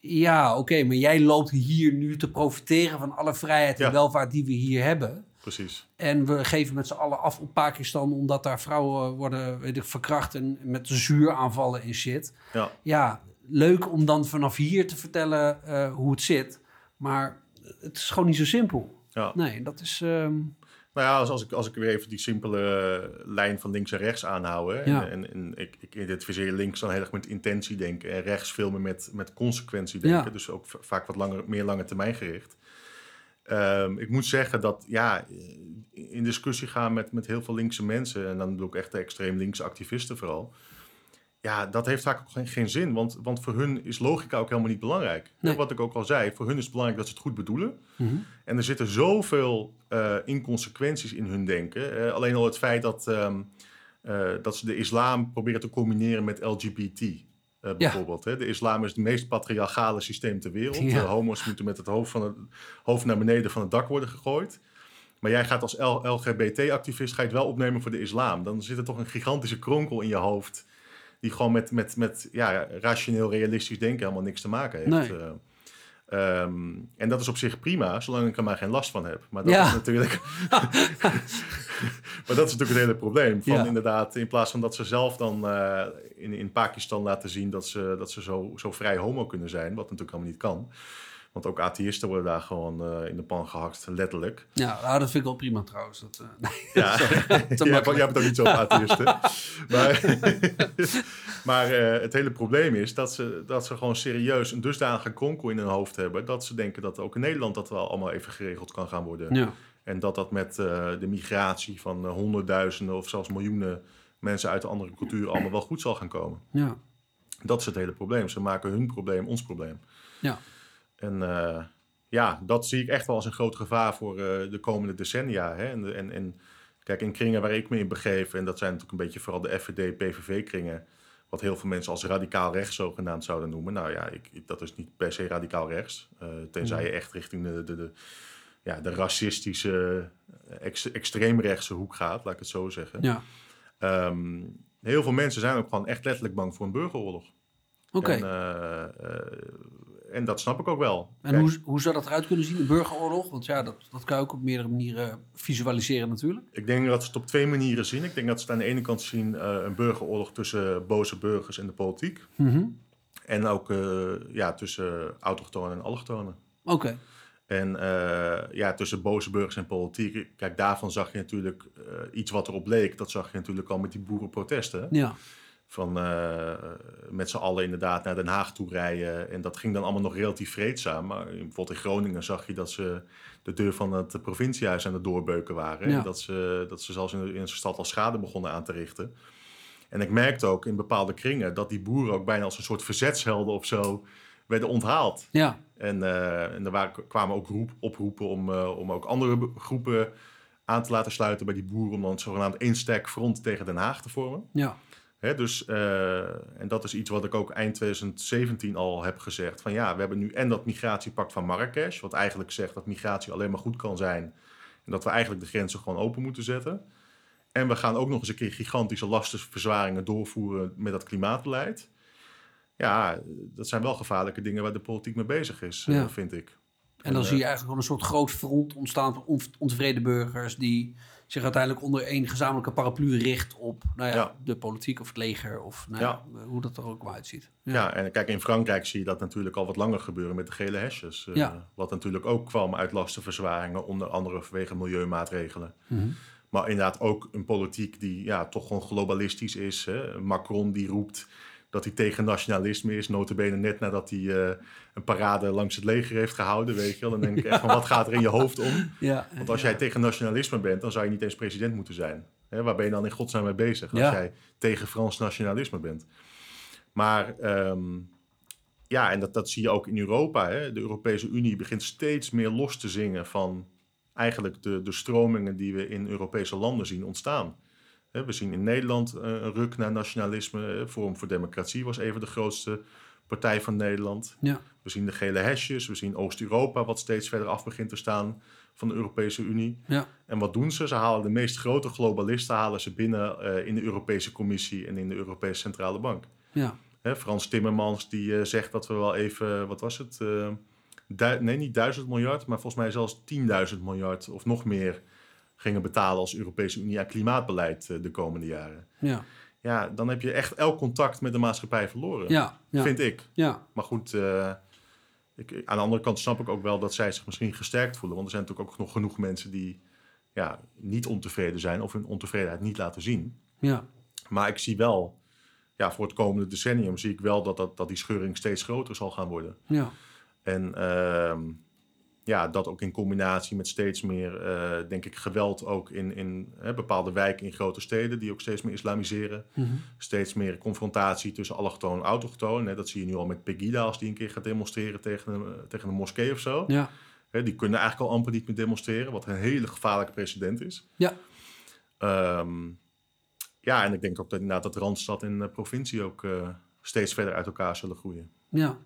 [0.00, 3.92] Ja, oké, maar jij loopt hier nu te profiteren van alle vrijheid en Ja.
[3.92, 5.24] welvaart die we hier hebben.
[5.40, 5.88] Precies.
[5.96, 9.84] En we geven met z'n allen af op Pakistan omdat daar vrouwen worden weet ik,
[9.84, 12.32] verkracht en met zuur aanvallen en shit.
[12.52, 12.70] Ja.
[12.82, 16.60] Ja, leuk om dan vanaf hier te vertellen uh, hoe het zit.
[16.96, 17.42] Maar
[17.80, 19.02] het is gewoon niet zo simpel.
[19.10, 19.32] Ja.
[19.34, 20.00] Nee, dat is...
[20.04, 20.56] Um...
[20.94, 23.98] Nou ja, als, als, ik, als ik weer even die simpele lijn van links en
[23.98, 24.72] rechts aanhoud.
[24.72, 25.08] Hè, Ja.
[25.08, 28.10] En, en ik, ik identificeer links dan heel erg met intentie denken.
[28.10, 30.24] En rechts veel meer met, met consequentie denken.
[30.24, 30.30] Ja.
[30.30, 32.56] Dus ook vaak wat langer, meer lange termijn gericht.
[33.42, 35.26] Ehm, ik moet zeggen dat ja,
[35.92, 38.28] in discussie gaan met, met heel veel linkse mensen.
[38.28, 40.54] En dan bedoel ik echt de extreem linkse activisten vooral.
[41.40, 42.92] Ja, dat heeft vaak ook geen, geen zin.
[42.92, 45.32] Want, want voor hun is logica ook helemaal niet belangrijk.
[45.40, 45.56] Nee.
[45.56, 47.78] Wat ik ook al zei, voor hun is het belangrijk dat ze het goed bedoelen.
[47.96, 48.16] Mhm.
[48.44, 52.14] En er zitten zoveel eh, inconsequenties in hun denken.
[52.14, 53.40] Alleen al het feit dat, ehm,
[54.02, 57.26] eh, dat ze de islam proberen te combineren met LGBT.
[57.60, 58.24] eh, bijvoorbeeld.
[58.24, 58.36] Hè.
[58.36, 60.76] De islam is het meest patriarchale systeem ter wereld.
[60.76, 61.00] Ja.
[61.00, 62.36] De homo's moeten met het hoofd, van het
[62.82, 64.60] hoofd naar beneden van het dak worden gegooid.
[65.20, 68.42] Maar jij gaat als LGBT-activist ga je het wel opnemen voor de islam.
[68.42, 70.66] Dan zit er toch een gigantische kronkel in je hoofd.
[71.20, 75.10] Die gewoon met, met, met ja, rationeel, realistisch denken helemaal niks te maken heeft.
[75.10, 75.18] Nee.
[75.18, 79.04] Eh, ehm, en dat is op zich prima, zolang ik er maar geen last van
[79.06, 79.26] heb.
[79.30, 79.66] Maar dat Ja.
[79.66, 80.18] is natuurlijk.
[82.26, 83.42] maar dat is natuurlijk het hele probleem.
[83.42, 83.66] Van Ja.
[83.66, 87.66] inderdaad, in plaats van dat ze zelf dan eh, in, in Pakistan laten zien dat
[87.66, 90.68] ze, dat ze zo, zo vrij homo kunnen zijn, wat natuurlijk helemaal niet kan.
[91.32, 94.46] Want ook atheïsten worden daar gewoon eh, in de pan gehakt, letterlijk.
[94.52, 96.00] Ja, nou, dat vind ik wel prima trouwens.
[96.00, 96.70] Dat, nee.
[96.74, 99.04] Ja, jij, het ook niet zo atheïsten.
[99.68, 100.18] maar
[101.44, 105.48] maar eh, het hele probleem is dat ze, dat ze gewoon serieus een dusdanige kronkel
[105.48, 106.24] in hun hoofd hebben...
[106.24, 109.34] dat ze denken dat ook in Nederland dat wel allemaal even geregeld kan gaan worden.
[109.34, 109.52] Ja.
[109.84, 113.82] En dat dat met de migratie van honderdduizenden of zelfs miljoenen
[114.18, 116.40] mensen uit een andere cultuur allemaal wel goed zal gaan komen.
[116.52, 116.76] Ja.
[117.42, 118.28] Dat is het hele probleem.
[118.28, 119.80] Ze maken hun probleem ons probleem.
[120.20, 120.38] Ja.
[120.98, 121.64] En eh,
[122.08, 125.54] ja, dat zie ik echt wel als een groot gevaar voor eh, de komende decennia.
[125.54, 125.64] Hè?
[125.64, 126.40] En, en, en
[126.82, 129.42] kijk, in kringen waar ik me in begeef, en dat zijn natuurlijk een beetje vooral
[129.42, 130.86] de FVD, PVV-kringen,
[131.28, 133.72] wat heel veel mensen als radicaal rechts zogenaamd zouden noemen.
[133.72, 136.08] Nou ja, ik, dat is niet per se radicaal rechts.
[136.18, 137.90] eh, tenzij je echt richting de, de, de,
[138.62, 140.08] ja, de racistische,
[140.60, 143.02] ex, extreemrechtse hoek gaat, laat ik het zo zeggen.
[143.02, 143.22] Ja.
[143.78, 144.40] Ehm,
[144.80, 147.24] heel veel mensen zijn ook gewoon echt letterlijk bang voor een burgeroorlog.
[147.90, 148.18] Oké.
[150.12, 151.10] En dat snap ik ook wel.
[151.22, 152.56] En Kijk, hoe, hoe zou dat eruit kunnen zien?
[152.56, 153.30] Een burgeroorlog?
[153.30, 156.46] Want ja, dat, dat kan je ook op meerdere manieren visualiseren natuurlijk.
[156.52, 158.04] Ik denk dat ze het op twee manieren zien.
[158.04, 161.18] Ik denk dat ze het aan de ene kant zien eh, een burgeroorlog tussen boze
[161.18, 162.20] burgers en de politiek.
[162.36, 162.64] Mhm.
[163.24, 166.34] En ook eh, ja, tussen autochtonen en allochtonen.
[166.64, 166.98] Oké.
[167.46, 170.28] En eh, ja, tussen boze burgers en politiek.
[170.36, 171.64] Kijk, daarvan zag je natuurlijk
[172.12, 172.98] iets wat erop leek.
[172.98, 174.88] Dat zag je natuurlijk al met die boerenprotesten.
[174.90, 175.14] Ja.
[175.70, 176.52] Van eh,
[177.10, 179.30] met z'n allen inderdaad naar Den Haag toe rijden.
[179.30, 181.06] En dat ging dan allemaal nog relatief vreedzaam.
[181.06, 183.02] Maar bijvoorbeeld in Groningen zag je dat ze
[183.42, 185.90] de deur van het provinciehuis aan het doorbeuken waren.
[185.90, 185.98] Ja.
[185.98, 188.64] En dat ze, dat ze zelfs in, de- in zijn stad al schade begonnen aan
[188.64, 189.14] te richten.
[189.88, 192.82] En ik merkte ook in bepaalde kringen dat die boeren ook bijna als een soort
[192.82, 194.04] verzetshelden of zo
[194.46, 195.28] werden onthaald.
[195.30, 195.58] Ja.
[195.76, 200.08] En, eh, en er waren, kwamen ook roep, oproepen om, eh, om ook andere groepen
[200.64, 201.94] aan te laten sluiten bij die boeren.
[201.94, 204.44] Om dan het zogenaamd één sterk front tegen Den Haag te vormen.
[204.52, 204.76] Ja.
[205.20, 209.62] Dus, eh, en dat is iets wat ik ook eind 2017 al heb gezegd.
[209.62, 212.00] Van ja, we hebben nu en dat migratiepact van Marrakesh.
[212.00, 214.22] Wat eigenlijk zegt dat migratie alleen maar goed kan zijn.
[214.84, 216.84] En dat we eigenlijk de grenzen gewoon open moeten zetten.
[217.52, 221.90] En we gaan ook nog eens een keer gigantische lastenverzwaringen doorvoeren met dat klimaatbeleid.
[222.76, 223.18] Ja,
[223.54, 226.08] dat zijn wel gevaarlijke dingen waar de politiek mee bezig is, eh, Ja.
[226.08, 226.58] vind ik.
[227.02, 229.40] En dan En, zie je eh, eigenlijk wel een soort groot front ontstaan van on-
[229.58, 230.94] ontevreden burgers die
[231.28, 234.34] zich uiteindelijk onder één gezamenlijke paraplu richt op nou ja, Ja.
[234.44, 236.24] de politiek of het leger of nou Ja.
[236.46, 237.50] hoe dat er ook wel uitziet.
[237.62, 237.94] Ja.
[237.94, 240.76] en kijk, in Frankrijk zie je dat natuurlijk al wat langer gebeuren met de gele
[240.76, 241.28] hesjes.
[241.34, 241.52] eh.
[241.74, 245.74] Wat natuurlijk ook kwam uit lastenverzwaringen, onder andere vanwege milieumaatregelen.
[245.86, 246.08] Mhm.
[246.48, 249.84] Maar inderdaad ook een politiek die ja, toch gewoon globalistisch is.
[249.84, 250.20] Hè?
[250.20, 251.28] Macron die roept
[251.70, 253.08] dat hij tegen nationalisme is.
[253.08, 254.56] Notabene net nadat hij eh,
[254.94, 256.74] een parade langs het leger heeft gehouden.
[256.74, 257.10] Weet je wel.
[257.10, 258.90] Dan denk ik echt van wat gaat er in je hoofd om?
[259.00, 262.26] Ja, Want als jij tegen nationalisme bent, dan zou je niet eens president moeten zijn.
[262.48, 262.62] Hè?
[262.62, 263.90] Waar ben je dan in godsnaam mee bezig?
[263.90, 266.06] Als jij tegen Frans nationalisme bent.
[266.92, 267.98] Maar ehm,
[268.86, 270.48] ja, en dat, dat zie je ook in Europa.
[270.48, 270.72] Hè?
[270.72, 273.66] De Europese Unie begint steeds meer los te zingen van
[274.14, 277.56] eigenlijk de, de stromingen die we in Europese landen zien ontstaan.
[278.26, 280.84] We zien in Nederland eh, een ruk naar nationalisme.
[280.88, 282.80] Forum voor Democratie was even de grootste
[283.26, 284.36] partij van Nederland.
[284.40, 287.96] ja, We zien de gele hesjes, we zien Oost-Europa wat steeds verder af begint te
[287.96, 288.42] staan
[288.74, 289.78] van de Europese Unie.
[289.86, 290.88] ja, En wat doen ze?
[290.88, 294.98] Ze halen de meest grote globalisten halen ze binnen eh, in de Europese Commissie en
[294.98, 296.24] in de Europese Centrale Bank.
[296.52, 300.16] ja, Hè, Frans Timmermans die eh, zegt dat we wel even, wat was het?
[301.06, 303.20] du- nee, niet duizend miljard, maar volgens mij zelfs
[303.74, 305.02] 10.000 miljard of nog meer
[305.60, 308.86] gingen betalen als Europese Unie aan klimaatbeleid eh, de komende jaren.
[309.00, 309.24] ja,
[309.60, 313.28] Ja, dan heb je echt elk contact met de maatschappij verloren, ja, ja, vind ik.
[313.32, 314.52] ja, Maar goed, eh,
[315.34, 318.16] ik, aan de andere kant snap ik ook wel dat zij zich misschien gesterkt voelen.
[318.16, 319.80] Want er zijn natuurlijk ook nog genoeg mensen die
[320.32, 323.38] ja, niet ontevreden zijn of hun ontevredenheid niet laten zien.
[323.58, 323.86] Ja.
[324.28, 325.18] Maar ik zie wel,
[325.76, 328.94] ja, voor het komende decennium zie ik wel dat, dat, dat die scheuring steeds groter
[328.94, 329.56] zal gaan worden.
[329.66, 329.90] Ja.
[330.42, 331.50] En ehm,
[332.28, 336.54] ja, dat ook in combinatie met steeds meer, eh, denk ik, geweld ook in, in
[336.58, 339.44] hè, bepaalde wijken in grote steden, die ook steeds meer islamiseren.
[339.54, 339.66] Mhm.
[339.98, 342.66] Steeds meer confrontatie tussen allochtoon en autochtoon.
[342.66, 345.34] Hè, dat zie je nu al met Pegida als die een keer gaat demonstreren tegen
[345.34, 346.64] een, tegen een moskee of zo.
[346.66, 346.90] Ja.
[347.30, 350.88] Hè, die kunnen eigenlijk al amper niet meer demonstreren, wat een hele gevaarlijke precedent is.
[350.96, 351.16] Ja.
[351.98, 352.68] Ehm,
[353.60, 356.48] ja, en ik denk ook dat, inderdaad dat Randstad en de provincie ook eh,
[356.80, 358.30] steeds verder uit elkaar zullen groeien.
[358.48, 358.78] Ja.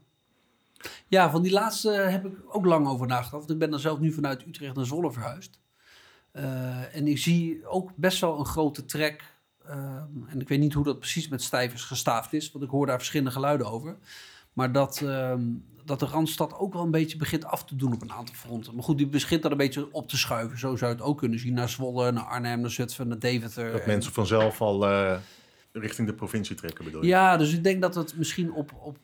[1.08, 3.30] Ja, van die laatste heb ik ook lang over nagedacht.
[3.30, 5.60] Want ik ben dan zelf nu vanuit Utrecht naar Zwolle verhuisd.
[6.32, 9.30] Eh, en ik zie ook best wel een grote trek.
[9.66, 12.86] ehm, en ik weet niet hoe dat precies met stijvers gestaafd is, want ik hoor
[12.86, 13.96] daar verschillende geluiden over.
[14.52, 15.42] Maar dat, ehm,
[15.84, 18.74] dat de Randstad ook wel een beetje begint af te doen op een aantal fronten.
[18.74, 20.58] Maar goed, die begint dan een beetje op te schuiven.
[20.58, 21.54] Zo zou je het ook kunnen zien.
[21.54, 23.72] Naar Zwolle, naar Arnhem, naar Zutphen, naar Deventer.
[23.72, 25.16] Dat En- mensen vanzelf al eh,
[25.72, 27.06] richting de provincie trekken, bedoel je?
[27.08, 28.96] Ja, dus ik denk dat het misschien op, op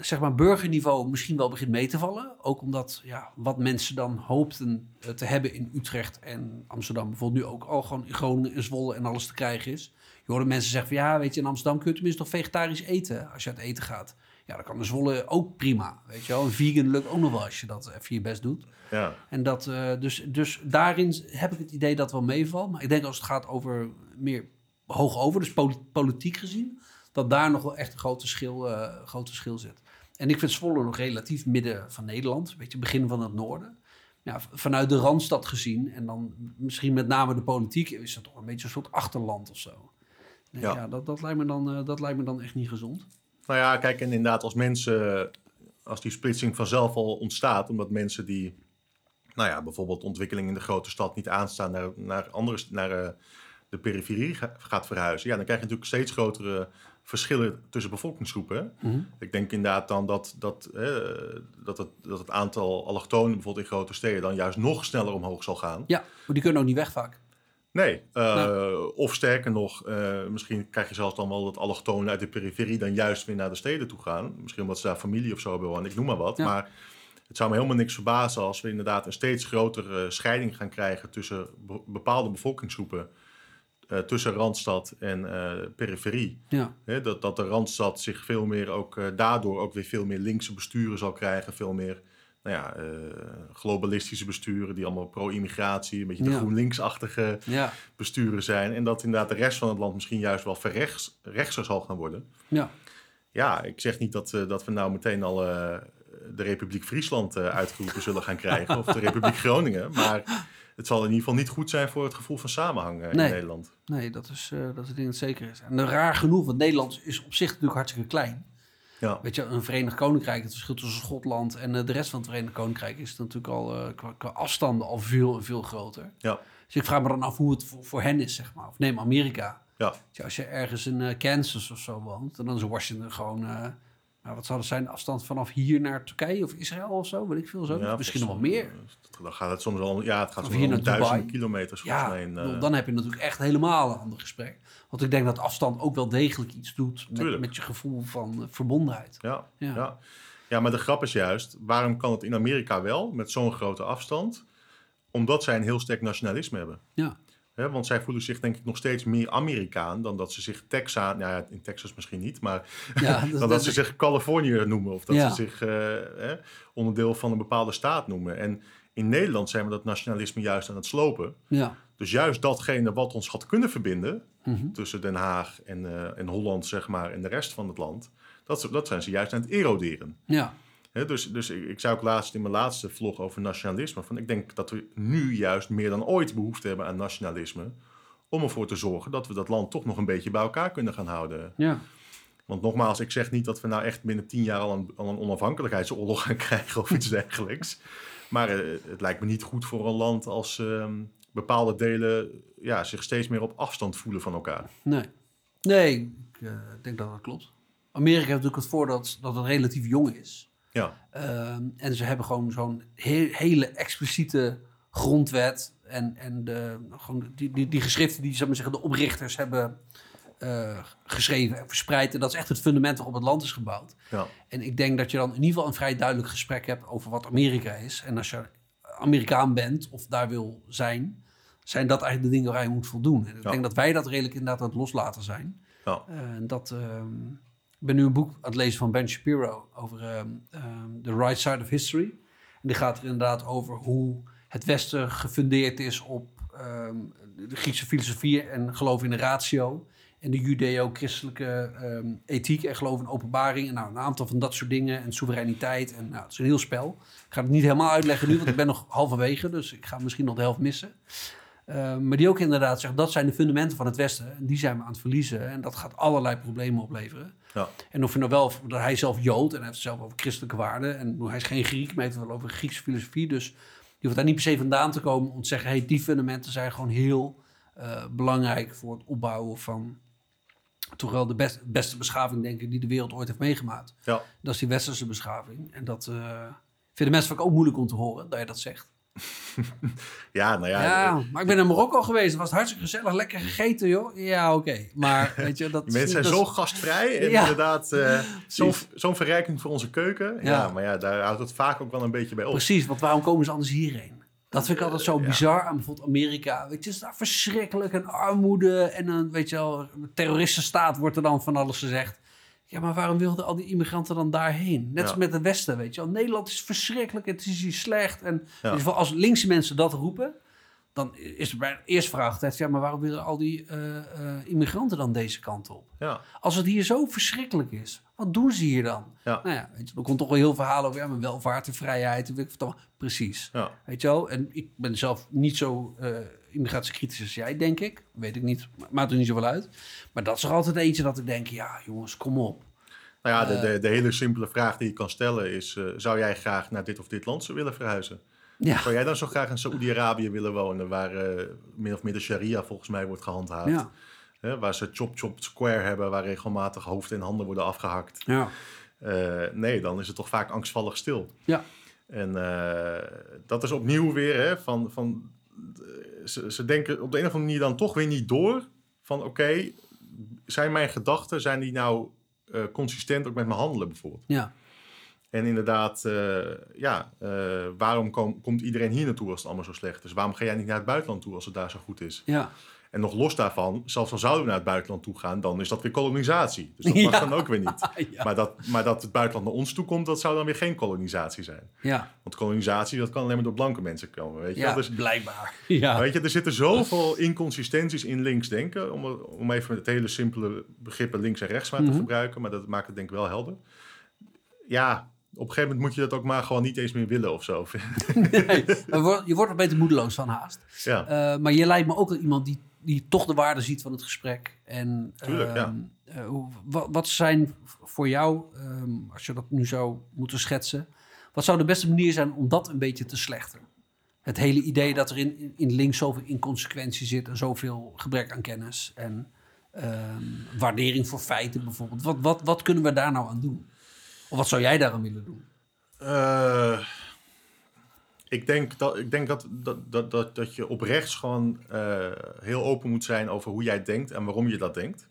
[0.00, 2.34] zeg maar burgerniveau misschien wel begint mee te vallen.
[2.44, 7.44] Ook omdat ja, wat mensen dan hoopten eh, te hebben in Utrecht en Amsterdam bijvoorbeeld
[7.44, 9.94] nu ook al gewoon in Groningen en Zwolle en alles te krijgen is.
[10.24, 12.82] Je hoorde mensen zeggen van ja, weet je, in Amsterdam kun je tenminste nog vegetarisch
[12.82, 14.16] eten als je uit eten gaat.
[14.46, 16.44] Ja, dan kan in Zwolle ook prima, weet je wel.
[16.44, 18.66] En vegan lukt ook nog wel als je dat even je best doet.
[18.90, 19.14] Ja.
[19.30, 22.72] En dat, eh, dus, dus daarin heb ik het idee dat het wel meevalt.
[22.72, 24.44] Maar ik denk als het gaat over meer
[24.86, 26.80] hoog over, dus poli- politiek gezien,
[27.12, 29.82] dat daar nog wel echt een grote schil, eh, grote schil zit.
[30.16, 33.78] En ik vind Zwolle nog relatief midden van Nederland, een beetje begin van het noorden.
[34.22, 38.36] Ja, vanuit de Randstad gezien, en dan misschien met name de politiek, is het toch
[38.36, 39.90] een beetje een soort achterland of zo.
[40.50, 40.74] Ja.
[40.74, 40.88] ja.
[40.88, 43.06] dat, dat, lijkt me dan, eh, dat lijkt me dan echt niet gezond.
[43.46, 45.30] Nou ja, kijk, en inderdaad, als mensen,
[45.82, 48.58] als die splitsing vanzelf al ontstaat, omdat mensen die,
[49.34, 53.10] nou ja, bijvoorbeeld ontwikkeling in de grote stad niet aanstaan naar, naar, andere, naar eh,
[53.68, 56.68] de periferie ga- gaat verhuizen, ja, dan krijg je natuurlijk steeds grotere
[57.06, 58.72] verschillen tussen bevolkingsgroepen.
[58.80, 58.98] Mhm.
[59.18, 60.96] Ik denk inderdaad dan dat, dat, eh,
[61.64, 65.44] dat, het, dat het aantal allochtonen bijvoorbeeld in grote steden dan juist nog sneller omhoog
[65.44, 65.84] zal gaan.
[65.86, 67.20] Ja, maar die kunnen ook niet weg vaak.
[67.72, 68.92] Nee, eh, Nou.
[68.96, 72.78] of sterker nog, eh, misschien krijg je zelfs dan wel dat allochtonen uit de periferie
[72.78, 74.34] dan juist weer naar de steden toe gaan.
[74.42, 76.36] Misschien omdat ze daar familie of zo hebben, wonen, ik noem maar wat.
[76.36, 76.44] Ja.
[76.44, 76.70] Maar
[77.28, 81.10] het zou me helemaal niks verbazen als we inderdaad een steeds grotere scheiding gaan krijgen
[81.10, 83.08] tussen be- bepaalde bevolkingsgroepen.
[83.88, 86.38] Eh, tussen Randstad en eh, periferie.
[86.48, 90.04] Ja, Hè, dat, dat de Randstad zich veel meer ook eh, daardoor ook weer veel
[90.04, 91.52] meer linkse besturen zal krijgen.
[91.52, 92.02] Veel meer
[92.42, 92.76] nou ja,
[93.52, 96.36] globalistische besturen die allemaal pro-immigratie, een beetje de Ja.
[96.36, 98.72] GroenLinks-achtige ja, besturen zijn.
[98.74, 101.96] En dat inderdaad de rest van het land misschien juist wel verrechts rechtser zal gaan
[101.96, 102.26] worden.
[102.48, 102.70] ja.
[103.30, 108.22] Ja, ik zeg niet dat, dat we nou meteen al de Republiek Friesland uitgeroepen zullen
[108.22, 108.78] gaan krijgen.
[108.78, 109.90] Of de Republiek Groningen.
[109.92, 110.46] Maar
[110.76, 113.26] het zal in ieder geval niet goed zijn voor het gevoel van samenhang eh, Nee.
[113.26, 113.70] in Nederland.
[113.86, 115.60] Nee, dat is, eh, dat is het ding dat zeker is.
[115.68, 118.46] En raar genoeg, want Nederland is op zich natuurlijk hartstikke klein.
[119.00, 122.20] Ja, Weet je, een Verenigd Koninkrijk, het verschil tussen Schotland en eh, de rest van
[122.20, 126.10] het Verenigd Koninkrijk is natuurlijk al qua, qua afstanden al veel en veel groter.
[126.18, 128.68] ja, Dus ik vraag me dan af hoe het voor, voor hen is, zeg maar.
[128.68, 129.62] Of neem Amerika.
[129.76, 129.94] ja.
[130.10, 133.46] Je, als je ergens in Kansas of zo woont, dan is Washington gewoon,
[134.26, 137.38] nou, wat zou dat zijn, afstand vanaf hier naar Turkije of Israël of zo, weet
[137.38, 137.78] ik veel zo.
[137.78, 138.70] Ja, Misschien nog wel meer.
[139.22, 140.98] Dan gaat het soms al, ja, het gaat Of soms hier naar Dubai.
[140.98, 142.32] duizenden kilometers Ja, mij.
[142.34, 144.58] eh, dan heb je natuurlijk echt helemaal een ander gesprek.
[144.90, 148.42] Want ik denk dat afstand ook wel degelijk iets doet met, met je gevoel van
[148.42, 149.16] eh, verbondenheid.
[149.20, 149.74] ja, Ja.
[149.74, 149.98] ja.
[150.48, 150.60] Ja.
[150.60, 154.44] maar de grap is juist, waarom kan het in Amerika wel met zo'n grote afstand?
[155.10, 156.80] Omdat zij een heel sterk nationalisme hebben.
[156.94, 157.16] Ja,
[157.56, 161.18] Want zij voelen zich denk ik nog steeds meer Amerikaan dan dat ze zich Texaan,
[161.18, 162.68] nou ja, in Texas misschien niet, maar
[163.00, 165.28] ja dan dat ze zich Californië noemen of dat Ja.
[165.28, 165.68] ze zich eh,
[166.16, 166.34] hè,
[166.74, 168.38] onderdeel van een bepaalde staat noemen.
[168.38, 171.34] En in Nederland zijn we dat nationalisme juist aan het slopen.
[171.48, 171.76] ja.
[171.96, 174.70] Dus juist datgene wat ons had kunnen verbinden Mhm.
[174.72, 178.10] tussen Den Haag en, eh, en Holland, zeg maar, en de rest van het land,
[178.44, 180.16] dat, dat zijn ze juist aan het eroderen.
[180.24, 180.54] ja.
[181.04, 184.28] Dus dus ik, ik zei ook laatst in mijn laatste vlog over nationalisme, van ik
[184.28, 187.70] denk dat we nu juist meer dan ooit behoefte hebben aan nationalisme,
[188.28, 190.94] om ervoor te zorgen dat we dat land toch nog een beetje bij elkaar kunnen
[190.94, 191.52] gaan houden.
[191.56, 191.80] ja.
[192.46, 195.08] Want nogmaals, ik zeg niet dat we nou echt binnen tien jaar al een, al
[195.08, 197.80] een onafhankelijkheidsoorlog gaan krijgen of iets dergelijks.
[198.28, 201.02] Maar eh, het lijkt me niet goed voor een land als ehm,
[201.32, 204.70] bepaalde delen ja, zich steeds meer op afstand voelen van elkaar.
[204.82, 205.04] Nee.
[205.60, 206.00] Nee,
[206.32, 206.52] ik eh,
[206.82, 207.52] denk dat dat klopt.
[207.92, 210.50] Amerika heeft natuurlijk het voordeel dat, dat het relatief jong is.
[210.76, 214.58] Ja, Ehm, en ze hebben gewoon zo'n he- hele expliciete
[214.90, 215.74] grondwet.
[215.82, 219.78] En, en de, gewoon die, die, die geschriften die zeg maar zeggen, de oprichters hebben
[220.38, 222.14] eh, geschreven en verspreid.
[222.14, 223.94] En dat is echt het fundament waarop het land is gebouwd.
[224.10, 226.86] ja, En ik denk dat je dan in ieder geval een vrij duidelijk gesprek hebt
[226.86, 228.02] over wat Amerika is.
[228.06, 228.42] En als je
[228.98, 231.24] Amerikaan bent of daar wil zijn,
[231.64, 233.26] zijn dat eigenlijk de dingen waar je moet voldoen.
[233.26, 233.50] En ik Ja.
[233.50, 235.60] denk dat wij dat redelijk inderdaad aan het loslaten zijn.
[235.84, 236.02] Ja.
[236.08, 237.14] Eh, en dat, ehm,
[237.86, 241.38] ben nu een boek aan het lezen van Ben Shapiro over ehm, ehm, The Right
[241.38, 242.04] Side of History.
[242.52, 246.96] En die gaat er inderdaad over hoe het Westen gefundeerd is op ehm,
[247.48, 249.86] de Griekse filosofie en geloof in de ratio.
[250.18, 251.70] En de judeo-christelijke
[252.26, 253.68] ethiek en geloof in openbaring.
[253.68, 255.02] En nou, een aantal van dat soort dingen.
[255.02, 255.94] En soevereiniteit.
[255.94, 256.96] En nou, het is een heel spel.
[257.00, 259.48] Ik ga het niet helemaal uitleggen nu, want ik ben nog halverwege.
[259.48, 260.92] Dus ik ga misschien nog de helft missen.
[261.66, 264.36] Uh, maar die ook inderdaad zegt, dat zijn de fundamenten van het Westen.
[264.36, 265.50] En die zijn we aan het verliezen.
[265.50, 267.34] En dat gaat allerlei problemen opleveren.
[267.54, 267.68] Ja.
[267.90, 270.18] En of je nou wel, dat hij zelf Jood en hij heeft het zelf over
[270.18, 270.98] christelijke waarden.
[270.98, 273.28] En hij is geen Griek, maar hij heeft het wel over Griekse filosofie.
[273.28, 273.46] Dus
[273.98, 276.52] je hoeft daar niet per se vandaan te komen om te zeggen, hey, die fundamenten
[276.52, 277.42] zijn gewoon heel
[277.78, 279.98] uh, belangrijk voor het opbouwen van
[280.96, 283.94] toch wel de best, beste beschaving, denk ik, die de wereld ooit heeft meegemaakt.
[284.04, 284.22] Ja.
[284.40, 285.72] Dat is die westerse beschaving.
[285.72, 286.16] En dat uh,
[286.94, 288.88] vinden mensen vaak ook moeilijk om te horen, dat je dat zegt.
[290.32, 290.82] ja, nou ja.
[290.82, 292.30] Ja, maar ik ben in Marokko geweest.
[292.30, 294.16] Het was hartstikke gezellig, lekker gegeten, joh.
[294.16, 294.70] Ja, oké.
[294.70, 294.90] Okay.
[294.94, 295.84] Maar weet je, dat...
[295.84, 297.40] Mensen zijn dat zo gastvrij en ja.
[297.40, 300.38] inderdaad uh, zo'n zo verrijking voor onze keuken.
[300.42, 300.50] Ja.
[300.50, 300.68] ja.
[300.68, 302.50] maar ja, daar houdt het vaak ook wel een beetje bij op.
[302.50, 304.14] Precies, want waarom komen ze anders hierheen?
[304.48, 306.68] Dat vind ik altijd zo bizar aan bijvoorbeeld Amerika.
[306.68, 311.16] Weet je, is daar verschrikkelijk en armoede en een, weet je wel, een terroristenstaat wordt
[311.16, 312.18] er dan van alles gezegd.
[312.68, 314.90] Ja, maar waarom wilden al die immigranten dan daarheen?
[314.92, 316.10] Net als met het Westen, weet je wel.
[316.10, 318.22] Nederland is verschrikkelijk, het is hier slecht.
[318.22, 318.70] En ja.
[318.70, 320.34] als linkse mensen dat roepen,
[320.92, 322.56] dan is er bij de eerste vraag altijd...
[322.56, 324.02] ja, maar waarom willen al die uh, uh,
[324.44, 325.90] immigranten dan deze kant op?
[325.98, 326.20] Ja.
[326.40, 329.14] Als het hier zo verschrikkelijk is, wat doen ze hier dan?
[329.24, 329.40] Ja.
[329.42, 331.00] Nou ja, weet je, er komt toch wel heel verhaal over...
[331.00, 332.34] ja, maar welvaart en vrijheid.
[332.34, 333.50] Weet ik toch, precies.
[333.52, 333.70] Ja.
[333.84, 334.30] Weet je wel?
[334.30, 336.16] En ik ben zelf niet zo uh,
[336.50, 338.02] immigratiekritisch als jij, denk ik.
[338.12, 339.68] Weet ik niet, maakt er niet zoveel uit.
[340.12, 341.46] Maar dat is er altijd eentje dat ik denk...
[341.46, 342.62] ja, jongens, kom op.
[343.22, 345.74] Nou ja, de, de, de, hele simpele vraag die je kan stellen is...
[345.74, 348.20] Uh, zou jij graag naar dit of dit land willen verhuizen?
[348.58, 348.78] Ja.
[348.78, 350.88] Zou jij dan zo graag in Saoedi-Arabië willen wonen...
[350.88, 351.10] waar
[351.74, 353.86] min of meer de sharia volgens mij wordt gehandhaafd?
[354.46, 356.10] Hè, waar ze chop-chop square hebben...
[356.10, 358.22] waar regelmatig hoofd en handen worden afgehakt.
[358.26, 358.48] Ja.
[359.02, 361.30] Uh, nee, dan is het toch vaak angstvallig stil.
[361.44, 361.64] Ja.
[362.06, 362.32] En
[363.46, 364.90] dat is opnieuw weer hè, van...
[364.90, 365.30] van
[366.24, 368.62] ze, ze denken op de een of andere manier dan toch weer niet door...
[369.02, 369.74] van oké, okay,
[370.44, 371.40] zijn mijn gedachten...
[371.40, 372.08] zijn die nou
[372.54, 374.24] uh, consistent ook met mijn handelen bijvoorbeeld.
[374.26, 374.52] Ja.
[375.30, 376.44] En inderdaad, uh,
[376.74, 377.12] ja,
[377.78, 380.12] waarom kom, komt iedereen hier naartoe als het allemaal zo slecht is?
[380.12, 382.22] Waarom ga jij niet naar het buitenland toe als het daar zo goed is?
[382.26, 382.50] Ja.
[382.90, 385.68] En nog los daarvan, zelfs al zouden we naar het buitenland toe gaan, dan is
[385.68, 386.72] dat weer kolonisatie.
[386.76, 387.20] Dus dat mag Ja.
[387.20, 387.88] dan ook weer niet.
[388.10, 388.24] Ja.
[388.24, 390.74] Maar, dat, maar dat het buitenland naar ons toe komt, dat zou dan weer geen
[390.74, 391.70] kolonisatie zijn.
[391.80, 392.12] Ja.
[392.22, 394.60] Want kolonisatie, dat kan alleen maar door blanke mensen komen, weet je?
[394.60, 395.54] Ja, Dus, blijkbaar.
[395.68, 395.98] Ja.
[395.98, 398.92] Weet je, er zitten zoveel inconsistenties in linksdenken.
[398.92, 401.96] Om, om even het hele simpele begrippen links en rechts maar te Mhm.
[401.96, 402.40] gebruiken.
[402.40, 403.54] Maar dat maakt het denk ik wel helder.
[404.68, 407.32] Ja, op een gegeven moment moet je dat ook maar gewoon niet eens meer willen
[407.32, 407.66] of zo.
[408.14, 408.64] Nee,
[409.24, 410.60] je wordt er beter moedeloos van haast.
[410.84, 413.92] ja, Eh, maar je lijkt me ook iemand die, die toch de waarde ziet van
[413.92, 414.58] het gesprek.
[414.64, 415.64] En, Tuurlijk, ja.
[416.04, 420.88] ehm, eh, wat zijn voor jou, ehm, als je dat nu zou moeten schetsen,
[421.32, 423.60] wat zou de beste manier zijn om dat een beetje te slechten?
[424.20, 428.40] Het hele idee dat er in, in links zoveel inconsequentie zit en zoveel gebrek aan
[428.40, 429.30] kennis en
[429.72, 430.22] ehm,
[430.58, 432.02] waardering voor feiten bijvoorbeeld.
[432.02, 433.66] Wat, wat, wat kunnen we daar nou aan doen?
[434.28, 435.44] Of wat zou jij daaraan willen doen?
[435.98, 436.86] Eh,
[438.28, 442.64] ik denk, dat, ik denk dat, dat, dat, dat, dat je oprecht gewoon eh, heel
[442.64, 445.08] open moet zijn over hoe jij denkt en waarom je dat denkt.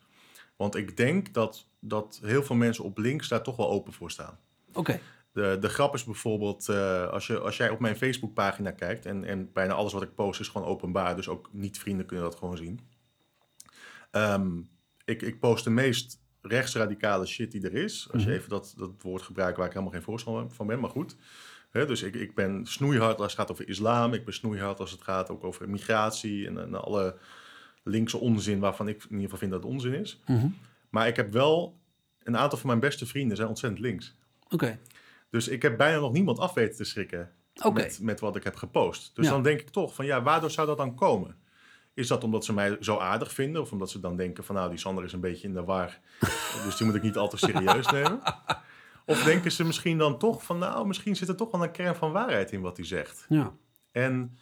[0.55, 4.11] Want ik denk dat, dat heel veel mensen op links daar toch wel open voor
[4.11, 4.39] staan.
[4.73, 4.99] Oké,
[5.31, 9.05] De, de grap is bijvoorbeeld, eh, als, je, als jij op mijn Facebookpagina kijkt...
[9.05, 11.15] En, en bijna alles wat ik post is gewoon openbaar...
[11.15, 12.79] dus ook niet-vrienden kunnen dat gewoon zien.
[14.11, 14.61] Ehm,
[15.05, 18.07] ik, ik post de meest rechtsradicale shit die er is.
[18.11, 18.37] Als je Mhm.
[18.37, 21.15] even dat, dat woord gebruikt waar ik helemaal geen voorstander van ben, maar goed.
[21.83, 24.13] Dus ik, ik ben snoeihard als het gaat over islam.
[24.13, 26.47] Ik ben snoeihard als het gaat ook over migratie...
[26.47, 27.15] en, en alle
[27.83, 30.19] linkse onzin waarvan ik in ieder geval vind dat het onzin is.
[30.25, 30.47] Mhm.
[30.89, 31.77] Maar ik heb wel...
[32.23, 34.15] Een aantal van mijn beste vrienden zijn ontzettend links.
[34.49, 34.79] oké,
[35.29, 37.31] Dus ik heb bijna nog niemand af weten te schrikken
[37.73, 39.15] met, met wat ik heb gepost.
[39.15, 39.31] Dus Ja.
[39.31, 41.35] dan denk ik toch van ja, waardoor zou dat dan komen?
[41.93, 43.61] Is dat omdat ze mij zo aardig vinden?
[43.61, 45.99] Of omdat ze dan denken van nou, die Sander is een beetje in de war.
[46.65, 48.19] dus die moet ik niet al te serieus nemen.
[49.05, 51.95] Of denken ze misschien dan toch van nou, misschien zit er toch wel een kern
[51.95, 53.25] van waarheid in wat hij zegt.
[53.29, 53.53] Ja,
[53.91, 54.37] En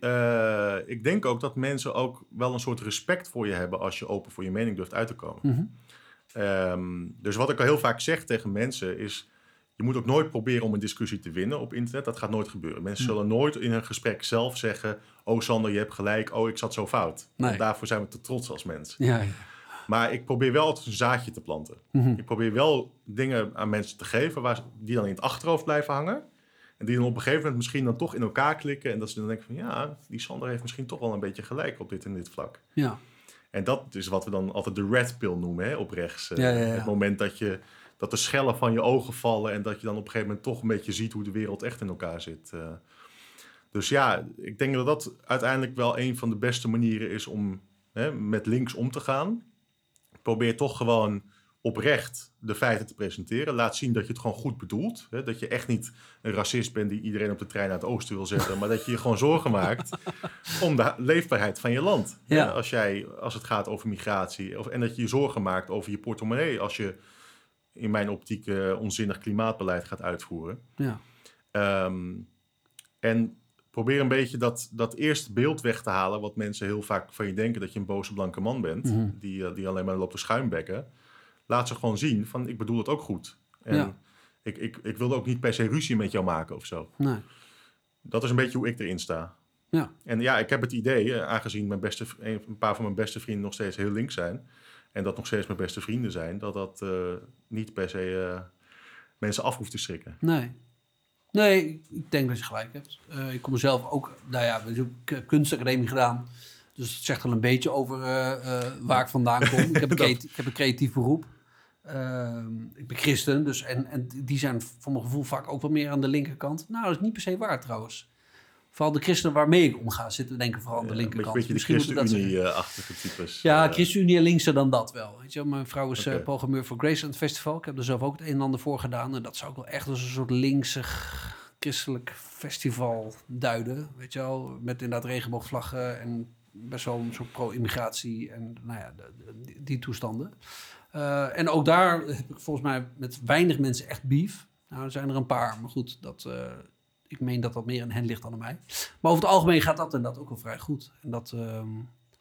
[0.00, 3.98] eh, ik denk ook dat mensen ook wel een soort respect voor je hebben als
[3.98, 5.78] je open voor je mening durft uit te komen.
[6.32, 9.30] Ehm, dus wat ik al heel vaak zeg tegen mensen is...
[9.74, 12.04] je moet ook nooit proberen om een discussie te winnen op internet.
[12.04, 12.82] Dat gaat nooit gebeuren.
[12.82, 14.98] Mensen zullen nooit in een gesprek zelf zeggen...
[15.24, 16.34] oh Sander, je hebt gelijk.
[16.34, 17.28] Oh, ik zat zo fout.
[17.36, 17.56] Nee.
[17.56, 18.94] Daarvoor zijn we te trots als mens.
[18.98, 19.28] ja, ja.
[19.90, 21.76] Maar ik probeer wel altijd een zaadje te planten.
[21.90, 22.08] Mhm.
[22.10, 24.42] Ik probeer wel dingen aan mensen te geven...
[24.42, 26.22] Waar die dan in het achterhoofd blijven hangen.
[26.76, 28.92] En die dan op een gegeven moment misschien dan toch in elkaar klikken.
[28.92, 31.42] En dat ze dan denken van ja, die Sander heeft misschien toch wel een beetje
[31.42, 32.60] gelijk op dit en dit vlak.
[32.72, 32.98] Ja.
[33.50, 36.30] En dat is wat we dan altijd de red pill noemen hè, op rechts.
[36.30, 36.64] Eh, Ja, ja, ja.
[36.74, 37.58] Het moment dat, je,
[37.96, 40.44] dat de schellen van je ogen vallen en dat je dan op een gegeven moment
[40.44, 42.50] toch een beetje ziet hoe de wereld echt in elkaar zit.
[42.52, 42.72] eh.
[43.70, 47.60] dus ja, ik denk dat dat uiteindelijk wel een van de beste manieren is om
[47.92, 49.42] hè, met links om te gaan.
[50.22, 51.22] Probeer toch gewoon
[51.62, 53.54] oprecht de feiten te presenteren.
[53.54, 55.06] Laat zien dat je het gewoon goed bedoelt.
[55.10, 55.22] Hè?
[55.22, 55.92] Dat je echt niet
[56.22, 58.58] een racist bent die iedereen op de trein naar het oosten wil zetten.
[58.58, 59.90] maar dat je je gewoon zorgen maakt
[60.66, 62.20] om de leefbaarheid van je land.
[62.26, 62.48] Ja.
[62.48, 64.58] Als, jij, als het gaat over migratie.
[64.58, 66.60] Of, en dat je je zorgen maakt over je portemonnee.
[66.60, 66.98] Als je
[67.72, 70.60] in mijn optiek eh, onzinnig klimaatbeleid gaat uitvoeren.
[70.76, 71.00] Ja.
[71.50, 72.14] Ehm,
[72.98, 73.39] en
[73.70, 76.20] probeer een beetje dat, dat eerste beeld weg te halen.
[76.20, 78.84] Wat mensen heel vaak van je denken dat je een boze blanke man bent.
[78.84, 79.08] Mhm.
[79.18, 80.86] die, eh, die alleen maar loopt te schuimbekken.
[81.46, 83.38] Laat ze gewoon zien van ik bedoel het ook goed.
[83.62, 83.96] En Ja.
[84.42, 86.90] ik, ik, ik wilde ook niet per se ruzie met jou maken of zo.
[86.96, 87.18] Nee.
[88.00, 89.36] Dat is een beetje hoe ik erin sta.
[89.70, 89.92] Ja.
[90.04, 93.20] En ja, ik heb het idee, eh, aangezien mijn beste, een, paar van mijn beste
[93.20, 94.48] vrienden nog steeds heel links zijn.
[94.92, 96.38] En dat nog steeds mijn beste vrienden zijn.
[96.38, 97.14] Dat dat eh,
[97.46, 98.42] niet per se
[99.18, 100.16] mensen af hoeft te schrikken.
[100.20, 100.52] Nee.
[101.32, 102.98] Nee, ik- ik denk dat je gelijk hebt.
[103.08, 106.28] Eh, ik kom zelf ook, nou ja, we hebben ook kunstacademie gedaan.
[106.74, 109.58] Dus het zegt wel een beetje over eh, eh, waar ik vandaan kom.
[109.60, 111.24] Ik heb een, ik heb een creatief beroep.
[111.82, 115.70] Ehm, ik ben christen, dus en, en die zijn voor mijn gevoel vaak ook wel
[115.70, 116.64] meer aan de linkerkant.
[116.68, 118.10] Nou, dat is niet per se waar trouwens.
[118.70, 121.34] Vooral de christenen waarmee ik omga zitten denken vooral aan de Eh, een linkerkant.
[121.36, 121.58] beetje, de.
[121.58, 123.42] ChristenUnie-achtige types.
[123.42, 125.18] Ja, Eh, ChristenUnie en linkser dan dat wel.
[125.20, 126.22] Weet je, mijn vrouw is eh, Oké.
[126.22, 127.56] programmeur voor Graceland Festival.
[127.56, 129.14] Ik heb er zelf ook het een en ander voor gedaan.
[129.14, 130.82] En dat zou ik wel echt als een soort linkse
[131.58, 133.88] christelijk festival duiden.
[133.96, 138.94] Weet je wel, met inderdaad regenboogvlaggen en best wel een soort pro-immigratie en nou ja,
[139.34, 140.32] die, die toestanden.
[140.90, 144.48] Eh, en ook daar heb ik volgens mij met weinig mensen echt beef.
[144.68, 146.28] Nou, er zijn er een paar, maar goed, dat,
[147.10, 148.58] ik meen dat dat meer aan hen ligt dan aan mij.
[149.00, 150.92] Maar over het algemeen gaat dat inderdaad ook wel vrij goed.
[151.02, 151.68] En dat, ehm,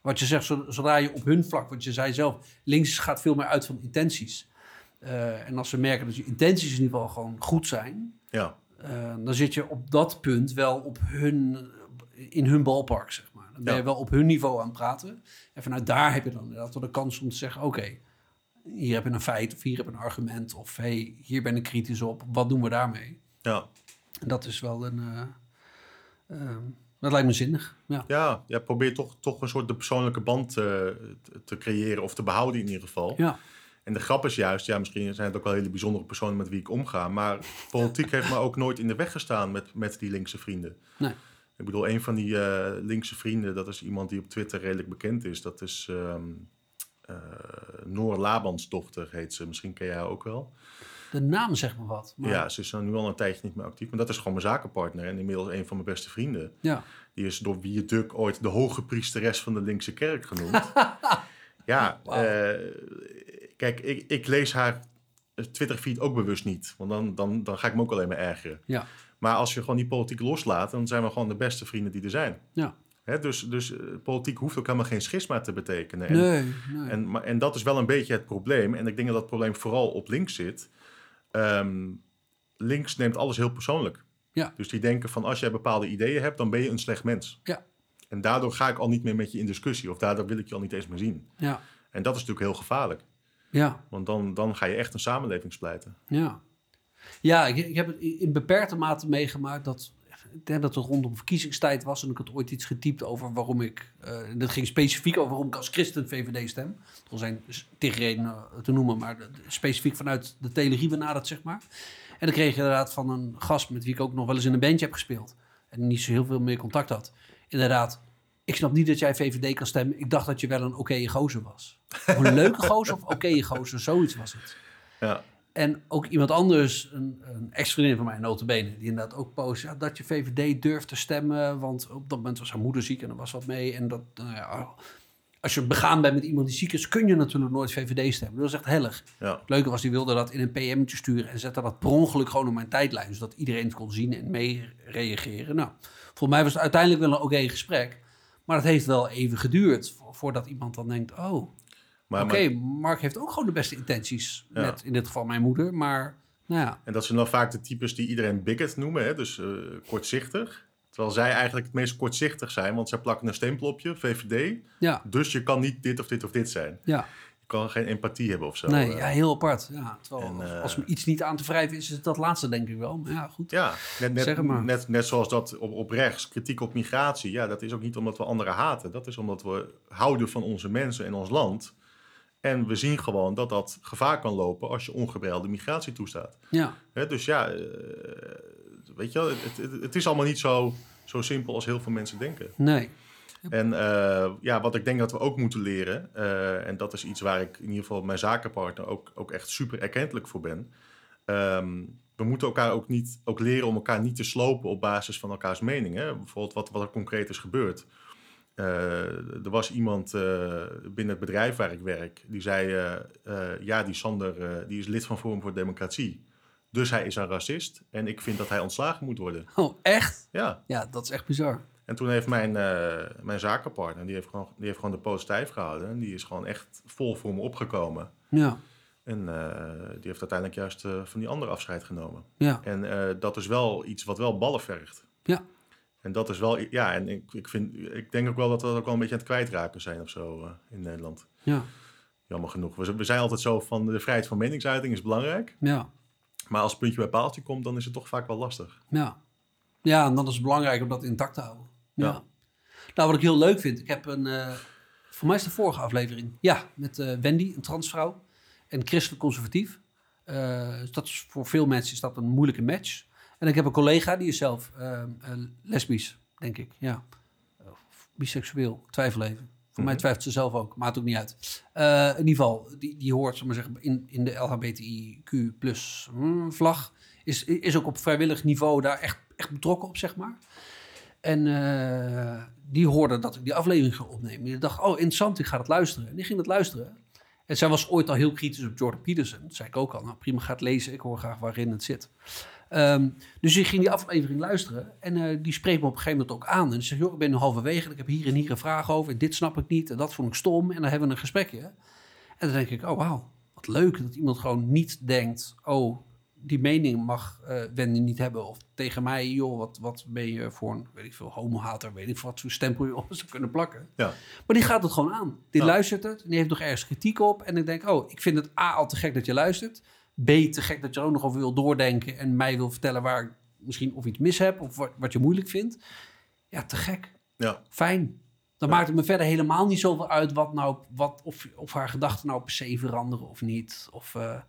[0.01, 3.21] wat je zegt, zo- zodra je op hun vlak, wat je zei zelf, links gaat
[3.21, 4.47] veel meer uit van intenties.
[4.99, 8.55] Eh, en als ze merken dat je intenties in ieder geval gewoon goed zijn, ja,
[8.77, 11.67] eh, dan zit je op dat punt wel op hun,
[12.29, 13.49] in hun ballpark, zeg maar.
[13.53, 13.85] Dan ben je Ja.
[13.85, 15.23] wel op hun niveau aan het praten.
[15.53, 17.97] En vanuit daar heb je dan inderdaad wel de kans om te zeggen, oké,
[18.63, 20.53] hier heb je een feit of hier heb je een argument.
[20.53, 23.19] Of hey, hier ben ik kritisch op, wat doen we daarmee?
[23.41, 23.67] ja.
[24.25, 24.99] Dat is wel een...
[24.99, 25.21] eh,
[26.41, 26.61] ehm,
[26.99, 28.03] dat lijkt me zinnig, ja.
[28.07, 30.95] Ja, ja, probeer toch, toch een soort de persoonlijke band eh, te-
[31.45, 33.13] te creëren of te behouden in ieder geval.
[33.17, 33.39] Ja,
[33.83, 36.49] En de grap is juist, ja, misschien zijn het ook wel hele bijzondere personen met
[36.49, 37.39] wie ik omga, maar
[37.71, 40.77] politiek heeft me ook nooit in de weg gestaan met, met die linkse vrienden.
[40.97, 41.13] nee.
[41.57, 44.89] Ik bedoel, een van die eh, linkse vrienden, dat is iemand die op Twitter redelijk
[44.89, 45.41] bekend is.
[45.41, 46.23] Dat is ehm
[47.01, 47.15] eh,
[47.85, 49.47] Noor Labans dochter, heet ze.
[49.47, 50.53] Misschien ken jij haar ook wel.
[51.11, 52.13] De naam zegt me wat.
[52.17, 53.89] Maar, Ja, ze is nu al een tijdje niet meer actief.
[53.89, 56.51] Maar dat is gewoon mijn zakenpartner en inmiddels een van mijn beste vrienden.
[56.61, 56.83] ja.
[57.13, 60.71] Die is door Wie Duk ooit de hoge priesteres van de linkse kerk genoemd.
[61.65, 62.49] ja, eh,
[63.57, 64.81] kijk, ik, ik lees haar
[65.51, 66.75] Twitter-feed ook bewust niet.
[66.77, 68.59] Want dan, dan, dan ga ik me ook alleen maar ergeren.
[68.65, 68.85] Ja,
[69.17, 72.03] Maar als je gewoon die politiek loslaat, dan zijn we gewoon de beste vrienden die
[72.03, 72.37] er zijn.
[72.53, 72.75] ja.
[73.03, 76.07] Hè, dus dus eh, politiek hoeft ook helemaal geen schisma te betekenen.
[76.07, 76.89] En, Nee, nee.
[76.89, 78.73] en, maar, en dat is wel een beetje het probleem.
[78.73, 80.69] En ik denk dat dat probleem vooral op links zit.
[81.31, 81.91] Ehm,
[82.57, 84.03] links neemt alles heel persoonlijk.
[84.31, 84.53] Ja.
[84.57, 87.39] Dus die denken van als jij bepaalde ideeën hebt, dan ben je een slecht mens.
[87.43, 87.65] Ja.
[88.09, 89.91] En daardoor ga ik al niet meer met je in discussie.
[89.91, 91.27] Of daardoor wil ik je al niet eens meer zien.
[91.37, 91.61] ja,
[91.91, 93.01] En dat is natuurlijk heel gevaarlijk.
[93.51, 95.97] ja, Want dan, dan ga je echt een samenleving splijten.
[96.07, 96.41] ja.
[97.21, 99.93] Ja, ik, ik heb het in in beperkte mate meegemaakt dat...
[100.43, 103.93] Dat het rondom verkiezingstijd was en ik had ooit iets getypt over waarom ik...
[103.99, 106.77] eh, en dat ging specifiek over waarom ik als christen VVD stem.
[107.11, 111.61] Er zijn dus tegenredenen te noemen, maar specifiek vanuit de telerie benaderd, zeg maar.
[112.09, 114.45] En dan kreeg je inderdaad van een gast met wie ik ook nog wel eens
[114.45, 115.35] in een bandje heb gespeeld.
[115.69, 117.13] En niet zo heel veel meer contact had.
[117.47, 118.01] Inderdaad,
[118.43, 119.99] ik snap niet dat jij VVD kan stemmen.
[119.99, 121.79] Ik dacht dat je wel een oké gozer was.
[122.07, 124.55] Of een leuke gozer of oké gozer, zoiets was het.
[124.99, 125.23] Ja,
[125.53, 129.75] En ook iemand anders, een, een ex-vriendin van mij, notabene, die inderdaad ook post, ja,
[129.75, 133.09] dat je VVD durft te stemmen, want op dat moment was haar moeder ziek en
[133.09, 133.73] er was wat mee.
[133.73, 134.67] En dat, nou ja,
[135.39, 138.37] als je begaan bent met iemand die ziek is, kun je natuurlijk nooit VVD stemmen.
[138.39, 139.03] Dat is echt hellig.
[139.19, 139.31] ja.
[139.39, 142.29] Het leuke was, die wilde dat in een PM'tje sturen en zette dat per ongeluk
[142.29, 145.55] gewoon op mijn tijdlijn, zodat iedereen het kon zien en mee reageren.
[145.55, 145.69] Nou,
[146.05, 147.99] volgens mij was het uiteindelijk wel een oké gesprek,
[148.45, 151.49] maar het heeft wel even geduurd vo- voordat iemand dan denkt, oh,
[152.09, 152.49] Oké,
[152.79, 154.47] Mark heeft ook gewoon de beste intenties.
[154.53, 154.61] Ja.
[154.61, 155.73] Met in dit geval mijn moeder.
[155.73, 156.15] Maar
[156.45, 159.13] nou ja, En dat zijn dan vaak de types die iedereen bigot noemen, hè?
[159.15, 159.45] dus eh,
[159.87, 160.67] kortzichtig.
[160.89, 164.57] Terwijl zij eigenlijk het meest kortzichtig zijn, want zij plakken een stempel op je, VVD.
[164.79, 166.79] ja, Dus je kan niet dit of dit of dit zijn.
[166.83, 166.97] ja,
[167.39, 168.67] Je kan geen empathie hebben of zo.
[168.67, 168.97] Nee, eh.
[168.97, 169.69] ja, heel apart.
[169.71, 172.03] Ja, terwijl En, als- eh, als me iets niet aan te wrijven is, is het
[172.03, 172.97] dat laatste denk ik wel.
[172.97, 173.51] Maar ja, goed.
[173.51, 174.63] Ja, net, net, Zeg maar.
[174.63, 177.31] net, net zoals dat op, op rechts, kritiek op migratie.
[177.31, 178.91] Ja, dat is ook niet omdat we anderen haten.
[178.91, 181.73] Dat is omdat we houden van onze mensen en ons land.
[182.41, 186.37] En we zien gewoon dat dat gevaar kan lopen als je ongebreide migratie toestaat.
[186.49, 187.61] Ja, dus ja, eh,
[188.95, 190.73] weet je wel, het, het, het is allemaal niet zo,
[191.05, 192.51] zo simpel als heel veel mensen denken.
[192.55, 192.89] nee.
[193.49, 197.05] En eh, ja, wat ik denk dat we ook moeten leren, eh, en dat is
[197.05, 200.71] iets waar ik in ieder geval mijn zakenpartner ook, ook echt super erkentelijk voor ben.
[201.25, 201.83] Ehm,
[202.15, 205.29] we moeten elkaar ook, niet, ook leren om elkaar niet te slopen op basis van
[205.29, 205.95] elkaars mening.
[205.95, 206.15] Hè?
[206.15, 207.85] Bijvoorbeeld wat, wat er concreet is gebeurd.
[208.59, 212.73] Eh, er was iemand eh, binnen het bedrijf waar ik werk, die zei,
[213.23, 216.23] eh, ja, die Sander, die is lid van Forum voor Democratie.
[216.71, 219.45] Dus hij is een racist en ik vind dat hij ontslagen moet worden.
[219.55, 220.27] Oh, echt?
[220.31, 221.61] Ja, Ja, dat is echt bizar.
[221.85, 222.51] en toen heeft mijn,
[223.21, 225.89] mijn zakenpartner, die heeft, gewoon, die heeft gewoon de poot stijf gehouden.
[225.89, 228.11] En die is gewoon echt vol voor me opgekomen.
[228.29, 228.57] Ja,
[229.03, 229.25] En
[229.99, 232.23] die heeft uiteindelijk juist van die andere afscheid genomen.
[232.37, 235.05] ja, En dat is wel iets wat wel ballen vergt.
[235.23, 235.41] ja.
[236.01, 238.67] En dat is wel, ja, en ik, ik, vind, ik denk ook wel dat we
[238.67, 241.27] dat ook wel een beetje aan het kwijtraken zijn of zo eh, in Nederland.
[241.43, 241.63] Ja,
[242.27, 242.75] Jammer genoeg.
[242.75, 245.55] We, we zijn altijd zo van de vrijheid van meningsuiting is belangrijk.
[245.59, 245.89] ja,
[246.47, 248.81] Maar als het puntje bij paaltje komt, dan is het toch vaak wel lastig.
[248.89, 249.21] ja.
[249.81, 251.65] Ja, en dan is het belangrijk om dat intact te houden.
[251.93, 252.05] Ja.
[252.05, 252.23] Ja.
[252.95, 254.53] Nou, wat ik heel leuk vind, ik heb een, eh
[255.09, 258.23] voor mij is de vorige aflevering, ja, met eh, Wendy, een transvrouw,
[258.67, 259.79] en christelijk conservatief.
[260.79, 263.05] Dus dat is voor veel mensen is dat een moeilijke match.
[263.39, 265.03] En ik heb een collega, die is zelf eh,
[265.63, 267.03] lesbisch, denk ik, ja.
[267.71, 269.49] Of biseksueel, twijfel even.
[269.71, 270.01] Voor mij Mhm.
[270.01, 271.63] twijfelt ze zelf ook, maakt ook niet uit.
[271.73, 276.49] Eh, in ieder geval, die, die hoort, maar zeggen, in, in de LHBTIQ plus hm,
[276.49, 276.93] vlag.
[277.23, 280.37] Is, is ook op vrijwillig niveau daar echt, echt betrokken op, zeg maar.
[281.21, 284.43] En eh, die hoorde dat ik die aflevering ging opnemen.
[284.43, 286.09] Die dacht, oh interessant, ik ga dat luisteren.
[286.09, 286.97] En die ging dat luisteren.
[287.45, 289.39] En zij was ooit al heel kritisch op Jordan Peterson.
[289.41, 290.93] Dat zei ik ook al, nou prima, ga het lezen.
[290.93, 292.09] Ik hoor graag waarin het zit.
[292.69, 293.09] Ehm,
[293.41, 294.93] dus ik ging die aflevering luisteren.
[294.99, 296.73] En eh, die spreekt me op een gegeven moment ook aan.
[296.73, 297.85] En ze zegt, joh, ik ben nu halverwege.
[297.85, 299.11] en Ik heb hier en hier een vraag over.
[299.11, 299.89] En dit snap ik niet.
[299.89, 300.71] En dat vond ik stom.
[300.71, 301.59] En dan hebben we een gesprekje.
[301.59, 305.55] En dan denk ik, oh wauw, wat leuk dat iemand gewoon niet denkt...
[305.63, 306.07] oh,
[306.41, 308.47] die mening mag eh Wendy niet hebben.
[308.47, 311.93] Of tegen mij, joh, wat, wat ben je voor een, weet ik veel, homohater...
[311.93, 313.89] weet ik veel wat voor stempel je op zou kunnen plakken.
[313.95, 314.13] Ja,
[314.47, 315.37] Maar die gaat het gewoon aan.
[315.49, 315.67] Die Ja.
[315.67, 316.21] luistert het.
[316.23, 317.41] En die heeft nog ergens kritiek op.
[317.41, 319.81] En ik denk, oh, ik vind het A, al te gek dat je luistert.
[320.23, 322.17] B, te gek dat je er ook nog over wil doordenken...
[322.17, 324.61] en mij wil vertellen waar ik misschien of iets mis heb...
[324.61, 325.77] of wat, wat je moeilijk vindt.
[326.49, 327.11] Ja, te gek.
[327.35, 328.21] ja, Fijn.
[328.57, 328.75] Dan Ja.
[328.75, 330.33] maakt het me verder helemaal niet zoveel uit...
[330.33, 333.87] Wat nou, wat, of, of haar gedachten nou per se veranderen of niet.
[333.91, 334.39] Of eh,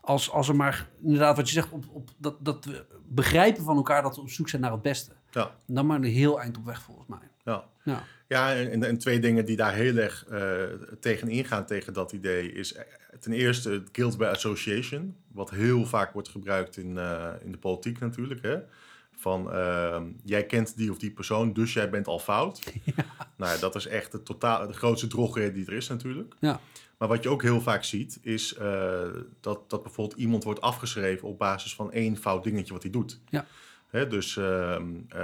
[0.00, 1.70] als, als er maar, inderdaad wat je zegt...
[1.72, 4.82] Op, op, dat, dat we begrijpen van elkaar dat we op zoek zijn naar het
[4.82, 5.12] beste.
[5.30, 7.28] ja, Dan maar een heel eind op weg volgens mij.
[7.44, 7.64] ja.
[7.84, 10.62] Ja, Ja, en, en twee dingen die daar heel erg eh
[11.00, 12.74] tegen ingaan, tegen dat idee, is
[13.20, 17.58] ten eerste het guilt by association, wat heel vaak wordt gebruikt in, eh, in de
[17.58, 18.42] politiek natuurlijk.
[18.42, 18.58] Hè?
[19.16, 22.60] Van ehm, jij kent die of die persoon, dus jij bent al fout.
[23.36, 26.34] Nou ja, dat is echt de, totaal, de grootste drogreden die er is natuurlijk.
[26.38, 26.60] ja,
[26.98, 29.02] Maar wat je ook heel vaak ziet, is eh,
[29.40, 33.20] dat, dat bijvoorbeeld iemand wordt afgeschreven op basis van één fout dingetje wat hij doet.
[33.28, 33.46] Ja.
[33.86, 35.20] Hè, dus ehm, eh,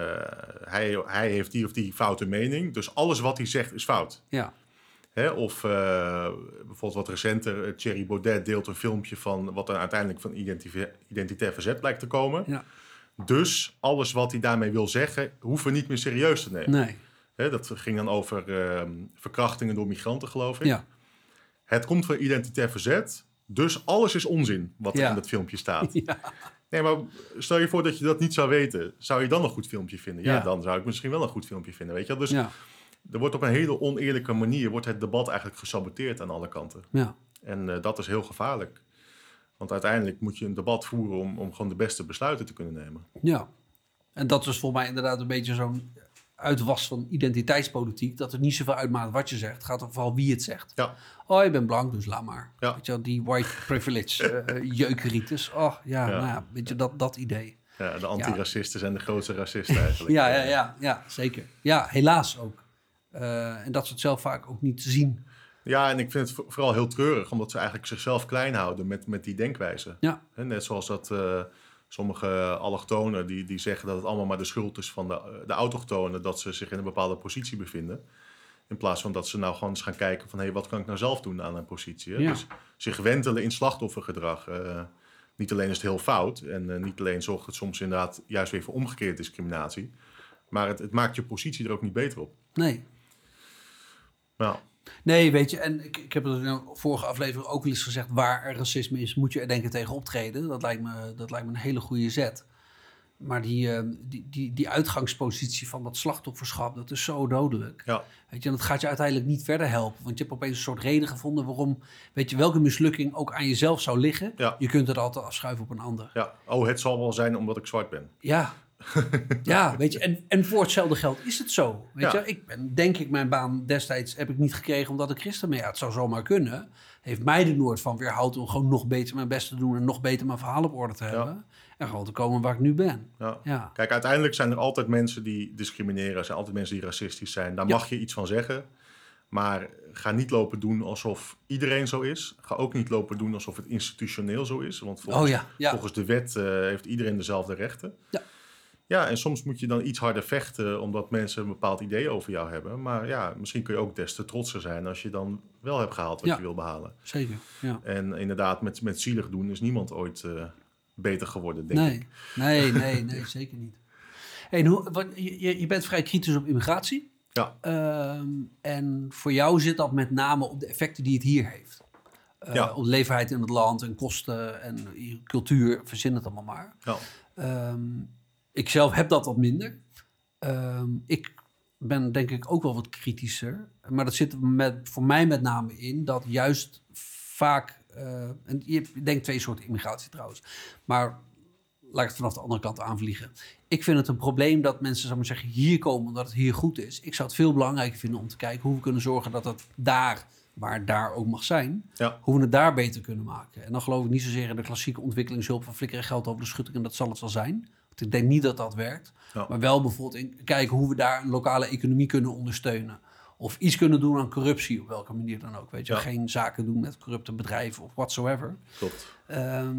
[0.64, 4.22] hij, hij heeft die of die foute mening, dus alles wat hij zegt is fout.
[4.28, 4.52] ja,
[5.16, 6.28] Hè, of eh,
[6.66, 10.32] bijvoorbeeld wat recenter, eh, Thierry Baudet deelt een filmpje van wat er uiteindelijk van
[11.08, 12.44] identitair verzet blijkt te komen.
[12.46, 12.64] ja.
[13.24, 16.70] Dus alles wat hij daarmee wil zeggen, hoeven we niet meer serieus te nemen.
[16.70, 16.96] Nee,
[17.36, 20.66] Hè, dat ging dan over ehm, verkrachtingen door migranten, geloof ik.
[20.66, 20.84] ja,
[21.64, 25.08] Het komt van identitair verzet, dus alles is onzin wat er Ja.
[25.08, 25.90] in dat filmpje staat.
[26.06, 26.18] ja,
[26.70, 26.96] Nee, maar
[27.38, 28.94] stel je voor dat je dat niet zou weten.
[28.98, 30.24] Zou je dan een goed filmpje vinden?
[30.24, 30.40] Ja, Ja.
[30.40, 32.20] dan zou ik misschien wel een goed filmpje vinden, weet je wel?
[32.22, 32.50] Dus ja,
[33.12, 36.82] er wordt op een hele oneerlijke manier wordt het debat eigenlijk gesaboteerd aan alle kanten.
[36.90, 38.82] ja, En eh, dat is heel gevaarlijk.
[39.56, 42.72] Want uiteindelijk moet je een debat voeren om, om gewoon de beste besluiten te kunnen
[42.74, 43.04] nemen.
[43.22, 43.48] ja.
[44.12, 45.92] En dat is voor mij inderdaad een beetje zo'n
[46.34, 48.16] uitwas van identiteitspolitiek.
[48.16, 49.54] Dat het niet zoveel uitmaakt wat je zegt.
[49.54, 50.72] Het gaat er vooral wie het zegt.
[50.74, 50.94] Ja,
[51.26, 52.52] Oh, je bent blank, dus laat maar.
[52.58, 52.74] Ja.
[52.74, 55.52] Weet je wel, die white privilege uh, jeukeritis.
[55.52, 56.16] Oh, ja, Ja.
[56.16, 57.58] nou ja, weet je, dat, dat idee.
[57.78, 60.14] ja de antiracisten zijn de grootste racisten eigenlijk.
[60.14, 61.44] Ja, ja, ja, ja, zeker.
[61.60, 62.64] Ja, helaas ook.
[63.20, 65.26] Eh, en dat ze het zelf vaak ook niet zien.
[65.62, 68.86] Ja, en ik vind het vo- vooral heel treurig, omdat ze eigenlijk zichzelf klein houden
[68.86, 69.96] met, met die denkwijze.
[70.00, 71.42] Ja, Net zoals dat eh,
[71.88, 75.52] sommige allochtonen die, die zeggen dat het allemaal maar de schuld is van de, de
[75.52, 78.04] autochtonen dat ze zich in een bepaalde positie bevinden.
[78.68, 80.86] In plaats van dat ze nou gewoon eens gaan kijken van hé, wat kan ik
[80.86, 82.18] nou zelf doen aan een positie.
[82.20, 82.30] Ja.
[82.30, 84.48] Dus zich wentelen in slachtoffergedrag.
[84.48, 84.82] eh,
[85.36, 88.62] niet alleen is het heel fout en niet alleen zorgt het soms inderdaad juist weer
[88.62, 89.90] voor omgekeerde discriminatie.
[90.48, 92.34] Maar het, het maakt je positie er ook niet beter op.
[92.54, 92.84] nee.
[95.02, 97.82] Nee, weet je, en ik, ik heb het in de vorige aflevering ook al eens
[97.82, 98.08] gezegd...
[98.10, 100.48] waar er racisme is, moet je er denk ik tegen optreden.
[100.48, 102.44] Dat lijkt me, dat lijkt me een hele goede zet.
[103.16, 107.82] Maar die, eh, die, die, die uitgangspositie van dat slachtofferschap, dat is zo dodelijk.
[107.84, 108.04] Ja.
[108.30, 110.04] Weet je, en dat gaat je uiteindelijk niet verder helpen.
[110.04, 111.78] Want je hebt opeens een soort reden gevonden waarom,
[112.12, 114.32] weet je, welke mislukking ook aan jezelf zou liggen.
[114.36, 114.56] Ja.
[114.58, 116.10] Je kunt het altijd afschuiven op een ander.
[116.14, 116.32] ja.
[116.46, 118.10] Oh, het zal wel zijn omdat ik zwart ben.
[118.20, 118.54] Ja.
[119.42, 121.90] ja, weet je, en, en voor hetzelfde geld is het zo.
[121.94, 122.18] Weet Ja.
[122.20, 125.48] je, ik ben, denk ik, mijn baan destijds heb ik niet gekregen omdat ik christen
[125.48, 125.58] ben.
[125.58, 126.68] Ja, het zou zomaar kunnen.
[127.00, 129.84] Heeft mij er nooit van weerhouden om gewoon nog beter mijn best te doen en
[129.84, 131.44] nog beter mijn verhaal op orde te hebben.
[131.78, 133.10] En gewoon te komen waar ik nu ben.
[133.18, 133.38] Ja.
[133.42, 136.16] Ja, Kijk, uiteindelijk zijn er altijd mensen die discrimineren.
[136.16, 137.54] Er zijn altijd mensen die racistisch zijn.
[137.54, 138.64] Daar mag je iets van zeggen.
[139.28, 142.34] Maar ga niet lopen doen alsof iedereen zo is.
[142.40, 144.78] Ga ook niet lopen doen alsof het institutioneel zo is.
[144.78, 147.94] Want volgens, Oh volgens de wet eh, heeft iedereen dezelfde rechten.
[148.10, 148.22] Ja.
[148.88, 152.30] Ja, en soms moet je dan iets harder vechten omdat mensen een bepaald idee over
[152.30, 152.82] jou hebben.
[152.82, 155.94] Maar ja, misschien kun je ook des te trotser zijn als je dan wel hebt
[155.94, 156.36] gehaald wat Ja.
[156.36, 156.92] je wil behalen.
[157.02, 157.36] zeker.
[157.60, 157.80] Ja.
[157.82, 160.44] En inderdaad, met, met zielig doen is niemand ooit eh,
[160.94, 162.06] beter geworden, denk Nee, ik.
[162.34, 163.76] nee, nee, nee, zeker niet.
[164.50, 167.10] Hey, en hoe, wat, je, je- bent vrij kritisch op immigratie.
[167.32, 167.56] Ja.
[167.60, 168.28] Ehm,
[168.60, 171.80] en voor jou zit dat met name op de effecten die het hier heeft.
[172.38, 172.72] Eh, Ja.
[172.74, 174.78] Op leefbaarheid in het land en kosten en
[175.24, 176.76] cultuur, verzin het allemaal maar.
[176.80, 176.96] Ja.
[177.34, 177.80] Ehm,
[178.56, 179.78] ik zelf heb dat wat minder.
[180.38, 181.34] Ehm, ik
[181.78, 183.68] ben denk ik ook wel wat kritischer.
[183.88, 187.80] Maar dat zit met, voor mij met name in dat juist vaak...
[187.94, 190.42] eh, en je denkt twee soorten immigratie trouwens.
[190.84, 191.18] Maar
[191.80, 193.32] laat ik het vanaf de andere kant aanvliegen.
[193.68, 196.54] Ik vind het een probleem dat mensen zou maar zeggen, hier komen omdat het hier
[196.54, 197.00] goed is.
[197.00, 199.66] Ik zou het veel belangrijker vinden om te kijken hoe we kunnen zorgen dat het
[199.74, 202.18] daar, waar het daar ook mag zijn, Ja.
[202.20, 203.64] hoe we het daar beter kunnen maken.
[203.64, 206.46] En dan geloof ik niet zozeer in de klassieke ontwikkelingshulp van flikkeren geld over de
[206.46, 207.68] schutting en dat zal het wel zijn.
[208.00, 209.12] Ik denk niet dat dat werkt.
[209.34, 209.46] Ja.
[209.48, 213.00] Maar wel bijvoorbeeld in kijken hoe we daar een lokale economie kunnen ondersteunen.
[213.38, 215.70] Of iets kunnen doen aan corruptie, op welke manier dan ook.
[215.70, 215.98] Weet je, Ja.
[215.98, 218.56] geen zaken doen met corrupte bedrijven of whatsoever.
[218.78, 219.06] Klopt.
[219.26, 219.76] Ehm,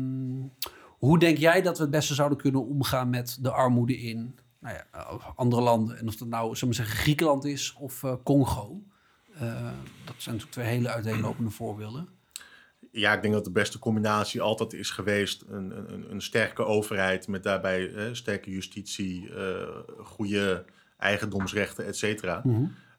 [0.98, 4.76] hoe denk jij dat we het beste zouden kunnen omgaan met de armoede in nou
[4.76, 4.86] ja,
[5.36, 5.98] andere landen?
[5.98, 8.82] En of dat nou, zullen we zeggen, Griekenland is of eh, Congo.
[9.34, 9.42] Eh,
[10.06, 12.10] dat zijn natuurlijk twee hele uiteenlopende voorbeelden.
[12.92, 17.28] Ja, ik denk dat de beste combinatie altijd is geweest een, een, een sterke overheid
[17.28, 20.66] met daarbij eh, sterke justitie, eh, goede
[20.98, 22.42] eigendomsrechten, et cetera.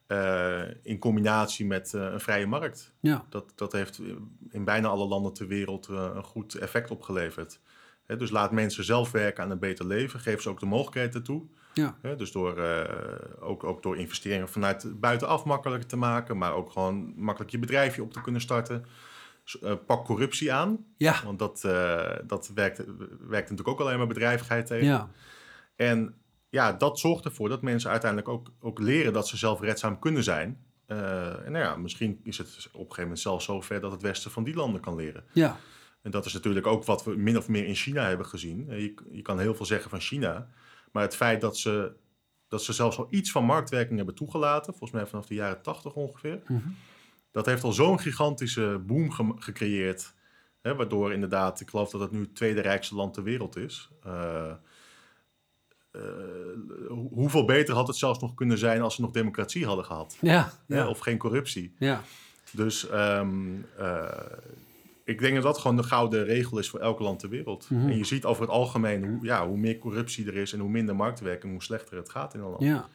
[0.07, 2.93] Eh, in combinatie met eh, een vrije markt.
[2.99, 4.01] Ja, Dat, dat heeft
[4.49, 7.59] in bijna alle landen ter wereld een goed effect opgeleverd.
[8.05, 10.19] Hè, dus laat mensen zelf werken aan een beter leven.
[10.19, 11.43] Geef ze ook de mogelijkheden toe.
[11.73, 12.57] ja, Hè, dus door,
[13.39, 16.37] ook, ook door investeringen vanuit buitenaf makkelijker te maken.
[16.37, 18.85] Maar ook gewoon makkelijk je bedrijfje op te kunnen starten.
[19.61, 20.85] Eh, pak corruptie aan.
[20.97, 22.77] ja, Want dat, eh, dat werkt,
[23.19, 24.85] werkt natuurlijk ook alleen maar bedrijvigheid tegen.
[24.85, 25.09] ja,
[25.75, 26.15] En
[26.49, 30.63] ja, dat zorgt ervoor dat mensen uiteindelijk ook, ook leren dat ze zelfredzaam kunnen zijn.
[30.85, 34.01] Eh, en nou ja, misschien is het op een gegeven moment zelfs zover dat het
[34.01, 35.23] Westen van die landen kan leren.
[35.33, 35.57] ja,
[36.01, 38.65] En dat is natuurlijk ook wat we min of meer in China hebben gezien.
[38.67, 40.49] Je, je kan heel veel zeggen van China.
[40.91, 41.91] Maar het feit dat ze,
[42.47, 45.93] dat ze zelfs al iets van marktwerking hebben toegelaten, volgens mij vanaf de jaren tachtig
[45.93, 46.67] ongeveer, Mhm.
[47.31, 50.13] Dat heeft al zo'n gigantische boom ge- gecreëerd.
[50.61, 53.89] Hè, waardoor inderdaad, ik geloof dat het nu het tweede rijkste land ter wereld is.
[54.03, 54.51] Eh,
[56.87, 60.17] hoe- hoeveel beter had het zelfs nog kunnen zijn als ze nog democratie hadden gehad?
[60.21, 61.75] ja, Hè, ja, Of geen corruptie.
[61.79, 62.01] ja,
[62.51, 63.37] Dus ehm,
[63.77, 64.07] eh,
[65.05, 67.69] ik denk dat dat gewoon de gouden regel is voor elk land ter wereld.
[67.69, 67.89] Mhm.
[67.89, 70.69] En je ziet over het algemeen hoe, ja, hoe meer corruptie er is en hoe
[70.69, 72.61] minder marktwerking, hoe slechter het gaat in een land.
[72.63, 72.87] ja.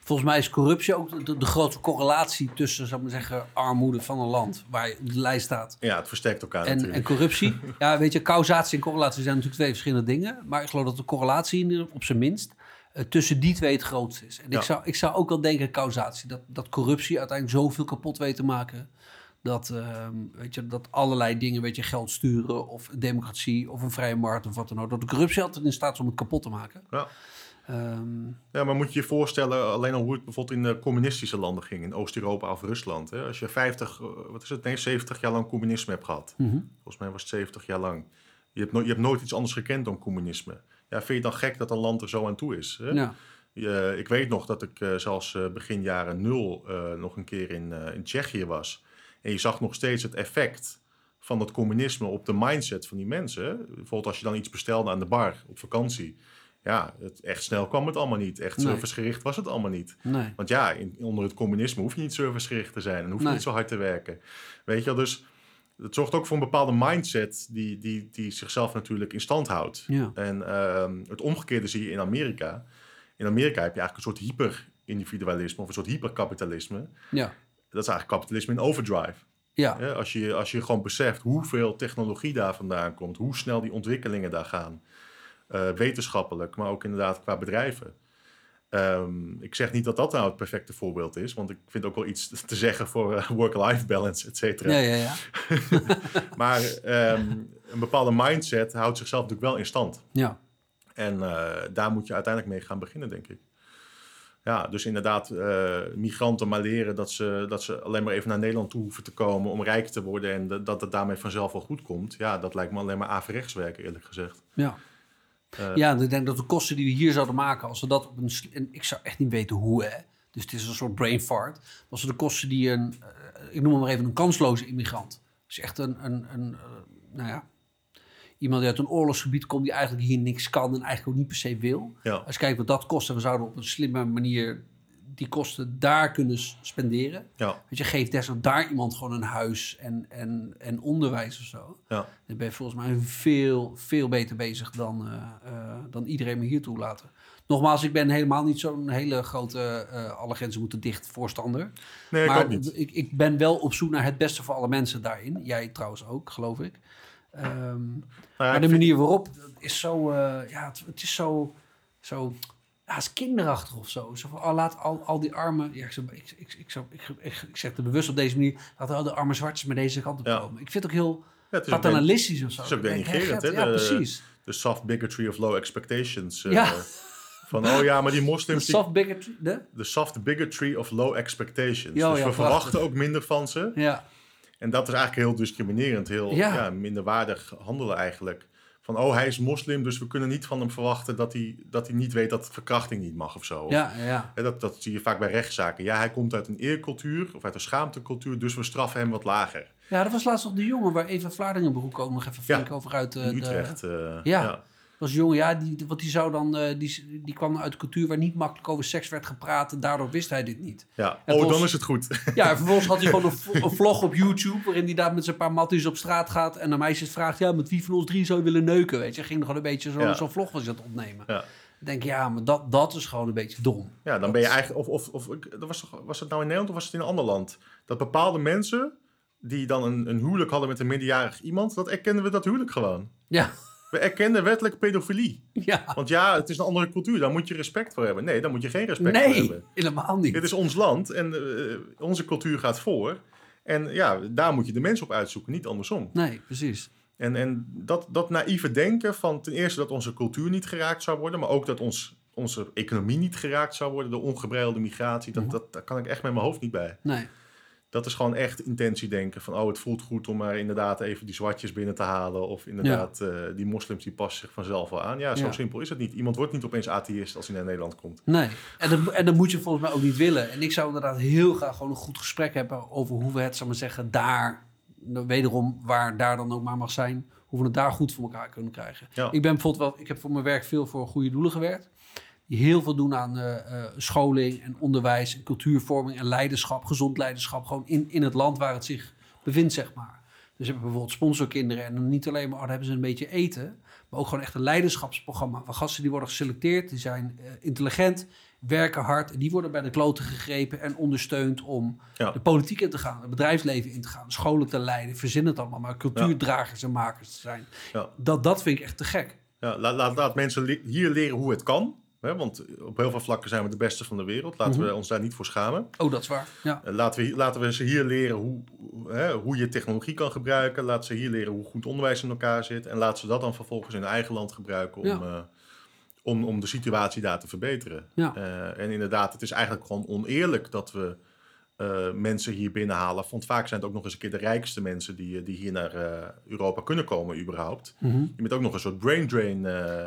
[0.00, 4.00] Volgens mij is corruptie ook de, de grote correlatie tussen, zou ik maar zeggen, armoede
[4.00, 5.76] van een land, waar je op de lijst staat.
[5.80, 7.04] Ja, het versterkt elkaar En, en natuurlijk.
[7.04, 7.56] corruptie.
[7.78, 10.38] Ja, weet je, causatie en correlatie zijn natuurlijk twee verschillende dingen.
[10.46, 12.52] Maar ik geloof dat de correlatie, op zijn minst,
[12.92, 14.40] eh, tussen die twee het grootste is.
[14.40, 14.58] En Ja.
[14.58, 18.36] ik, zou, ik zou ook wel denken, causatie, dat, dat corruptie uiteindelijk zoveel kapot weet
[18.36, 18.88] te maken.
[19.42, 23.90] Dat, ehm, weet je, dat allerlei dingen, weet je, geld sturen of democratie of een
[23.90, 24.90] vrije markt of wat dan ook.
[24.90, 26.82] Dat de corruptie altijd in staat is om het kapot te maken.
[26.90, 27.06] Ja.
[27.66, 31.38] Ehm, Ja, maar moet je je voorstellen alleen al hoe het bijvoorbeeld in de communistische
[31.38, 33.10] landen ging, in Oost-Europa of Rusland.
[33.10, 33.22] Hè?
[33.26, 36.34] Als je 50, eh, wat is het, nee, 70 jaar lang communisme hebt gehad.
[36.38, 36.58] mhm.
[36.74, 38.04] Volgens mij was het 70 jaar lang.
[38.52, 40.60] Je hebt, no- je hebt nooit iets anders gekend dan communisme.
[40.90, 42.78] Ja, vind je dan gek dat een land er zo aan toe is?
[42.82, 42.90] Hè?
[42.90, 43.14] Ja,
[43.52, 46.64] Je- ik weet nog dat ik eh, zelfs eh, begin jaren nul
[46.98, 48.84] nog een keer in, in Tsjechië was.
[49.22, 50.80] En je zag nog steeds het effect
[51.20, 53.56] van het communisme op de mindset van die mensen.
[53.66, 56.16] Bijvoorbeeld als je dan iets bestelde aan de bar op vakantie.
[56.64, 58.40] Ja, het, echt snel kwam het allemaal niet.
[58.40, 58.66] Echt Nee.
[58.66, 59.96] servicegericht was het allemaal niet.
[60.02, 60.32] nee.
[60.36, 63.04] Want ja, in, onder het communisme hoef je niet servicegericht te zijn.
[63.04, 63.32] En hoef je Nee.
[63.34, 64.20] niet zo hard te werken.
[64.64, 65.24] Weet je wel, dus
[65.76, 69.84] het zorgt ook voor een bepaalde mindset die, die, die zichzelf natuurlijk in stand houdt.
[69.88, 70.10] Ja.
[70.14, 72.64] En ehm, het omgekeerde zie je in Amerika.
[73.16, 76.88] In Amerika heb je eigenlijk een soort hyper-individualisme of een soort hyperkapitalisme.
[77.10, 77.24] Ja,
[77.70, 79.14] dat is eigenlijk kapitalisme in overdrive.
[79.54, 83.60] Ja, Hè, Als, je, als je gewoon beseft hoeveel technologie daar vandaan komt, hoe snel
[83.60, 84.82] die ontwikkelingen daar gaan,
[85.52, 87.94] eh, wetenschappelijk, maar ook inderdaad qua bedrijven.
[88.68, 91.94] Ehm, ik zeg niet dat dat nou het perfecte voorbeeld is, want ik vind ook
[91.94, 94.72] wel iets te zeggen voor eh, work-life balance, et cetera.
[94.72, 94.94] ja, ja.
[94.96, 95.14] ja.
[96.36, 97.30] Maar ehm,
[97.70, 100.02] een bepaalde mindset houdt zichzelf natuurlijk wel in stand.
[100.12, 100.40] ja.
[100.94, 103.38] En eh, daar moet je uiteindelijk mee gaan beginnen, denk ik.
[104.44, 105.30] Ja, dus inderdaad,
[105.94, 109.12] migranten maar leren dat ze, dat ze alleen maar even naar Nederland toe hoeven te
[109.12, 112.14] komen om rijk te worden en dat- dat het daarmee vanzelf wel goed komt.
[112.18, 114.42] Ja, dat lijkt me alleen maar averechts werken, eerlijk gezegd.
[114.54, 114.74] Ja.
[115.58, 118.08] Eh, ja, ik denk dat de kosten die we hier zouden maken, als we dat
[118.08, 118.30] op een.
[118.52, 119.96] En ik zou echt niet weten hoe, hè.
[120.30, 121.60] Dus het is een soort brain fart.
[121.88, 122.94] Als we de kosten die een.
[123.00, 125.22] eh, ik noem hem maar even een kansloze immigrant.
[125.46, 126.04] Dus echt een.
[126.04, 126.60] een, een eh,
[127.12, 127.44] nou ja.
[128.38, 131.26] Iemand die uit een oorlogsgebied komt, die eigenlijk hier niks kan en eigenlijk ook niet
[131.26, 131.96] per se wil.
[132.02, 134.64] ja, Als je kijkt wat dat kost, en we zouden op een slimme manier
[135.14, 137.26] die kosten daar kunnen spenderen.
[137.36, 141.44] ja, Weet je, geef desnoods daar iemand gewoon een huis en, en, en onderwijs of
[141.44, 141.78] zo.
[141.88, 142.06] ja.
[142.26, 146.44] Dan ben je volgens mij veel, veel beter bezig dan, eh, eh, dan iedereen me
[146.44, 147.10] hier toelaten.
[147.46, 151.72] Nogmaals, ik ben helemaal niet zo'n hele grote eh, alle grenzen moeten dicht voorstander.
[152.10, 152.78] Nee, ik maar niet.
[152.78, 155.40] Ik, ik ben wel op zoek naar het beste voor alle mensen daarin.
[155.42, 156.78] Jij trouwens ook, geloof ik.
[157.30, 158.00] Ehm, Nou
[158.38, 159.28] ja, maar de manier waarop
[159.58, 160.12] is zo,
[160.48, 161.54] ja, het, het is zo,
[162.00, 162.34] zo,
[162.86, 164.14] ja, is kinderachtig of zo.
[164.14, 167.42] Zo van, oh, laat al, al die armen, ja, ik, ik, ik, ik, ik, ik,
[167.48, 170.18] ik zeg het bewust op deze manier, laat al de arme zwartjes maar deze kant
[170.20, 170.38] op Ja.
[170.38, 170.60] komen.
[170.60, 172.62] Ik vind het ook heel ja, het paternalistisch of zo.
[172.62, 174.22] het is ook hè, denigrerend, Gert, hè, Ja, de- precies.
[174.44, 176.44] de soft bigotry of low expectations.
[176.44, 176.72] eh, Ja.
[177.46, 179.60] Van, oh ja, maar die De moslims, die, soft bigotry, de?
[179.74, 181.82] de soft bigotry of low expectations.
[181.94, 182.34] Dus ja, we prachtig.
[182.34, 183.72] verwachten ook minder van ze.
[183.74, 184.04] Ja,
[184.58, 186.70] En dat is eigenlijk heel discriminerend, heel ja.
[186.70, 188.46] minderwaardig handelen eigenlijk.
[188.84, 191.86] Van, oh, hij is moslim, dus we kunnen niet van hem verwachten dat hij, dat
[191.86, 193.66] hij niet weet dat verkrachting niet mag of zo.
[193.70, 195.84] ja, Dat, dat zie je vaak bij rechtszaken.
[195.84, 199.24] Ja, hij komt uit een eercultuur of uit een schaamtecultuur, dus we straffen hem wat
[199.24, 199.70] lager.
[199.88, 202.70] Ja, dat was laatst nog de jongen waar Eva Vlaardingenbroek ook nog even Ja, flink
[202.72, 203.36] over uit eh, In de...
[203.36, 203.82] Utrecht.
[203.82, 203.90] eh,
[204.22, 204.42] Ja.
[204.42, 204.62] ja.
[205.02, 208.06] Was jongen, ja, die, want die zou dan, eh, die, die kwam uit een cultuur
[208.06, 210.86] waar niet makkelijk over seks werd gepraat en daardoor wist hij dit niet.
[210.94, 211.18] Ja.
[211.24, 212.06] En Oh, dan is het goed.
[212.34, 215.36] Ja, en vervolgens had hij gewoon een, vlog op YouTube waarin hij daar met zijn
[215.36, 218.24] paar matties op straat gaat en naar meisjes vraagt, ja, met wie van ons drie
[218.24, 219.22] zou je willen neuken, weet je.
[219.22, 220.14] Ging nog gewoon een beetje zo- Ja.
[220.14, 221.24] zo'n vlog was hij aan het opnemen.
[221.26, 221.44] Ja.
[221.80, 223.90] Denk, ja, maar dat, dat is gewoon een beetje dom.
[224.04, 224.78] Ja, dan ben je eigenlijk.
[224.88, 225.26] Of, of, of
[225.58, 227.58] dat was, was het nou in Nederland of was het in een ander land?
[227.86, 228.92] Dat bepaalde mensen
[229.40, 232.70] die dan een, een huwelijk hadden met een minderjarig iemand, dat erkennen we dat huwelijk
[232.70, 233.08] gewoon.
[233.28, 233.50] Ja,
[233.92, 235.42] We erkennen wettelijk pedofilie.
[235.52, 235.82] ja.
[235.94, 238.24] Want ja, het is een andere cultuur, daar moet je respect voor hebben.
[238.24, 239.64] Nee, daar moet je geen respect voor Nee, hebben.
[239.74, 240.32] helemaal niet.
[240.34, 243.20] Dit is ons land en eh, onze cultuur gaat voor.
[243.64, 246.10] En ja, daar moet je de mensen op uitzoeken, niet andersom.
[246.12, 246.90] Nee, precies.
[247.16, 251.18] En, en dat, dat naïeve denken van ten eerste dat onze cultuur niet geraakt zou
[251.18, 255.50] worden, maar ook dat ons, onze economie niet geraakt zou worden, de ongebreidelde migratie, dat,
[255.50, 256.98] dat, daar kan ik echt met mijn hoofd niet bij.
[257.02, 257.26] Nee.
[257.92, 261.26] Dat is gewoon echt intentie denken van, oh, het voelt goed om maar inderdaad even
[261.26, 262.48] die zwartjes binnen te halen.
[262.48, 265.18] Of inderdaad, eh, die moslims die passen zich vanzelf wel aan.
[265.18, 265.52] Ja, zo Ja.
[265.52, 266.12] simpel is het niet.
[266.12, 268.20] Iemand wordt niet opeens atheïst als hij naar Nederland komt.
[268.24, 268.48] Nee,
[268.78, 270.50] en dat, en dat moet je volgens mij ook niet willen.
[270.50, 273.56] En ik zou inderdaad heel graag gewoon een goed gesprek hebben over hoe we het,
[273.56, 274.66] zal maar zeggen, daar,
[275.00, 278.24] nou, wederom waar daar dan ook maar mag zijn, hoe we het daar goed voor
[278.24, 279.08] elkaar kunnen krijgen.
[279.12, 279.24] Ja.
[279.32, 281.90] Ik ben bijvoorbeeld wel, ik heb voor mijn werk veel voor goede doelen gewerkt.
[282.52, 287.18] Die heel veel doen aan eh, eh, scholing en onderwijs en cultuurvorming en leiderschap, gezond
[287.18, 289.14] leiderschap, gewoon in, in het land waar het zich
[289.44, 290.20] bevindt, zeg maar.
[290.56, 293.28] Dus hebben we bijvoorbeeld sponsorkinderen en dan niet alleen maar, oh, hebben ze een beetje
[293.30, 297.50] eten, maar ook gewoon echt een leiderschapsprogramma van gasten die worden geselecteerd, die zijn eh,
[297.60, 298.26] intelligent,
[298.58, 302.30] werken hard en die worden bij de kloten gegrepen en ondersteund om Ja.
[302.30, 305.58] de politiek in te gaan, het bedrijfsleven in te gaan, scholen te leiden, verzin het
[305.58, 307.64] allemaal, maar cultuurdragers en makers te zijn.
[307.92, 308.08] Ja.
[308.16, 309.36] Dat, dat vind ik echt te gek.
[309.60, 311.94] Ja, laat, laat, laat mensen le- hier leren hoe het kan.
[312.22, 312.36] Hè?
[312.36, 314.58] Want op heel veel vlakken zijn we de beste van de wereld.
[314.58, 314.88] Laten Mhm.
[314.88, 315.88] we ons daar niet voor schamen.
[315.98, 316.48] Oh, dat is waar.
[316.62, 316.80] Ja.
[316.84, 318.62] Eh, Laten we, laten we ze hier leren hoe,
[319.08, 320.84] hè, hoe je technologie kan gebruiken.
[320.84, 322.86] Laten ze hier leren hoe goed onderwijs in elkaar zit.
[322.86, 325.20] En laten ze dat dan vervolgens in hun eigen land gebruiken om, Ja.
[325.20, 325.38] eh,
[326.22, 328.04] om, om de situatie daar te verbeteren.
[328.14, 328.34] Ja.
[328.34, 331.16] Eh, en inderdaad, het is eigenlijk gewoon oneerlijk dat we
[332.14, 333.24] mensen hier binnenhalen.
[333.30, 335.72] Want vaak zijn het ook nog eens een keer de rijkste mensen die, die hier
[335.72, 335.94] naar
[336.48, 337.94] Europa kunnen komen überhaupt.
[337.98, 338.20] Mhm.
[338.20, 339.60] Je bent ook nog een soort brain drain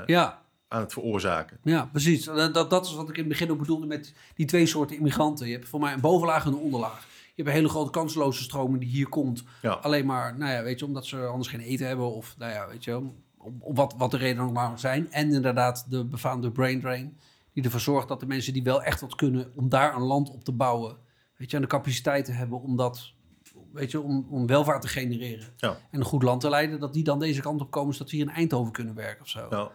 [0.05, 1.57] ja, aan het veroorzaken.
[1.63, 2.25] Ja, precies.
[2.25, 5.47] Dat, dat, is wat ik in het begin ook bedoelde met die twee soorten immigranten.
[5.47, 7.07] Je hebt voor mij een bovenlaag en een onderlaag.
[7.35, 9.43] Je hebt een hele grote kansloze stromen die hier komt.
[9.61, 9.71] Ja.
[9.71, 12.13] Alleen maar, nou ja, weet je, omdat ze anders geen eten hebben.
[12.13, 12.97] Of, nou ja, weet je,
[13.37, 15.11] om, wat, wat de reden ook maar zijn.
[15.11, 17.17] En inderdaad de befaamde brain drain.
[17.53, 20.29] Die ervoor zorgt dat de mensen die wel echt wat kunnen om daar een land
[20.29, 20.97] op te bouwen.
[21.35, 23.13] Weet je, en de capaciteit te hebben om dat,
[23.73, 25.53] weet je, om, om welvaart te genereren.
[25.57, 25.69] Ja.
[25.69, 26.79] En een goed land te leiden.
[26.79, 29.27] Dat die dan deze kant op komen, zodat we hier in Eindhoven kunnen werken of
[29.27, 29.47] zo.
[29.49, 29.71] Ja.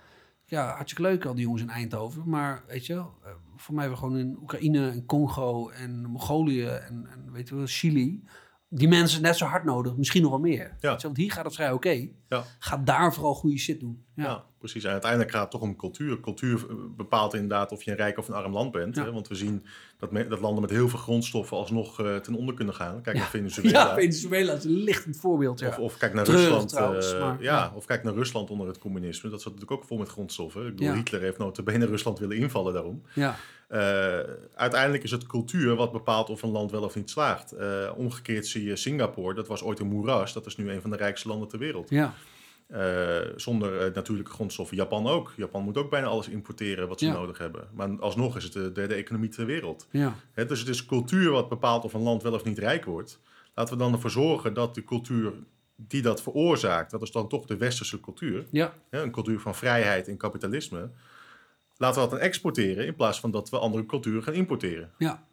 [0.51, 2.29] Ja, hartstikke leuk al die jongens in Eindhoven.
[2.29, 6.05] Maar weet je wel, eh, voor mij hebben we gewoon in Oekraïne en Congo en
[6.05, 8.25] Mongolië en, en weet je wel, Chili...
[8.73, 10.77] Die mensen net zo hard nodig, misschien nog wel meer.
[10.81, 12.09] Wel, Want hier gaat het vrij oké.
[12.29, 12.45] Ja.
[12.59, 14.05] Ga daar vooral goede shit doen.
[14.15, 14.25] Ja.
[14.25, 14.85] Ja, precies.
[14.85, 16.21] En uiteindelijk gaat het toch om cultuur.
[16.21, 18.97] Cultuur eh, bepaalt inderdaad of je een rijk of een arm land bent.
[18.97, 19.05] Ja.
[19.05, 19.13] Hè?
[19.13, 19.65] Want we zien
[19.99, 23.03] dat, me- dat landen met heel veel grondstoffen alsnog eh, ten onder kunnen gaan.
[23.03, 23.23] Kijk ja.
[23.23, 23.87] naar Venezuela.
[23.89, 25.61] Ja, Venezuela is een lichtend voorbeeld.
[25.61, 25.69] Ja.
[25.69, 26.69] Of, of kijk naar Treurig Rusland.
[26.69, 27.73] trouwens, eh, maar- ja, ja.
[27.75, 29.31] of kijk naar Rusland onder het communisme.
[29.31, 30.61] Dat zat natuurlijk ook vol met grondstoffen.
[30.67, 30.95] Ik bedoel, Ja.
[30.95, 33.03] Hitler heeft notabene Rusland willen invallen daarom.
[33.15, 33.37] ja.
[33.71, 34.19] Eh,
[34.55, 37.53] uiteindelijk is het cultuur wat bepaalt of een land wel of niet slaagt.
[37.53, 40.33] Eh, omgekeerd zie je Singapore, dat was ooit een moeras.
[40.33, 41.91] Dat is nu een van de rijkste landen ter wereld.
[41.91, 42.15] ja.
[42.67, 44.77] Eh, zonder natuurlijke grondstoffen.
[44.77, 45.33] Japan ook.
[45.37, 47.13] Japan moet ook bijna alles importeren wat ze Ja.
[47.13, 47.69] nodig hebben.
[47.75, 49.87] Maar alsnog is het de derde economie ter wereld.
[49.91, 50.15] ja.
[50.33, 53.21] Hè, dus het is cultuur wat bepaalt of een land wel of niet rijk wordt.
[53.55, 55.33] Laten we dan ervoor zorgen dat de cultuur
[55.77, 58.73] die dat veroorzaakt, dat is dan toch de westerse cultuur, ja.
[58.91, 60.91] hè, een cultuur van vrijheid en kapitalisme,
[61.81, 64.91] laten we dat dan exporteren in plaats van dat we andere culturen gaan importeren.
[64.99, 65.25] ja.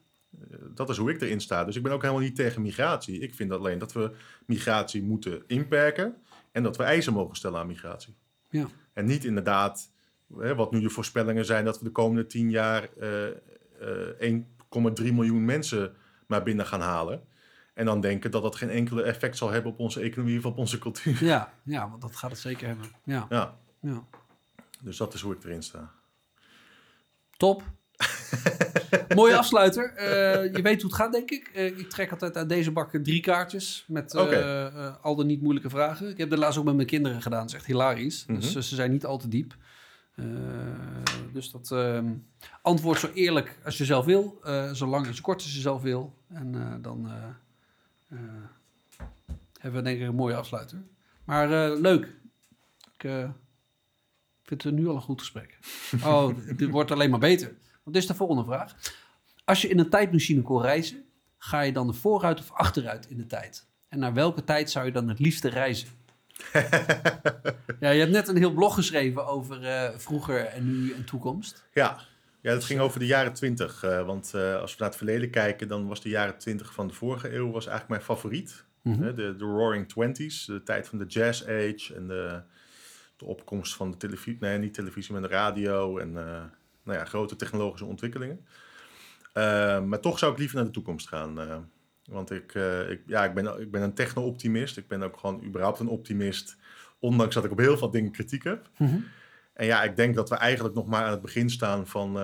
[0.51, 1.63] Eh, Dat is hoe ik erin sta.
[1.65, 3.19] Dus ik ben ook helemaal niet tegen migratie.
[3.19, 4.11] Ik vind alleen dat we
[4.45, 6.15] migratie moeten inperken
[6.51, 8.13] en dat we eisen mogen stellen aan migratie.
[8.49, 8.67] ja.
[8.93, 9.89] En niet inderdaad,
[10.37, 14.31] hè, wat nu de voorspellingen zijn, dat we de komende tien jaar eh, eh,
[14.99, 15.95] 1,3 miljoen mensen
[16.27, 17.21] maar binnen gaan halen.
[17.73, 20.57] En dan denken dat dat geen enkele effect zal hebben op onze economie of op
[20.57, 21.23] onze cultuur.
[21.23, 22.85] Ja, ja, want dat gaat het zeker hebben.
[23.03, 24.03] Ja, Ja, ja.
[24.81, 25.91] dus dat is hoe ik erin sta.
[27.38, 27.64] Top.
[29.15, 29.93] Mooie afsluiter.
[29.93, 31.47] Eh, je weet hoe het gaat, denk ik.
[31.53, 35.41] Eh, ik trek altijd uit deze bakken drie kaartjes met eh, eh, al de niet
[35.41, 36.09] moeilijke vragen.
[36.09, 37.39] Ik heb de laatst ook met mijn kinderen gedaan.
[37.39, 38.26] Dat is echt hilarisch.
[38.26, 38.57] Dus Mhm.
[38.57, 39.55] eh, ze zijn niet al te diep.
[40.15, 40.26] Eh,
[41.34, 42.14] dus dat ehm,
[42.61, 44.39] antwoord zo eerlijk als je zelf wil.
[44.43, 46.14] eh, zolang en zo kort als je zelf wil.
[46.34, 47.14] En eh, dan eh,
[48.18, 48.19] eh,
[49.59, 50.77] hebben we denk ik een mooie afsluiter.
[51.23, 52.15] Maar eh, leuk.
[52.93, 53.30] Ik eh,
[54.47, 55.57] vind het nu al een goed gesprek.
[56.03, 57.55] Oh, dit wordt alleen maar beter.
[57.85, 58.75] Dit is de volgende vraag.
[59.45, 61.03] Als je in een tijdmachine kon reizen,
[61.37, 63.67] ga je dan vooruit of achteruit in de tijd?
[63.89, 65.87] En naar welke tijd zou je dan het liefste reizen?
[67.79, 71.65] ja, je hebt net een heel blog geschreven over eh, vroeger en nu en toekomst.
[71.73, 71.99] Ja,
[72.41, 73.81] ja dat ging over de jaren twintig.
[73.81, 76.93] want eh, als we naar het verleden kijken, dan was de jaren twintig van de
[76.93, 78.65] vorige eeuw was eigenlijk mijn favoriet.
[78.81, 79.15] Mhm.
[79.15, 82.41] De, de Roaring Twenties, de tijd van de Jazz Age en de,
[83.18, 86.44] de opkomst van de televisie, nee, niet televisie, maar de radio en eh,
[86.84, 88.45] nou ja, grote technologische ontwikkelingen.
[89.34, 91.39] Eh, maar toch zou ik liever naar de toekomst gaan.
[91.41, 91.57] eh,
[92.06, 92.53] want ik,
[92.89, 94.77] ik, ja, ik, ben, ik ben een techno-optimist.
[94.77, 96.57] Ik ben ook gewoon überhaupt een optimist,
[96.99, 98.69] ondanks dat ik op heel veel dingen kritiek heb.
[99.53, 102.19] En ja, ik denk dat we eigenlijk nog maar aan het begin staan van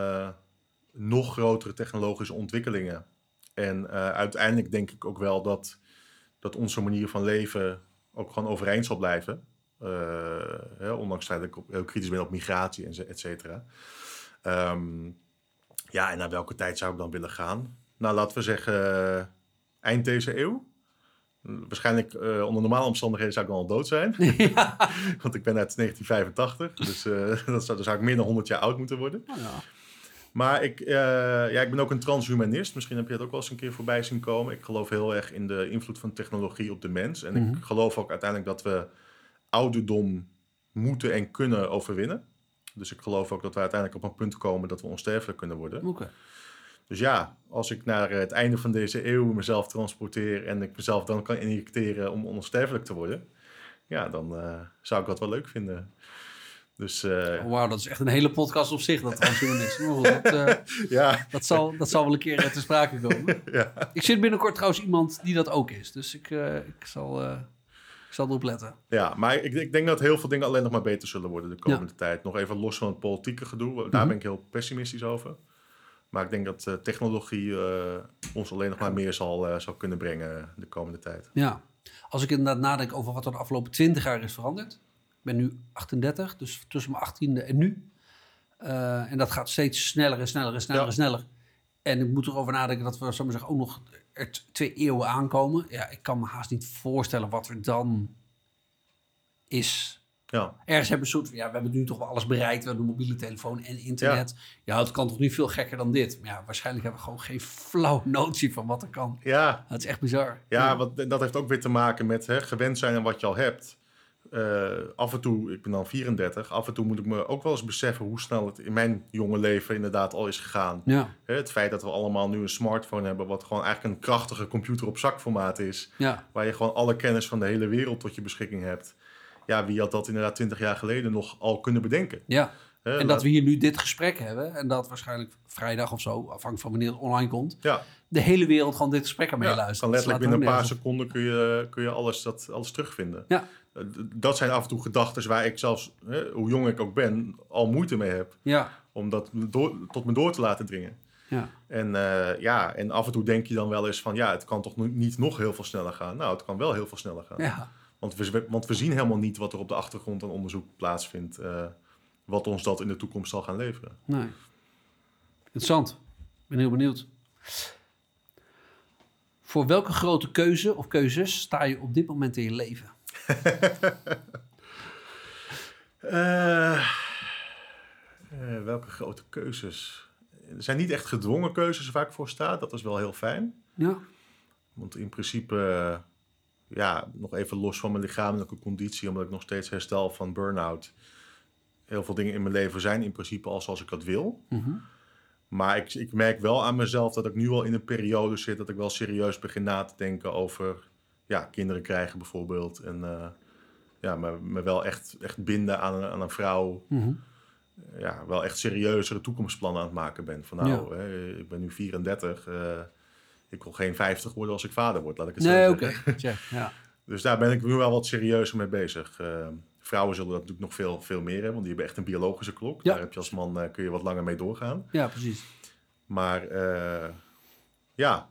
[0.91, 3.05] nog grotere technologische ontwikkelingen.
[3.53, 5.77] En uiteindelijk denk ik ook wel dat,
[6.39, 7.81] dat onze manier van leven
[8.13, 9.47] ook gewoon overeind zal blijven.
[9.83, 13.63] Eh, hè, ondanks het dat ik heel kritisch ben op migratie en et cetera.
[14.41, 15.05] Ehm,
[15.89, 17.77] ja, en naar welke tijd zou ik dan willen gaan?
[17.97, 19.23] Nou, laten we zeggen eh,
[19.79, 20.65] eind deze eeuw.
[21.41, 24.15] Waarschijnlijk eh, onder normale omstandigheden zou ik dan al dood zijn.
[24.55, 24.77] ja.
[25.21, 27.03] Want ik ben uit 1985, dus
[27.53, 29.23] dat zou, dan zou ik meer dan 100 jaar oud moeten worden.
[29.27, 29.51] Nou ja.
[30.31, 32.75] Maar ik, ja, ik ben ook een transhumanist.
[32.75, 34.53] Misschien heb je dat ook wel eens een keer voorbij zien komen.
[34.53, 37.23] Ik geloof heel erg in de invloed van technologie op de mens.
[37.23, 37.57] En Mhm.
[37.57, 38.85] ik geloof ook uiteindelijk dat we
[39.53, 40.27] ouderdom
[40.71, 42.25] moeten en kunnen overwinnen.
[42.73, 45.57] Dus ik geloof ook dat we uiteindelijk op een punt komen dat we onsterfelijk kunnen
[45.57, 45.83] worden.
[46.87, 51.03] Dus ja, als ik naar het einde van deze eeuw mezelf transporteer en ik mezelf
[51.03, 53.27] dan kan injecteren om onsterfelijk te worden,
[53.87, 55.93] ja, dan eh, zou ik dat wel leuk vinden.
[56.77, 60.01] Dus Oh, Wauw, dat is echt een hele podcast op zich, dat transhumanisme.
[60.01, 60.55] Dat, eh,
[60.99, 63.41] ja, dat, zal, dat zal wel een keer te sprake komen.
[63.51, 65.91] ja, Ik zit binnenkort trouwens iemand die dat ook is.
[65.91, 66.29] Dus ik,
[66.79, 67.21] ik, zal,
[68.13, 68.75] ik zal erop letten.
[68.89, 71.49] ja, maar ik, ik denk dat heel veel dingen alleen nog maar beter zullen worden
[71.49, 72.23] de komende tijd.
[72.23, 74.07] Nog even los van het politieke gedoe, daar Mhm.
[74.07, 75.35] ben ik heel pessimistisch over.
[76.09, 77.95] Maar ik denk dat eh, technologie eh,
[78.33, 81.29] ons alleen nog maar meer zal, eh, zal kunnen brengen de komende tijd.
[81.33, 81.61] Ja.
[82.09, 84.73] Als ik inderdaad nadenk over wat er de afgelopen 20 jaar is veranderd.
[84.73, 87.89] Ik ben nu 38, dus tussen mijn 18e en nu.
[88.57, 90.87] En dat gaat steeds sneller en sneller en sneller Ja.
[90.87, 91.25] en sneller.
[91.81, 93.81] En ik moet erover nadenken dat we, ik maar zeggen, ook nog
[94.13, 95.65] er twee eeuwen aankomen.
[95.69, 98.15] Ja, ik kan me haast niet voorstellen wat er dan
[99.47, 100.01] is.
[100.25, 102.63] Ja, Ergens hebben we soort van, ja, we hebben nu toch wel alles bereikt.
[102.63, 104.35] We hebben de mobiele telefoon en internet.
[104.63, 106.19] Ja, het kan toch niet veel gekker dan dit.
[106.21, 109.19] Maar ja, waarschijnlijk hebben we gewoon geen flauwe notie van wat er kan.
[109.23, 110.41] ja Dat is echt bizar.
[110.49, 113.25] Ja, wat, dat heeft ook weer te maken met hè, gewend zijn aan wat je
[113.25, 113.77] al hebt.
[114.33, 117.43] Eh, af en toe, ik ben dan 34, af en toe moet ik me ook
[117.43, 120.81] wel eens beseffen hoe snel het in mijn jonge leven inderdaad al is gegaan.
[120.85, 124.47] Ja, het feit dat we allemaal nu een smartphone hebben, wat gewoon eigenlijk een krachtige
[124.47, 128.15] computer op zakformaat is, ja, waar je gewoon alle kennis van de hele wereld tot
[128.15, 128.95] je beschikking hebt.
[129.45, 132.21] Ja, wie had dat inderdaad 20 jaar geleden nog al kunnen bedenken?
[132.27, 132.51] ja.
[132.83, 134.55] En dat we hier nu dit gesprek hebben.
[134.55, 137.57] En dat waarschijnlijk vrijdag of zo, afhankelijk van wanneer het online komt.
[137.61, 139.79] Ja, De hele wereld gewoon dit gesprek aan ja, meeluistert.
[139.79, 143.25] kan Dat letterlijk binnen een paar seconden kun je, kun je alles, dat, alles terugvinden.
[143.27, 143.47] Ja.
[144.15, 147.35] Dat zijn af en toe gedachten waar ik zelfs, hè, hoe jong ik ook ben,
[147.47, 148.37] al moeite mee heb.
[148.41, 150.97] Ja, Om dat door, tot me door te laten dringen.
[151.29, 151.49] ja.
[151.67, 154.43] En, eh, ja, en af en toe denk je dan wel eens van, ja, het
[154.45, 156.17] kan toch niet nog heel veel sneller gaan?
[156.17, 157.37] Nou, het kan wel heel veel sneller gaan.
[157.43, 157.71] ja.
[157.99, 161.37] Want, we, want we zien helemaal niet wat er op de achtergrond aan onderzoek plaatsvindt.
[161.37, 161.65] eh,
[162.25, 163.97] wat ons dat in de toekomst zal gaan leveren.
[164.05, 164.27] Nee.
[165.43, 165.99] Interessant.
[166.39, 167.07] Ik ben heel benieuwd.
[169.41, 172.91] Voor welke grote keuze of keuzes sta je op dit moment in je leven?
[176.03, 176.77] Eh,
[178.29, 180.09] eh, welke grote keuzes?
[180.47, 182.57] Er zijn niet echt gedwongen keuzes waar ik voor sta.
[182.57, 183.63] Dat is wel heel fijn.
[183.75, 183.97] Ja,
[184.73, 185.99] Want in principe, eh,
[186.77, 190.93] ja, nog even los van mijn lichamelijke conditie, omdat ik nog steeds herstel van burn-out.
[191.85, 194.43] Heel veel dingen in mijn leven zijn in principe al zoals ik dat wil.
[194.49, 194.71] Mhm.
[195.47, 198.57] Maar ik, ik merk wel aan mezelf dat ik nu al in een periode zit
[198.57, 200.91] dat ik wel serieus begin na te denken over
[201.33, 202.79] ja, kinderen krijgen bijvoorbeeld.
[202.79, 203.27] En eh,
[203.99, 206.85] ja, me, me wel echt, echt binden aan een, aan een vrouw.
[206.89, 207.11] Mhm.
[207.97, 210.43] Ja, wel echt serieuzere toekomstplannen aan het maken ben.
[210.45, 212.47] Van nou, hè, ik ben nu 34.
[212.47, 212.79] eh,
[213.49, 216.15] ik wil geen 50 worden als ik vader word, laat ik het Nee, zo zeggen.
[216.57, 216.71] Ja.
[217.05, 219.19] Dus daar ben ik nu wel wat serieuzer mee bezig.
[219.19, 219.47] Eh,
[219.79, 222.53] vrouwen zullen dat natuurlijk nog veel, veel meer hebben, want die hebben echt een biologische
[222.53, 222.83] klok.
[222.83, 222.91] Ja.
[222.91, 224.85] Daar heb je als man kun je wat langer mee doorgaan.
[224.91, 225.43] ja, precies.
[226.05, 226.47] Maar
[227.95, 228.29] ja,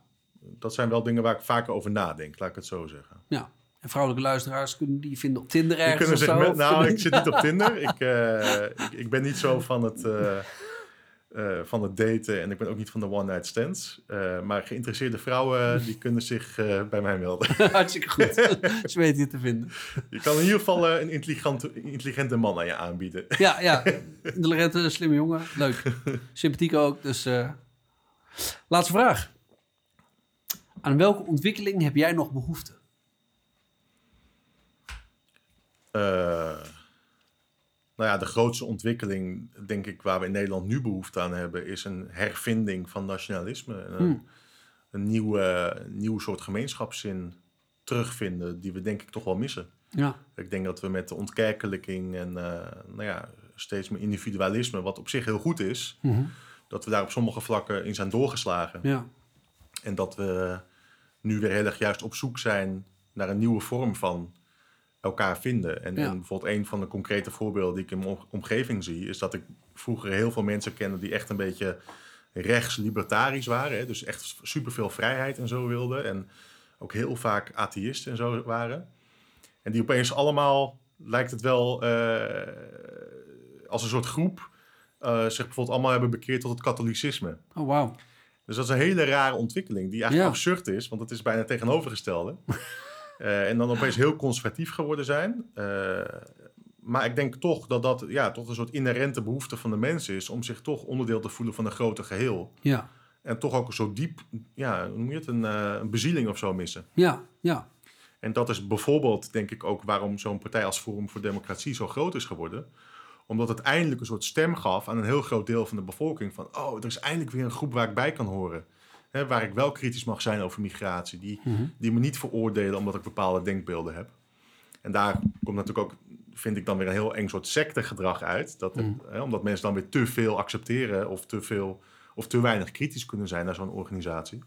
[0.59, 3.17] dat zijn wel dingen waar ik vaker over nadenk, laat ik het zo zeggen.
[3.27, 3.49] Ja.
[3.79, 6.39] En vrouwelijke luisteraars kunnen die vinden op Tinder ergens kunnen of zich zo?
[6.39, 7.77] met, nou, kunnen- ik zit niet op Tinder.
[7.77, 12.51] Ik, eh, ik, ik ben niet zo van het, eh, eh, van het daten en
[12.51, 14.01] ik ben ook niet van de one-night stands.
[14.43, 16.55] Maar geïnteresseerde vrouwen, die kunnen zich
[16.89, 17.47] bij mij melden.
[17.71, 18.33] Hartstikke goed.
[18.91, 19.71] Ze weten je te vinden.
[20.09, 23.25] Je kan in ieder geval een intelligente, intelligente man aan je aanbieden.
[23.37, 23.83] Ja, ja.
[24.23, 25.41] Intelligente, slimme jongen.
[25.57, 25.83] Leuk.
[26.33, 27.01] Sympathiek ook.
[27.01, 27.27] Dus
[28.67, 29.31] laatste vraag.
[30.83, 32.73] Aan welke ontwikkeling heb jij nog behoefte?
[35.91, 36.01] Eh,
[37.95, 41.65] nou ja, de grootste ontwikkeling, denk ik, waar we in Nederland nu behoefte aan hebben,
[41.65, 43.81] is een hervinding van nationalisme.
[43.81, 44.27] En Een, Hmm.
[44.91, 47.33] een nieuwe, nieuw soort gemeenschapszin
[47.83, 49.69] terugvinden, die we denk ik toch wel missen.
[49.89, 54.81] Ja, Ik denk dat we met de ontkerkelijking en eh, nou ja, steeds meer individualisme,
[54.81, 56.23] wat op zich heel goed is, Mhm.
[56.67, 58.79] dat we daar op sommige vlakken in zijn doorgeslagen.
[58.83, 59.05] ja,
[59.83, 60.59] En dat we
[61.23, 64.33] nu weer heel erg juist op zoek zijn naar een nieuwe vorm van
[65.01, 65.83] elkaar vinden.
[65.83, 66.05] En, Ja.
[66.09, 69.17] en bijvoorbeeld een van de concrete voorbeelden die ik in mijn om- omgeving zie, is
[69.17, 69.43] dat ik
[69.73, 71.77] vroeger heel veel mensen kende die echt een beetje
[72.33, 73.77] rechts-libertarisch waren.
[73.77, 73.85] Hè?
[73.85, 76.05] Dus echt superveel vrijheid en zo wilden.
[76.05, 76.29] En
[76.79, 78.89] ook heel vaak atheïsten en zo waren.
[79.61, 82.53] En die opeens allemaal, lijkt het wel, eh,
[83.67, 84.49] als een soort groep,
[84.99, 87.37] eh, zich bijvoorbeeld allemaal hebben bekeerd tot het katholicisme.
[87.55, 87.95] Oh, wauw.
[88.45, 90.29] Dus dat is een hele rare ontwikkeling die eigenlijk Ja.
[90.29, 92.35] absurd is, want het is bijna tegenovergestelde.
[93.17, 95.45] Eh, en dan opeens heel conservatief geworden zijn.
[95.53, 96.01] Eh,
[96.79, 100.09] maar ik denk toch dat dat ja, toch een soort inherente behoefte van de mens
[100.09, 102.53] is om zich toch onderdeel te voelen van een groter geheel.
[102.61, 102.89] Ja,
[103.21, 104.19] En toch ook zo diep,
[104.55, 106.85] ja, hoe noem je het, een, eh, een bezieling of zo missen.
[106.93, 107.67] ja, ja.
[108.19, 111.87] En dat is bijvoorbeeld, denk ik, ook waarom zo'n partij als Forum voor Democratie zo
[111.87, 112.65] groot is geworden.
[113.27, 116.33] Omdat het eindelijk een soort stem gaf aan een heel groot deel van de bevolking.
[116.33, 118.65] Van, oh, er is eindelijk weer een groep waar ik bij kan horen.
[119.11, 121.19] Hè, waar ik wel kritisch mag zijn over migratie.
[121.19, 121.63] Die, Mhm.
[121.77, 124.09] die me niet veroordelen omdat ik bepaalde denkbeelden heb.
[124.81, 125.95] En daar komt natuurlijk ook,
[126.33, 128.59] vind ik dan weer een heel eng soort sectegedrag uit.
[128.59, 131.81] Dat het- hè, omdat mensen dan weer te veel accepteren of te, veel,
[132.15, 134.43] of te weinig kritisch kunnen zijn naar zo'n organisatie.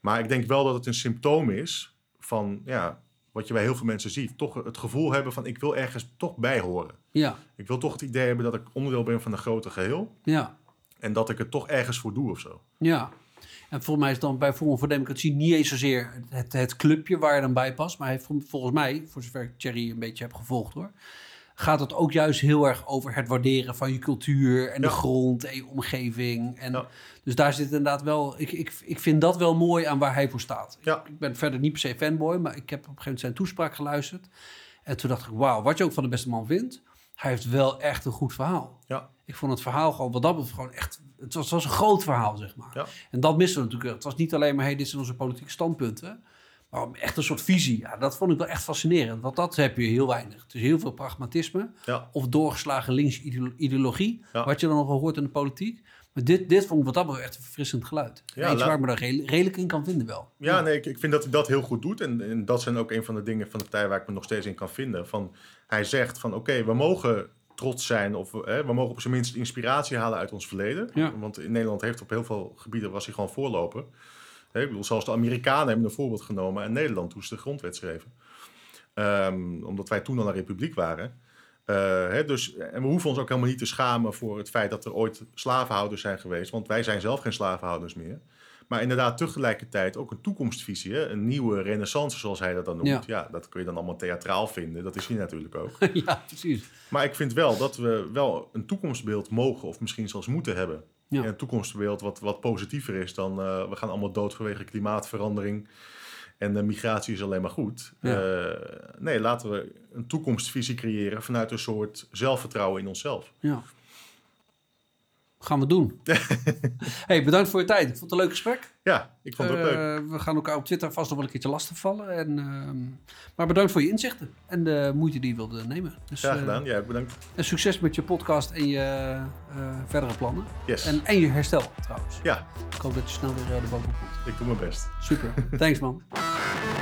[0.00, 3.02] Maar ik denk wel dat het een symptoom is van ja,
[3.32, 4.38] wat je bij heel veel mensen ziet.
[4.38, 6.94] Toch het gevoel hebben van ik wil ergens toch bij horen.
[7.10, 10.16] Ja, Ik wil toch het idee hebben dat ik onderdeel ben van een groter geheel.
[10.24, 10.58] ja,
[10.98, 12.60] En dat ik het toch ergens voor doe of zo.
[12.78, 13.10] ja.
[13.70, 17.18] En volgens mij is dan bij Forum voor Democratie niet eens zozeer het, het clubje
[17.18, 17.98] waar je dan bij past.
[17.98, 20.90] Maar hij, vol- volgens mij, voor zover ik Thierry een beetje heb gevolgd hoor,
[21.62, 25.44] gaat het ook juist heel erg over het waarderen van je cultuur en de grond
[25.44, 26.58] en je omgeving.
[26.58, 26.86] En Ja.
[27.24, 30.30] Dus daar zit inderdaad wel, ik, ik, ik vind dat wel mooi aan waar hij
[30.30, 30.78] voor staat.
[30.80, 31.02] Ja.
[31.06, 33.34] Ik ben verder niet per se fanboy, maar ik heb op een gegeven moment zijn
[33.34, 34.28] toespraak geluisterd.
[34.82, 36.82] En toen dacht ik, wauw, wat je ook van de beste man vindt,
[37.14, 38.78] hij heeft wel echt een goed verhaal.
[38.86, 41.00] Ja, Ik vond het verhaal gewoon, wat dat betreft, gewoon echt...
[41.18, 42.70] Het was, het was een groot verhaal, zeg maar.
[42.74, 42.86] Ja.
[43.10, 43.94] En dat misten we natuurlijk.
[43.94, 46.22] Het was niet alleen maar, hey, dit zijn onze politieke standpunten.
[46.72, 47.78] Maar echt een soort visie.
[47.78, 49.22] Ja, dat vond ik wel echt fascinerend.
[49.22, 50.42] Want dat heb je heel weinig.
[50.42, 51.70] Het is heel veel pragmatisme.
[51.84, 53.22] ja, Of doorgeslagen links
[53.56, 54.24] ideologie.
[54.32, 54.44] Ja.
[54.44, 55.82] Wat je dan nog hoort in de politiek.
[56.12, 58.22] Maar dit, dit vond ik wat dat betreft echt een verfrissend geluid.
[58.26, 60.32] Ja, Iets laat- waar ik me daar redelijk- in kan vinden wel.
[60.38, 62.00] ja nee, ik, ik vind dat hij dat heel goed doet.
[62.00, 64.12] En, en dat zijn ook een van de dingen van de partij waar ik me
[64.14, 65.08] nog steeds in kan vinden.
[65.08, 65.34] Van,
[65.66, 69.34] hij zegt van oké, we mogen trots zijn of hè, we mogen op zijn minst
[69.34, 70.90] inspiratie halen uit ons verleden.
[70.94, 71.12] Ja.
[71.18, 73.84] Want in Nederland heeft op heel veel gebieden was hij gewoon voorloper.
[74.52, 77.76] Ik bedoel, zelfs de Amerikanen hebben een voorbeeld genomen aan Nederland toen ze de grondwet
[77.76, 78.12] schreven.
[78.94, 81.20] Ehm, omdat wij toen al een republiek waren.
[81.64, 81.76] Eh,
[82.08, 84.84] hè, dus, en we hoeven ons ook helemaal niet te schamen voor het feit dat
[84.84, 86.50] er ooit slavenhouders zijn geweest.
[86.50, 88.20] Want wij zijn zelf geen slavenhouders meer.
[88.68, 90.94] Maar inderdaad, tegelijkertijd ook een toekomstvisie.
[90.94, 91.08] Hè?
[91.08, 92.88] Een nieuwe renaissance, zoals hij dat dan noemt.
[92.88, 93.02] Ja.
[93.06, 93.28] Ja.
[93.30, 94.84] dat kun je dan allemaal theatraal vinden.
[94.84, 95.70] Dat is hij natuurlijk ook.
[96.06, 96.64] ja, precies.
[96.88, 100.84] Maar ik vind wel dat we wel een toekomstbeeld mogen, of misschien zelfs moeten hebben.
[101.12, 101.22] Ja.
[101.22, 105.68] En een toekomstbeeld wat, wat positiever is dan eh, we gaan allemaal dood vanwege klimaatverandering.
[106.38, 107.92] En de migratie is alleen maar goed.
[108.00, 108.20] Ja.
[108.20, 108.58] Eh,
[108.98, 113.32] nee, laten we een toekomstvisie creëren vanuit een soort zelfvertrouwen in onszelf.
[113.40, 113.62] Ja.
[115.42, 116.00] Gaan we doen.
[117.06, 117.82] hey, bedankt voor je tijd.
[117.88, 118.74] Ik vond het een leuk gesprek.
[118.82, 119.74] Ja, ik vond het ook leuk.
[119.74, 122.16] Eh, we gaan elkaar op Twitter vast nog wel een keertje lastigvallen.
[122.16, 122.76] En, ehm,
[123.36, 125.94] maar bedankt voor je inzichten en de moeite die je wilde nemen.
[126.08, 126.70] Dus, Graag eh, gedaan.
[126.70, 127.18] Ook bedankt.
[127.34, 129.24] en succes met je podcast en je eh,
[129.86, 130.44] verdere plannen.
[130.66, 130.86] Yes.
[130.86, 132.20] En, en je herstel trouwens.
[132.22, 134.26] Ja, Ik hoop dat je snel weer eh, erboven komt.
[134.26, 134.88] ik doe mijn best.
[135.00, 135.34] Super.
[135.58, 136.02] Thanks man.